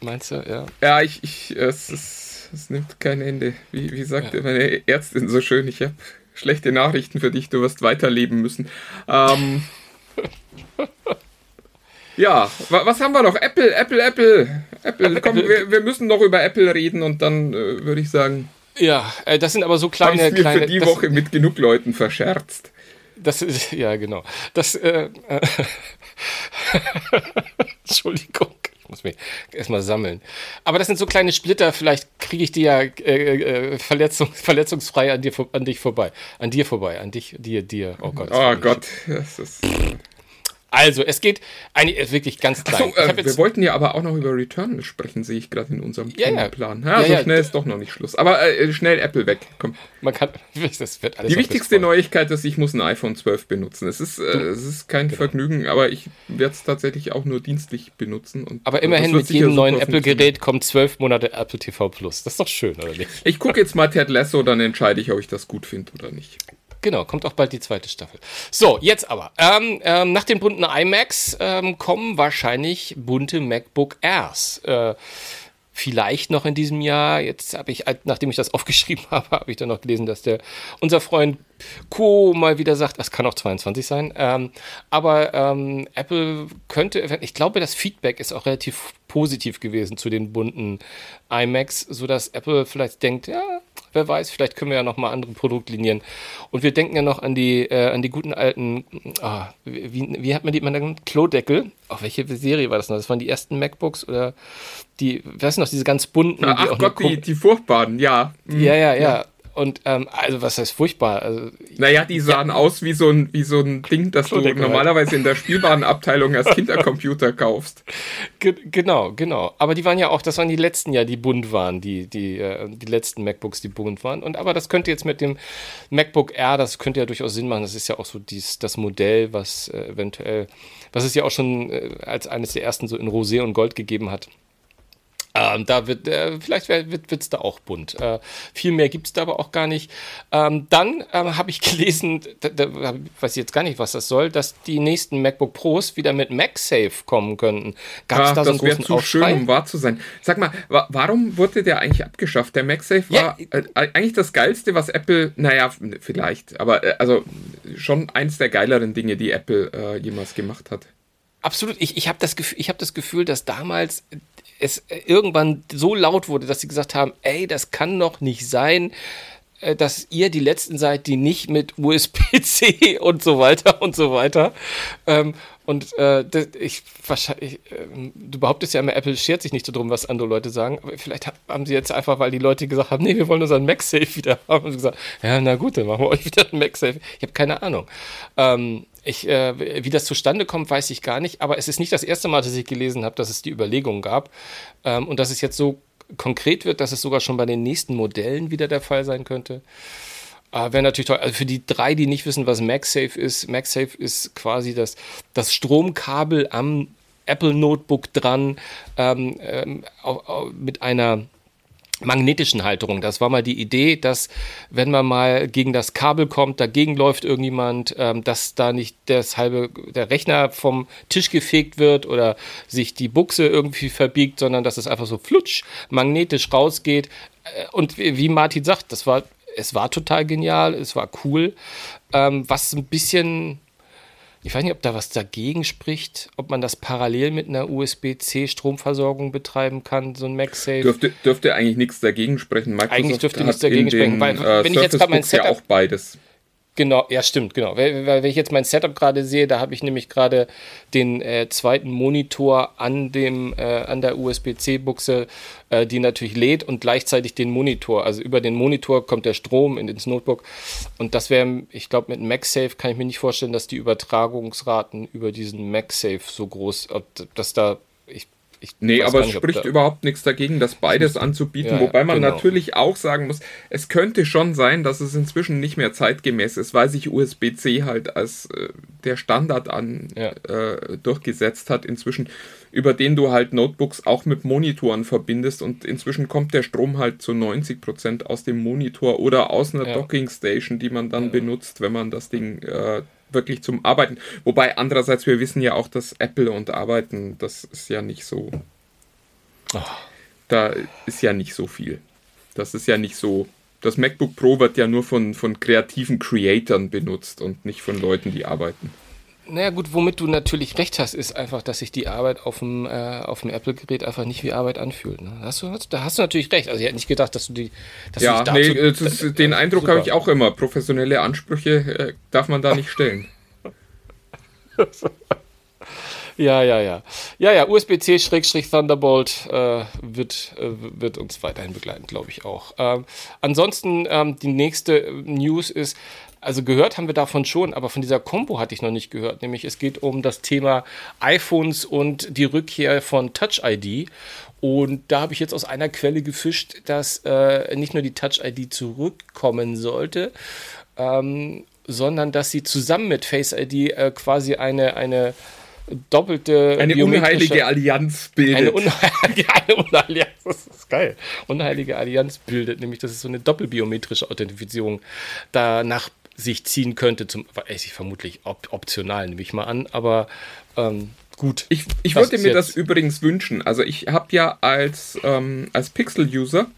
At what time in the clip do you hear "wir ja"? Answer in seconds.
94.70-94.82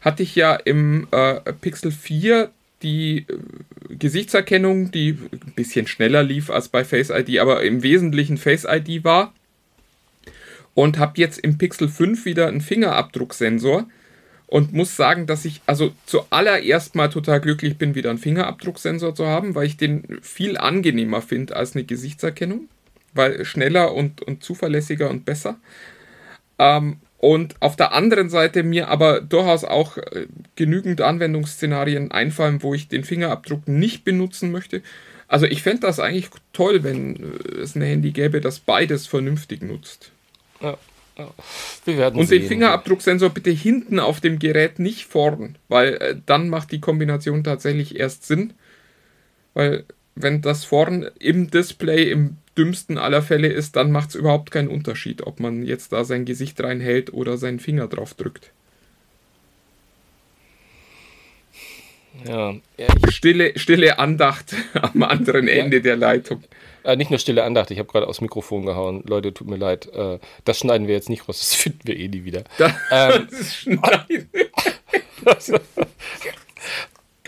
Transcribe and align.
hatte 0.00 0.22
ich 0.22 0.34
ja 0.34 0.54
im 0.54 1.08
äh, 1.10 1.52
Pixel 1.52 1.92
4 1.92 2.50
die 2.82 3.26
äh, 3.28 3.94
Gesichtserkennung, 3.96 4.90
die 4.90 5.18
ein 5.30 5.52
bisschen 5.54 5.86
schneller 5.86 6.22
lief 6.22 6.48
als 6.48 6.68
bei 6.68 6.82
Face 6.82 7.10
ID, 7.10 7.38
aber 7.38 7.62
im 7.62 7.82
Wesentlichen 7.82 8.38
Face 8.38 8.66
ID 8.68 9.04
war. 9.04 9.34
Und 10.74 10.98
habe 10.98 11.20
jetzt 11.20 11.38
im 11.38 11.58
Pixel 11.58 11.88
5 11.88 12.24
wieder 12.24 12.48
einen 12.48 12.62
Fingerabdrucksensor 12.62 13.86
und 14.52 14.74
muss 14.74 14.96
sagen, 14.96 15.26
dass 15.26 15.46
ich 15.46 15.62
also 15.64 15.92
zuallererst 16.04 16.94
mal 16.94 17.08
total 17.08 17.40
glücklich 17.40 17.78
bin, 17.78 17.94
wieder 17.94 18.10
einen 18.10 18.18
Fingerabdrucksensor 18.18 19.14
zu 19.14 19.26
haben, 19.26 19.54
weil 19.54 19.66
ich 19.66 19.78
den 19.78 20.18
viel 20.20 20.58
angenehmer 20.58 21.22
finde 21.22 21.56
als 21.56 21.74
eine 21.74 21.84
Gesichtserkennung, 21.84 22.68
weil 23.14 23.46
schneller 23.46 23.94
und, 23.94 24.20
und 24.20 24.44
zuverlässiger 24.44 25.08
und 25.08 25.24
besser. 25.24 25.56
Ähm, 26.58 26.98
und 27.16 27.54
auf 27.60 27.76
der 27.76 27.94
anderen 27.94 28.28
Seite 28.28 28.62
mir 28.62 28.88
aber 28.88 29.22
durchaus 29.22 29.64
auch 29.64 29.96
äh, 29.96 30.26
genügend 30.54 31.00
Anwendungsszenarien 31.00 32.10
einfallen, 32.10 32.62
wo 32.62 32.74
ich 32.74 32.88
den 32.88 33.04
Fingerabdruck 33.04 33.66
nicht 33.68 34.04
benutzen 34.04 34.52
möchte. 34.52 34.82
Also 35.28 35.46
ich 35.46 35.62
fände 35.62 35.80
das 35.80 35.98
eigentlich 35.98 36.28
toll, 36.52 36.84
wenn 36.84 37.16
äh, 37.16 37.60
es 37.62 37.74
ein 37.74 37.80
Handy 37.80 38.10
gäbe, 38.10 38.42
das 38.42 38.60
beides 38.60 39.06
vernünftig 39.06 39.62
nutzt. 39.62 40.12
Ja. 40.60 40.76
Wir 41.84 41.98
werden 41.98 42.18
Und 42.18 42.26
sehen. 42.26 42.40
den 42.40 42.48
Fingerabdrucksensor 42.48 43.30
bitte 43.30 43.50
hinten 43.50 43.98
auf 43.98 44.20
dem 44.20 44.38
Gerät 44.38 44.78
nicht 44.78 45.06
vorn, 45.06 45.56
weil 45.68 45.94
äh, 45.94 46.16
dann 46.26 46.48
macht 46.48 46.72
die 46.72 46.80
Kombination 46.80 47.44
tatsächlich 47.44 47.98
erst 47.98 48.26
Sinn. 48.26 48.54
Weil 49.54 49.84
wenn 50.14 50.40
das 50.42 50.64
vorn 50.64 51.10
im 51.18 51.50
Display 51.50 52.10
im 52.10 52.36
dümmsten 52.56 52.98
aller 52.98 53.22
Fälle 53.22 53.48
ist, 53.48 53.76
dann 53.76 53.92
macht 53.92 54.10
es 54.10 54.14
überhaupt 54.14 54.50
keinen 54.50 54.68
Unterschied, 54.68 55.22
ob 55.22 55.40
man 55.40 55.64
jetzt 55.64 55.92
da 55.92 56.04
sein 56.04 56.24
Gesicht 56.24 56.62
reinhält 56.62 57.12
oder 57.12 57.36
seinen 57.38 57.60
Finger 57.60 57.88
drauf 57.88 58.14
drückt. 58.14 58.50
Ja, 62.26 62.54
stille, 63.08 63.58
stille 63.58 63.98
Andacht 63.98 64.54
am 64.74 65.02
anderen 65.02 65.48
ja. 65.48 65.54
Ende 65.54 65.80
der 65.80 65.96
Leitung. 65.96 66.44
Äh, 66.84 66.96
nicht 66.96 67.10
nur 67.10 67.18
stille 67.18 67.44
Andacht, 67.44 67.70
ich 67.70 67.78
habe 67.78 67.88
gerade 67.88 68.08
aufs 68.08 68.20
Mikrofon 68.20 68.66
gehauen. 68.66 69.02
Leute, 69.06 69.32
tut 69.32 69.48
mir 69.48 69.56
leid. 69.56 69.86
Äh, 69.94 70.18
das 70.44 70.58
schneiden 70.58 70.86
wir 70.86 70.94
jetzt 70.94 71.08
nicht 71.08 71.28
raus, 71.28 71.38
das 71.40 71.54
finden 71.54 71.80
wir 71.84 71.96
eh 71.96 72.08
nie 72.08 72.24
wieder. 72.24 72.44
Das, 72.58 72.72
ähm, 72.90 73.28
das 73.30 73.54
schneiden. 73.54 74.30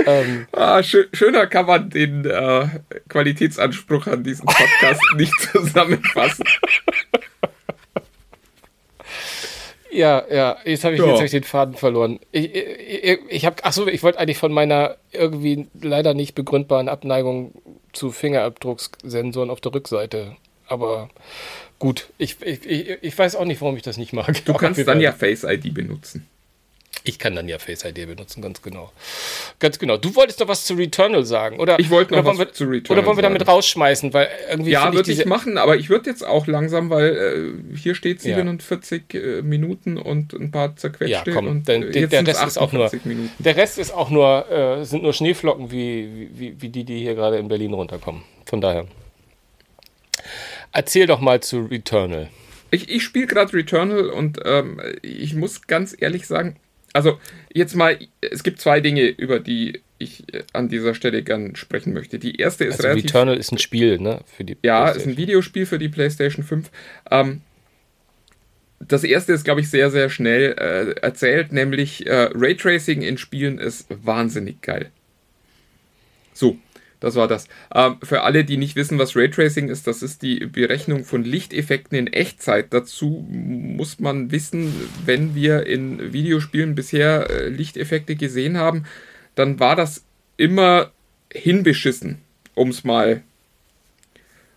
ähm, 0.06 0.46
ah, 0.52 0.82
schö 0.82 1.06
schöner 1.12 1.46
kann 1.46 1.66
man 1.66 1.88
den 1.90 2.24
äh, 2.24 2.66
Qualitätsanspruch 3.08 4.08
an 4.08 4.24
diesem 4.24 4.46
Podcast 4.46 5.00
nicht 5.16 5.32
zusammenfassen. 5.52 6.44
Ja, 9.94 10.24
ja, 10.28 10.56
jetzt 10.64 10.84
habe 10.84 10.96
ich, 10.96 11.00
ja. 11.00 11.06
hab 11.06 11.22
ich 11.22 11.30
den 11.30 11.44
Faden 11.44 11.74
verloren. 11.74 12.18
Ich, 12.32 12.52
ich, 12.52 13.20
ich 13.28 13.46
habe, 13.46 13.64
achso, 13.64 13.86
ich 13.86 14.02
wollte 14.02 14.18
eigentlich 14.18 14.38
von 14.38 14.52
meiner 14.52 14.96
irgendwie 15.12 15.68
leider 15.80 16.14
nicht 16.14 16.34
begründbaren 16.34 16.88
Abneigung 16.88 17.52
zu 17.92 18.10
Fingerabdruckssensoren 18.10 19.50
auf 19.50 19.60
der 19.60 19.72
Rückseite. 19.72 20.36
Aber 20.66 21.10
gut, 21.78 22.08
ich, 22.18 22.38
ich, 22.42 22.66
ich, 22.66 23.18
weiß 23.18 23.36
auch 23.36 23.44
nicht, 23.44 23.60
warum 23.60 23.76
ich 23.76 23.82
das 23.82 23.96
nicht 23.96 24.12
mag. 24.12 24.44
Du 24.44 24.54
kannst 24.54 24.86
dann 24.86 25.00
ja 25.00 25.12
Face 25.12 25.44
ID 25.44 25.72
benutzen. 25.72 26.26
Ich 27.06 27.18
kann 27.18 27.36
dann 27.36 27.46
ja 27.50 27.58
Face 27.58 27.84
ID 27.84 28.06
benutzen, 28.06 28.40
ganz 28.40 28.62
genau. 28.62 28.90
Ganz 29.58 29.78
genau. 29.78 29.98
Du 29.98 30.16
wolltest 30.16 30.40
doch 30.40 30.48
was 30.48 30.64
zu 30.64 30.72
Returnal 30.72 31.26
sagen, 31.26 31.60
oder? 31.60 31.78
Ich 31.78 31.90
wollte 31.90 32.14
noch 32.14 32.24
was 32.24 32.38
wir, 32.38 32.50
zu 32.50 32.64
Returnal 32.64 32.98
Oder 32.98 33.06
wollen 33.06 33.18
wir 33.18 33.22
damit 33.22 33.40
sagen. 33.40 33.50
rausschmeißen, 33.50 34.14
weil 34.14 34.30
irgendwie. 34.48 34.70
Ja, 34.70 34.90
würde 34.90 35.12
ich, 35.12 35.20
ich, 35.20 35.26
machen, 35.26 35.58
aber 35.58 35.76
ich 35.76 35.90
würde 35.90 36.08
jetzt 36.08 36.26
auch 36.26 36.46
langsam, 36.46 36.88
weil 36.88 37.54
äh, 37.74 37.76
hier 37.76 37.94
steht 37.94 38.22
47 38.22 39.02
ja. 39.12 39.20
äh, 39.20 39.42
Minuten 39.42 39.98
und 39.98 40.32
ein 40.32 40.50
paar 40.50 40.76
zerquetschte. 40.76 41.30
Ja, 41.30 41.34
komm, 41.36 41.46
und, 41.46 41.68
denn, 41.68 41.82
äh, 41.82 42.08
der 42.08 42.26
Rest 42.26 42.42
ist 42.42 42.56
auch 42.56 42.72
nur. 42.72 42.90
Minuten. 43.04 43.30
Der 43.38 43.54
Rest 43.54 43.78
ist 43.78 43.92
auch 43.92 44.08
nur, 44.08 44.50
äh, 44.50 44.84
sind 44.86 45.02
nur 45.02 45.12
Schneeflocken 45.12 45.70
wie, 45.70 46.30
wie, 46.32 46.56
wie 46.58 46.70
die, 46.70 46.84
die 46.84 47.00
hier 47.00 47.14
gerade 47.14 47.36
in 47.36 47.48
Berlin 47.48 47.74
runterkommen. 47.74 48.22
Von 48.46 48.62
daher. 48.62 48.86
Erzähl 50.72 51.06
doch 51.06 51.20
mal 51.20 51.40
zu 51.40 51.66
Returnal. 51.66 52.30
Ich, 52.70 52.88
ich 52.88 53.02
spiele 53.02 53.26
gerade 53.26 53.52
Returnal 53.52 54.08
und 54.08 54.40
ähm, 54.44 54.80
ich 55.02 55.34
muss 55.34 55.66
ganz 55.66 55.94
ehrlich 55.98 56.26
sagen, 56.26 56.56
also 56.94 57.18
jetzt 57.52 57.74
mal, 57.74 57.98
es 58.22 58.42
gibt 58.42 58.60
zwei 58.60 58.80
Dinge, 58.80 59.06
über 59.08 59.40
die 59.40 59.82
ich 59.98 60.32
äh, 60.32 60.44
an 60.54 60.68
dieser 60.68 60.94
Stelle 60.94 61.22
gern 61.22 61.56
sprechen 61.56 61.92
möchte. 61.92 62.18
Die 62.18 62.36
erste 62.36 62.64
ist 62.64 62.76
also 62.76 62.84
relativ. 62.84 63.04
Returnal 63.04 63.36
ist 63.36 63.52
ein 63.52 63.58
Spiel, 63.58 63.98
ne? 63.98 64.20
Für 64.36 64.44
die 64.44 64.56
ja, 64.62 64.88
ist 64.88 65.06
ein 65.06 65.16
Videospiel 65.16 65.66
für 65.66 65.78
die 65.78 65.88
PlayStation 65.88 66.44
5. 66.44 66.70
Ähm, 67.10 67.42
das 68.78 69.02
erste 69.02 69.32
ist, 69.32 69.44
glaube 69.44 69.60
ich, 69.60 69.70
sehr, 69.70 69.90
sehr 69.90 70.08
schnell 70.08 70.52
äh, 70.52 71.00
erzählt, 71.00 71.52
nämlich 71.52 72.06
äh, 72.06 72.30
Raytracing 72.32 73.02
in 73.02 73.18
Spielen 73.18 73.58
ist 73.58 73.86
wahnsinnig 73.88 74.62
geil. 74.62 74.90
So, 76.32 76.58
Das 77.00 77.16
war 77.16 77.28
das. 77.28 77.48
Ähm, 77.74 77.96
für 78.02 78.22
alle, 78.22 78.44
die 78.44 78.56
nicht 78.56 78.76
wissen, 78.76 78.98
was 78.98 79.16
Raytracing 79.16 79.68
ist, 79.68 79.86
das 79.86 80.02
ist 80.02 80.22
die 80.22 80.46
Berechnung 80.46 81.04
von 81.04 81.22
Lichteffekten 81.22 81.98
in 81.98 82.06
Echtzeit. 82.06 82.72
Dazu 82.72 83.26
muss 83.28 84.00
man 84.00 84.30
wissen, 84.30 84.72
wenn 85.04 85.34
wir 85.34 85.66
in 85.66 86.12
Videospielen 86.12 86.74
bisher 86.74 87.28
äh, 87.28 87.48
Lichteffekte 87.48 88.16
gesehen 88.16 88.56
haben, 88.56 88.84
dann 89.34 89.60
war 89.60 89.76
das 89.76 90.04
immer 90.36 90.92
hinbeschissen, 91.32 92.18
um 92.54 92.70
es 92.70 92.84
mal 92.84 93.22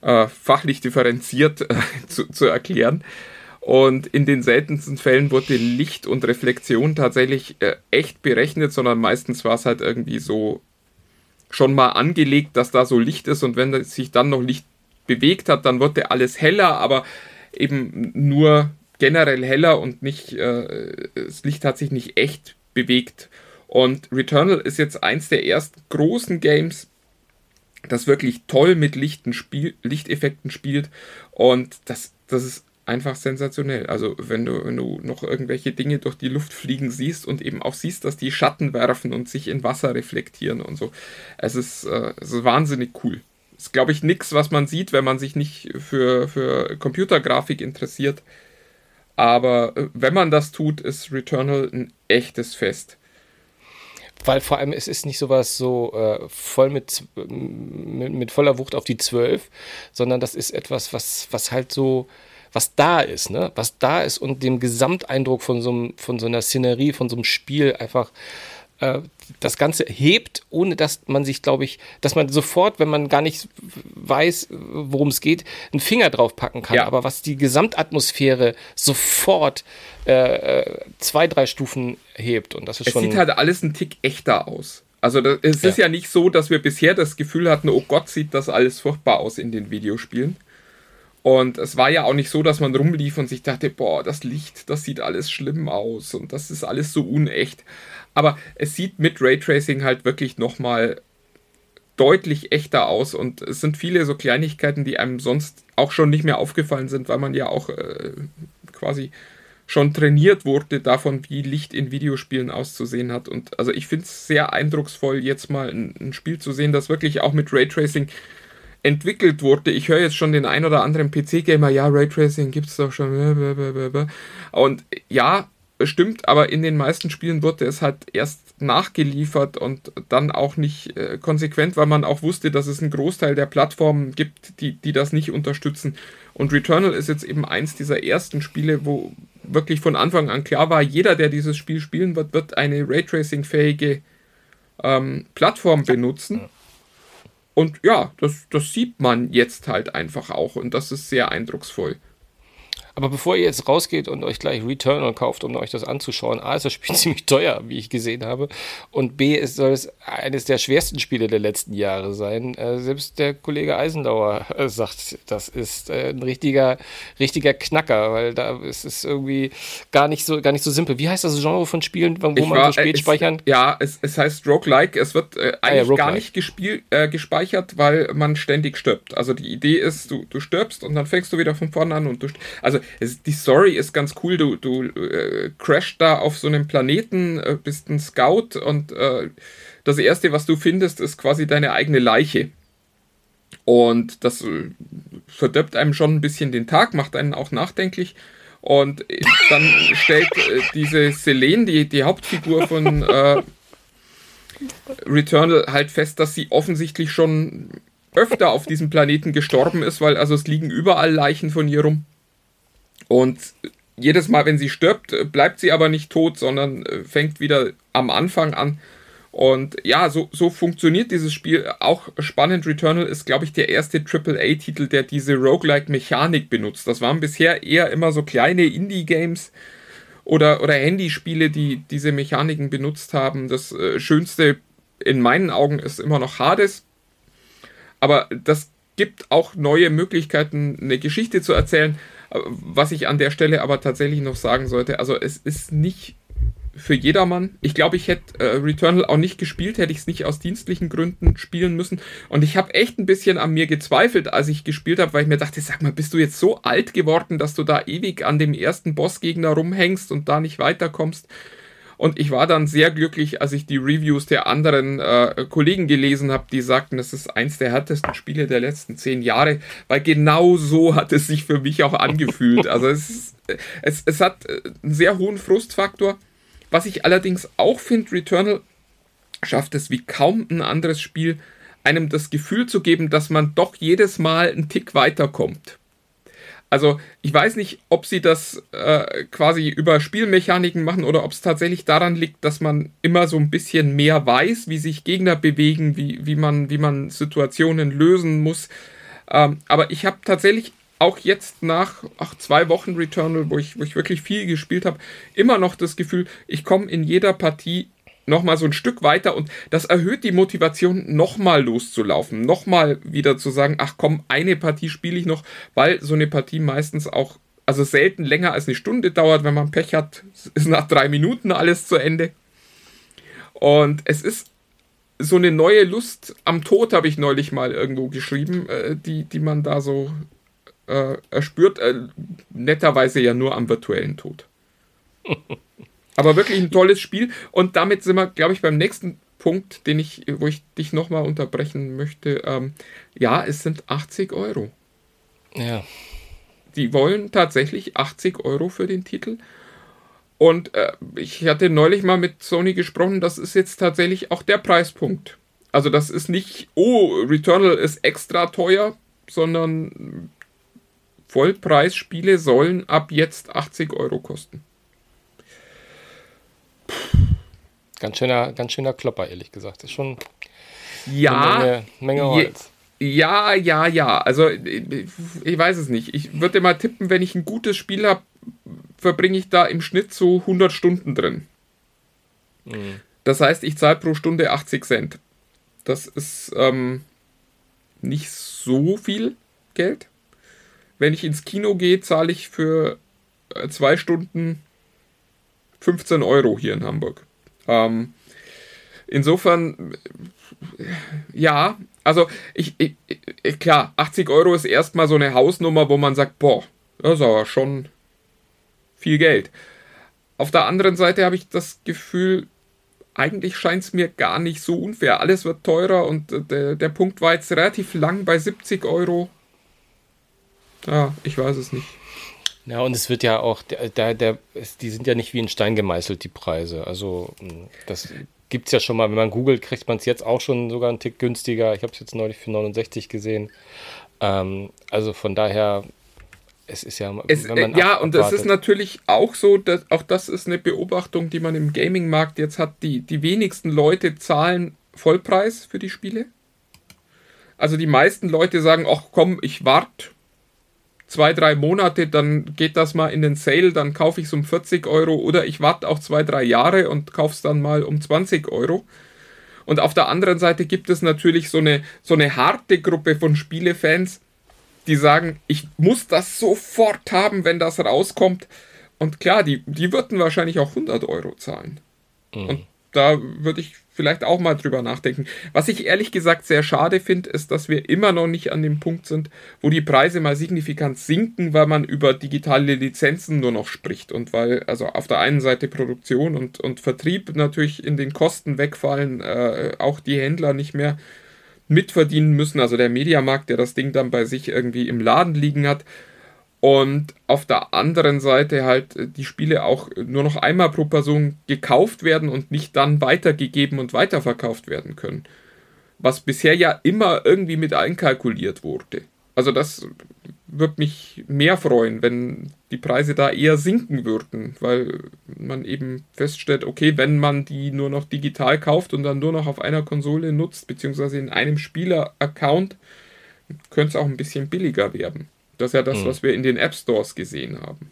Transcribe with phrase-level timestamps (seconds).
[0.02, 1.76] äh, fachlich differenziert äh,
[2.08, 3.04] zu, zu erklären.
[3.60, 9.44] Und in den seltensten Fällen wurde Licht und Reflexion tatsächlich äh, echt berechnet, sondern meistens
[9.44, 10.62] war es halt irgendwie so
[11.50, 14.66] schon mal angelegt, dass da so Licht ist und wenn sich dann noch Licht
[15.06, 17.06] bewegt hat, dann wurde alles heller, aber
[17.54, 23.30] eben nur generell heller und nicht, äh, das Licht hat sich nicht echt bewegt.
[23.68, 26.90] Und Returnal ist jetzt eins der ersten großen Games,
[27.88, 30.90] das wirklich toll mit Lichten spiel Lichteffekten spielt
[31.32, 33.86] und das, das ist einfach sensationell.
[33.88, 37.62] Also wenn du, wenn du noch irgendwelche Dinge durch die Luft fliegen siehst und eben
[37.62, 40.92] auch siehst, dass die Schatten werfen und sich in Wasser reflektieren und so.
[41.38, 43.22] Es ist, äh, es ist wahnsinnig cool.
[43.58, 48.24] Ist, glaube ich, nichts, was man sieht, wenn man sich nicht für, für Computergrafik interessiert.
[49.18, 52.98] Aber äh, wenn man das tut, ist Returnal ein echtes Fest.
[54.24, 58.76] Weil vor allem es ist nicht sowas so äh, voll mit, mit, mit voller Wucht
[58.76, 59.50] auf die 12,
[59.92, 62.08] sondern das ist etwas, was, was halt so
[62.54, 63.52] was da ist, ne?
[63.56, 67.24] was da ist und dem Gesamteindruck von so, von so einer Szenerie, von so einem
[67.24, 68.12] Spiel einfach
[68.80, 69.00] äh,
[69.40, 73.22] das Ganze hebt, ohne dass man sich, glaube ich, dass man sofort, wenn man gar
[73.22, 73.50] nicht
[73.96, 75.44] weiß, worum es geht,
[75.74, 76.78] einen Finger drauf packen kann.
[76.78, 76.86] Ja.
[76.86, 79.66] Aber was die Gesamtatmosphäre sofort
[80.06, 82.56] äh, äh, zwei, drei Stufen hebt.
[82.56, 83.04] Und das ist es schon.
[83.04, 84.84] Sieht halt alles ein Tick echter aus.
[85.02, 85.70] Also das, es ja.
[85.70, 88.80] ist ja nicht so, dass wir bisher das Gefühl hatten, oh Gott, sieht das alles
[88.80, 90.38] furchtbar aus in den Videospielen.
[91.24, 94.24] Und es war ja auch nicht so, dass man rumlief und sich dachte, boah, das
[94.24, 97.64] Licht, das sieht alles schlimm aus und das ist alles so unecht.
[98.14, 101.02] Aber es sieht mit Raytracing halt wirklich nochmal
[101.98, 106.24] deutlich echter aus und es sind viele so Kleinigkeiten, die einem sonst auch schon nicht
[106.24, 108.14] mehr aufgefallen sind, weil man ja auch äh,
[108.72, 109.12] quasi
[109.66, 113.28] schon trainiert wurde davon, wie Licht in Videospielen auszusehen hat.
[113.28, 116.88] Und also ich finde es sehr eindrucksvoll, jetzt mal ein, ein, Spiel zu sehen, das
[116.88, 118.08] wirklich auch mit Raytracing
[118.88, 119.72] entwickelt wurde.
[119.72, 123.12] Ich höre jetzt schon den ein oder anderen PC-Gamer, ja, Raytracing gibt es doch schon.
[124.52, 125.50] Und ja,
[125.84, 130.98] stimmt, aber in den meisten Spielen wurde es halt erst nachgeliefert und dann auch nicht
[130.98, 134.94] äh, konsequent, weil man auch wusste, dass es einen Großteil der Plattformen gibt, die, die
[134.94, 135.96] das nicht unterstützen.
[136.34, 139.12] Und Returnal ist jetzt eben eins dieser ersten Spiele, wo
[139.44, 144.02] wirklich von Anfang an klar war, jeder, der dieses Spiel spielen wird, wird eine Raytracing-fähige
[144.82, 146.50] ähm, Plattform benutzen.
[147.58, 151.96] Und ja, das, das sieht man jetzt halt einfach auch und das ist sehr eindrucksvoll.
[152.98, 156.56] Aber bevor ihr jetzt rausgeht und euch gleich Returnal kauft, um euch das anzuschauen, A
[156.56, 158.50] ist das Spiel ziemlich teuer, wie ich gesehen habe.
[158.90, 162.56] Und B ist, soll es eines der schwersten Spiele der letzten Jahre sein.
[162.56, 166.80] Äh, selbst der Kollege Eisenlauer äh, sagt, das ist äh, ein richtiger,
[167.20, 169.52] richtiger Knacker, weil da ist es irgendwie
[169.92, 170.98] gar nicht so, gar nicht so simpel.
[170.98, 173.44] Wie heißt das Genre von Spielen, wo ich man war, so spät es, speichern?
[173.46, 175.00] Ja, es, es heißt Roguelike.
[175.00, 179.16] Es wird äh, eigentlich ah, ja, gar nicht gespielt, äh, gespeichert, weil man ständig stirbt.
[179.16, 182.08] Also die Idee ist, du, du stirbst und dann fängst du wieder von vorne an
[182.08, 182.28] und du.
[182.64, 184.38] Also es, die Story ist ganz cool.
[184.38, 189.30] Du, du äh, crashst da auf so einem Planeten, äh, bist ein Scout und äh,
[189.84, 192.50] das erste, was du findest, ist quasi deine eigene Leiche.
[193.66, 194.72] Und das äh,
[195.28, 198.16] verdirbt einem schon ein bisschen den Tag, macht einen auch nachdenklich.
[198.62, 199.06] Und
[199.50, 199.64] dann
[199.94, 203.44] stellt äh, diese Selene, die, die Hauptfigur von äh,
[205.06, 207.70] Returnal, halt fest, dass sie offensichtlich schon
[208.16, 212.06] öfter auf diesem Planeten gestorben ist, weil also es liegen überall Leichen von ihr rum.
[213.08, 213.40] Und
[213.98, 218.10] jedes Mal, wenn sie stirbt, bleibt sie aber nicht tot, sondern äh, fängt wieder am
[218.10, 218.80] Anfang an.
[219.32, 221.72] Und ja, so, so funktioniert dieses Spiel.
[221.80, 226.88] Auch spannend, Returnal ist, glaube ich, der erste AAA-Titel, der diese Roguelike-Mechanik benutzt.
[226.88, 229.52] Das waren bisher eher immer so kleine Indie-Games
[230.24, 233.48] oder, oder Handyspiele, die diese Mechaniken benutzt haben.
[233.48, 234.58] Das äh, Schönste
[235.04, 236.84] in meinen Augen ist immer noch Hades.
[238.00, 241.98] Aber das gibt auch neue Möglichkeiten, eine Geschichte zu erzählen.
[242.30, 246.16] Was ich an der Stelle aber tatsächlich noch sagen sollte, also es ist nicht
[246.78, 247.58] für jedermann.
[247.62, 250.90] Ich glaube, ich hätte äh, Returnal auch nicht gespielt, hätte ich es nicht aus dienstlichen
[250.90, 252.00] Gründen spielen müssen.
[252.30, 255.28] Und ich habe echt ein bisschen an mir gezweifelt, als ich gespielt habe, weil ich
[255.28, 258.40] mir dachte, sag mal, bist du jetzt so alt geworden, dass du da ewig an
[258.40, 261.28] dem ersten Bossgegner rumhängst und da nicht weiterkommst?
[261.98, 266.32] Und ich war dann sehr glücklich, als ich die Reviews der anderen äh, Kollegen gelesen
[266.32, 270.58] habe, die sagten, es ist eins der härtesten Spiele der letzten zehn Jahre, weil genau
[270.58, 272.68] so hat es sich für mich auch angefühlt.
[272.78, 273.36] Also es, ist,
[273.82, 276.18] es, es hat äh, einen sehr hohen Frustfaktor.
[276.70, 278.62] Was ich allerdings auch finde, Returnal
[279.42, 281.40] schafft es wie kaum ein anderes Spiel,
[281.84, 285.80] einem das Gefühl zu geben, dass man doch jedes Mal einen Tick weiterkommt.
[286.70, 291.42] Also ich weiß nicht, ob sie das äh, quasi über Spielmechaniken machen oder ob es
[291.42, 295.96] tatsächlich daran liegt, dass man immer so ein bisschen mehr weiß, wie sich Gegner bewegen,
[295.96, 298.68] wie, wie, man, wie man Situationen lösen muss.
[299.30, 303.84] Ähm, aber ich habe tatsächlich auch jetzt nach ach, zwei Wochen Returnal, wo ich, wo
[303.84, 304.98] ich wirklich viel gespielt habe,
[305.36, 307.88] immer noch das Gefühl, ich komme in jeder Partie
[308.28, 313.50] nochmal so ein Stück weiter und das erhöht die Motivation, nochmal loszulaufen, nochmal wieder zu
[313.50, 317.84] sagen, ach komm, eine Partie spiele ich noch, weil so eine Partie meistens auch, also
[317.84, 320.24] selten länger als eine Stunde dauert, wenn man Pech hat,
[320.54, 322.32] ist nach drei Minuten alles zu Ende.
[323.54, 324.52] Und es ist
[325.20, 329.40] so eine neue Lust am Tod, habe ich neulich mal irgendwo geschrieben, äh, die, die
[329.40, 330.12] man da so
[330.86, 332.08] äh, erspürt, äh,
[332.52, 334.48] netterweise ja nur am virtuellen Tod.
[336.18, 337.32] Aber wirklich ein tolles Spiel.
[337.52, 341.24] Und damit sind wir, glaube ich, beim nächsten Punkt, den ich, wo ich dich nochmal
[341.24, 342.42] unterbrechen möchte.
[342.44, 342.74] Ähm,
[343.18, 344.72] ja, es sind 80 Euro.
[345.54, 345.84] Ja.
[346.76, 349.38] Die wollen tatsächlich 80 Euro für den Titel.
[350.40, 354.58] Und äh, ich hatte neulich mal mit Sony gesprochen, das ist jetzt tatsächlich auch der
[354.58, 355.38] Preispunkt.
[355.72, 358.98] Also das ist nicht, oh, Returnal ist extra teuer,
[359.30, 360.32] sondern
[361.28, 364.64] Vollpreisspiele sollen ab jetzt 80 Euro kosten.
[368.00, 369.78] Ganz schöner, ganz schöner Klopper, ehrlich gesagt.
[369.78, 370.18] Das ist schon
[371.12, 372.70] ja, eine Menge, Menge Holz.
[373.00, 374.20] Ja, ja, ja.
[374.20, 376.14] Also ich weiß es nicht.
[376.14, 378.22] Ich würde mal tippen, wenn ich ein gutes Spiel habe,
[378.98, 381.48] verbringe ich da im Schnitt so 100 Stunden drin.
[382.66, 383.02] Mhm.
[383.24, 385.20] Das heißt, ich zahle pro Stunde 80 Cent.
[385.84, 387.02] Das ist ähm,
[388.02, 389.36] nicht so viel
[389.74, 390.08] Geld.
[390.98, 392.98] Wenn ich ins Kino gehe, zahle ich für
[393.54, 394.64] äh, zwei Stunden
[395.82, 397.27] 15 Euro hier in Hamburg.
[397.68, 398.14] Ähm,
[399.08, 399.98] insofern,
[401.34, 402.96] ja, also ich, ich,
[403.60, 406.64] klar, 80 Euro ist erstmal so eine Hausnummer, wo man sagt, boah,
[407.00, 407.90] das ist aber schon
[408.96, 409.52] viel Geld.
[410.38, 412.48] Auf der anderen Seite habe ich das Gefühl,
[413.14, 415.20] eigentlich scheint es mir gar nicht so unfair.
[415.20, 419.30] Alles wird teurer und der, der Punkt war jetzt relativ lang bei 70 Euro.
[420.86, 421.88] Ja, ich weiß es nicht.
[422.68, 424.38] Ja, und es wird ja auch, der, der,
[424.82, 426.86] die sind ja nicht wie in Stein gemeißelt, die Preise.
[426.86, 428.14] Also, hm, das
[428.50, 429.08] gibt es ja schon mal.
[429.10, 431.74] Wenn man googelt, kriegt man es jetzt auch schon sogar einen Tick günstiger.
[431.74, 433.52] Ich habe es jetzt neulich für 69 gesehen.
[434.20, 435.86] Ähm, also von daher,
[436.68, 437.16] es ist ja.
[437.30, 441.30] Es, äh, ja, und es ist natürlich auch so, dass auch das ist eine Beobachtung,
[441.30, 442.84] die man im Gaming-Markt jetzt hat.
[442.84, 446.26] Die, die wenigsten Leute zahlen Vollpreis für die Spiele.
[447.58, 450.10] Also die meisten Leute sagen, ach komm, ich warte
[451.08, 454.44] zwei, drei Monate, dann geht das mal in den Sale, dann kaufe ich es um
[454.44, 458.02] 40 Euro oder ich warte auch zwei, drei Jahre und kaufe es dann mal um
[458.02, 458.86] 20 Euro.
[459.66, 463.36] Und auf der anderen Seite gibt es natürlich so eine, so eine harte Gruppe von
[463.36, 464.22] Spielefans,
[464.88, 468.48] die sagen, ich muss das sofort haben, wenn das rauskommt.
[468.98, 471.80] Und klar, die, die würden wahrscheinlich auch 100 Euro zahlen.
[472.34, 472.50] Mhm.
[472.50, 475.26] Und da würde ich vielleicht auch mal drüber nachdenken.
[475.52, 478.80] Was ich ehrlich gesagt sehr schade finde, ist, dass wir immer noch nicht an dem
[478.80, 479.30] Punkt sind,
[479.60, 484.32] wo die Preise mal signifikant sinken, weil man über digitale Lizenzen nur noch spricht und
[484.32, 489.20] weil also auf der einen Seite Produktion und, und Vertrieb natürlich in den Kosten wegfallen,
[489.20, 490.98] äh, auch die Händler nicht mehr
[491.68, 495.68] mitverdienen müssen, also der Mediamarkt, der das Ding dann bei sich irgendwie im Laden liegen
[495.68, 495.84] hat,
[496.68, 501.38] und auf der anderen Seite halt äh, die Spiele auch nur noch einmal pro Person
[501.48, 505.24] gekauft werden und nicht dann weitergegeben und weiterverkauft werden können.
[505.98, 509.04] Was bisher ja immer irgendwie mit einkalkuliert wurde.
[509.34, 509.88] Also das
[510.48, 515.00] würde mich mehr freuen, wenn die Preise da eher sinken würden, weil
[515.38, 519.48] man eben feststellt, okay, wenn man die nur noch digital kauft und dann nur noch
[519.48, 522.76] auf einer Konsole nutzt, beziehungsweise in einem Spieler-Account,
[523.70, 525.30] könnte es auch ein bisschen billiger werden.
[525.58, 526.06] Das ist ja das, mhm.
[526.06, 527.92] was wir in den App Stores gesehen haben.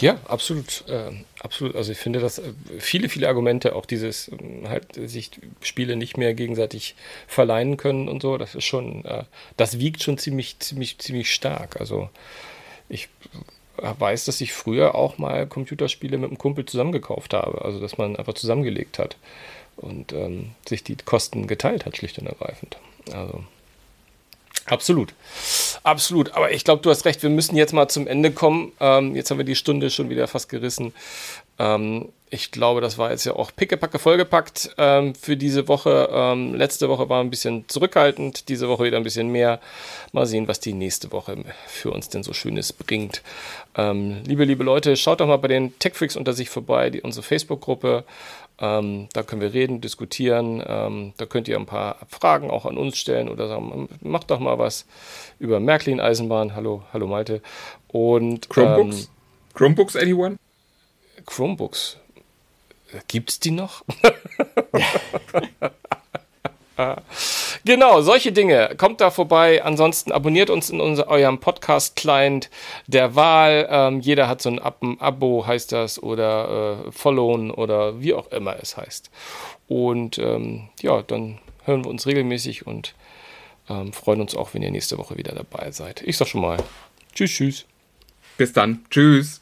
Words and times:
Ja, 0.00 0.18
absolut, 0.26 0.84
äh, 0.88 1.12
absolut. 1.38 1.76
Also 1.76 1.92
ich 1.92 1.98
finde, 1.98 2.18
dass 2.18 2.38
äh, 2.38 2.52
viele, 2.80 3.08
viele 3.08 3.28
Argumente, 3.28 3.76
auch 3.76 3.86
dieses 3.86 4.28
äh, 4.28 4.66
halt 4.66 4.94
sich 4.96 5.30
Spiele 5.60 5.94
nicht 5.94 6.16
mehr 6.16 6.34
gegenseitig 6.34 6.96
verleihen 7.28 7.76
können 7.76 8.08
und 8.08 8.20
so, 8.20 8.36
das 8.36 8.56
ist 8.56 8.64
schon, 8.64 9.04
äh, 9.04 9.24
das 9.56 9.78
wiegt 9.78 10.02
schon 10.02 10.18
ziemlich, 10.18 10.58
ziemlich, 10.58 10.98
ziemlich 10.98 11.32
stark. 11.32 11.78
Also 11.78 12.08
ich 12.88 13.08
weiß, 13.76 14.24
dass 14.24 14.40
ich 14.40 14.52
früher 14.52 14.96
auch 14.96 15.18
mal 15.18 15.46
Computerspiele 15.46 16.18
mit 16.18 16.30
einem 16.30 16.38
Kumpel 16.38 16.66
zusammengekauft 16.66 17.32
habe, 17.32 17.64
also 17.64 17.78
dass 17.78 17.96
man 17.96 18.16
einfach 18.16 18.34
zusammengelegt 18.34 18.98
hat 18.98 19.16
und 19.76 20.12
ähm, 20.12 20.50
sich 20.68 20.82
die 20.82 20.96
Kosten 20.96 21.46
geteilt 21.46 21.86
hat, 21.86 21.96
schlicht 21.96 22.18
und 22.18 22.26
ergreifend. 22.26 22.76
Also 23.12 23.44
Absolut. 24.66 25.14
Absolut. 25.82 26.34
Aber 26.34 26.52
ich 26.52 26.64
glaube, 26.64 26.82
du 26.82 26.90
hast 26.90 27.04
recht, 27.04 27.22
wir 27.22 27.30
müssen 27.30 27.56
jetzt 27.56 27.72
mal 27.72 27.88
zum 27.88 28.06
Ende 28.06 28.30
kommen. 28.30 28.72
Ähm, 28.80 29.16
jetzt 29.16 29.30
haben 29.30 29.38
wir 29.38 29.44
die 29.44 29.56
Stunde 29.56 29.90
schon 29.90 30.10
wieder 30.10 30.28
fast 30.28 30.48
gerissen. 30.48 30.92
Ähm, 31.58 32.08
ich 32.30 32.50
glaube, 32.50 32.80
das 32.80 32.96
war 32.96 33.10
jetzt 33.10 33.26
ja 33.26 33.34
auch 33.34 33.50
pickepacke 33.54 33.98
vollgepackt 33.98 34.70
ähm, 34.78 35.14
für 35.14 35.36
diese 35.36 35.68
Woche. 35.68 36.08
Ähm, 36.10 36.54
letzte 36.54 36.88
Woche 36.88 37.10
war 37.10 37.20
ein 37.20 37.28
bisschen 37.28 37.68
zurückhaltend, 37.68 38.48
diese 38.48 38.68
Woche 38.68 38.84
wieder 38.84 38.96
ein 38.96 39.02
bisschen 39.02 39.28
mehr. 39.28 39.60
Mal 40.12 40.24
sehen, 40.24 40.48
was 40.48 40.58
die 40.58 40.72
nächste 40.72 41.12
Woche 41.12 41.36
für 41.66 41.90
uns 41.90 42.08
denn 42.08 42.22
so 42.22 42.32
Schönes 42.32 42.72
bringt. 42.72 43.22
Ähm, 43.76 44.22
liebe, 44.24 44.44
liebe 44.44 44.64
Leute, 44.64 44.96
schaut 44.96 45.20
doch 45.20 45.26
mal 45.26 45.36
bei 45.36 45.48
den 45.48 45.78
Tech 45.78 45.94
Freaks 45.94 46.16
unter 46.16 46.32
sich 46.32 46.48
vorbei, 46.48 46.88
die, 46.88 47.02
unsere 47.02 47.22
Facebook-Gruppe. 47.22 48.04
Ähm, 48.62 49.08
da 49.12 49.24
können 49.24 49.42
wir 49.42 49.52
reden, 49.52 49.80
diskutieren. 49.80 50.62
Ähm, 50.64 51.12
da 51.16 51.26
könnt 51.26 51.48
ihr 51.48 51.58
ein 51.58 51.66
paar 51.66 51.96
Fragen 52.08 52.48
auch 52.48 52.64
an 52.64 52.78
uns 52.78 52.96
stellen 52.96 53.28
oder 53.28 53.48
sagen, 53.48 53.88
macht 54.00 54.30
doch 54.30 54.38
mal 54.38 54.58
was 54.58 54.86
über 55.40 55.58
Märklin-Eisenbahn. 55.58 56.54
Hallo, 56.54 56.84
hallo 56.92 57.08
Malte. 57.08 57.42
Und 57.88 58.48
Chromebooks? 58.48 59.00
Ähm, 59.02 59.08
Chromebooks, 59.54 59.96
anyone? 59.96 60.36
Chromebooks. 61.26 61.98
Gibt 63.08 63.30
es 63.30 63.40
die 63.40 63.50
noch? 63.50 63.82
genau, 67.64 68.00
solche 68.02 68.32
Dinge. 68.32 68.74
Kommt 68.76 69.00
da 69.00 69.10
vorbei. 69.10 69.64
Ansonsten 69.64 70.12
abonniert 70.12 70.50
uns 70.50 70.70
in 70.70 70.80
unser, 70.80 71.08
eurem 71.08 71.38
Podcast-Client 71.38 72.50
der 72.86 73.14
Wahl. 73.14 73.66
Ähm, 73.70 74.00
jeder 74.00 74.28
hat 74.28 74.42
so 74.42 74.50
ein, 74.50 74.58
Ab 74.58 74.82
Abo, 74.98 75.46
heißt 75.46 75.72
das, 75.72 76.02
oder 76.02 76.84
äh, 76.86 76.92
Followen 76.92 77.50
oder 77.50 78.00
wie 78.00 78.14
auch 78.14 78.30
immer 78.32 78.56
es 78.60 78.76
heißt. 78.76 79.10
Und 79.68 80.18
ähm, 80.18 80.68
ja, 80.80 81.02
dann 81.02 81.38
hören 81.64 81.84
wir 81.84 81.90
uns 81.90 82.06
regelmäßig 82.06 82.66
und 82.66 82.94
ähm, 83.68 83.92
freuen 83.92 84.20
uns 84.20 84.36
auch, 84.36 84.54
wenn 84.54 84.62
ihr 84.62 84.70
nächste 84.70 84.98
Woche 84.98 85.16
wieder 85.16 85.34
dabei 85.34 85.70
seid. 85.70 86.02
Ich 86.02 86.16
sag 86.16 86.28
schon 86.28 86.40
mal 86.40 86.58
Tschüss, 87.14 87.30
tschüss. 87.30 87.66
Bis 88.38 88.52
dann. 88.52 88.84
Tschüss. 88.90 89.41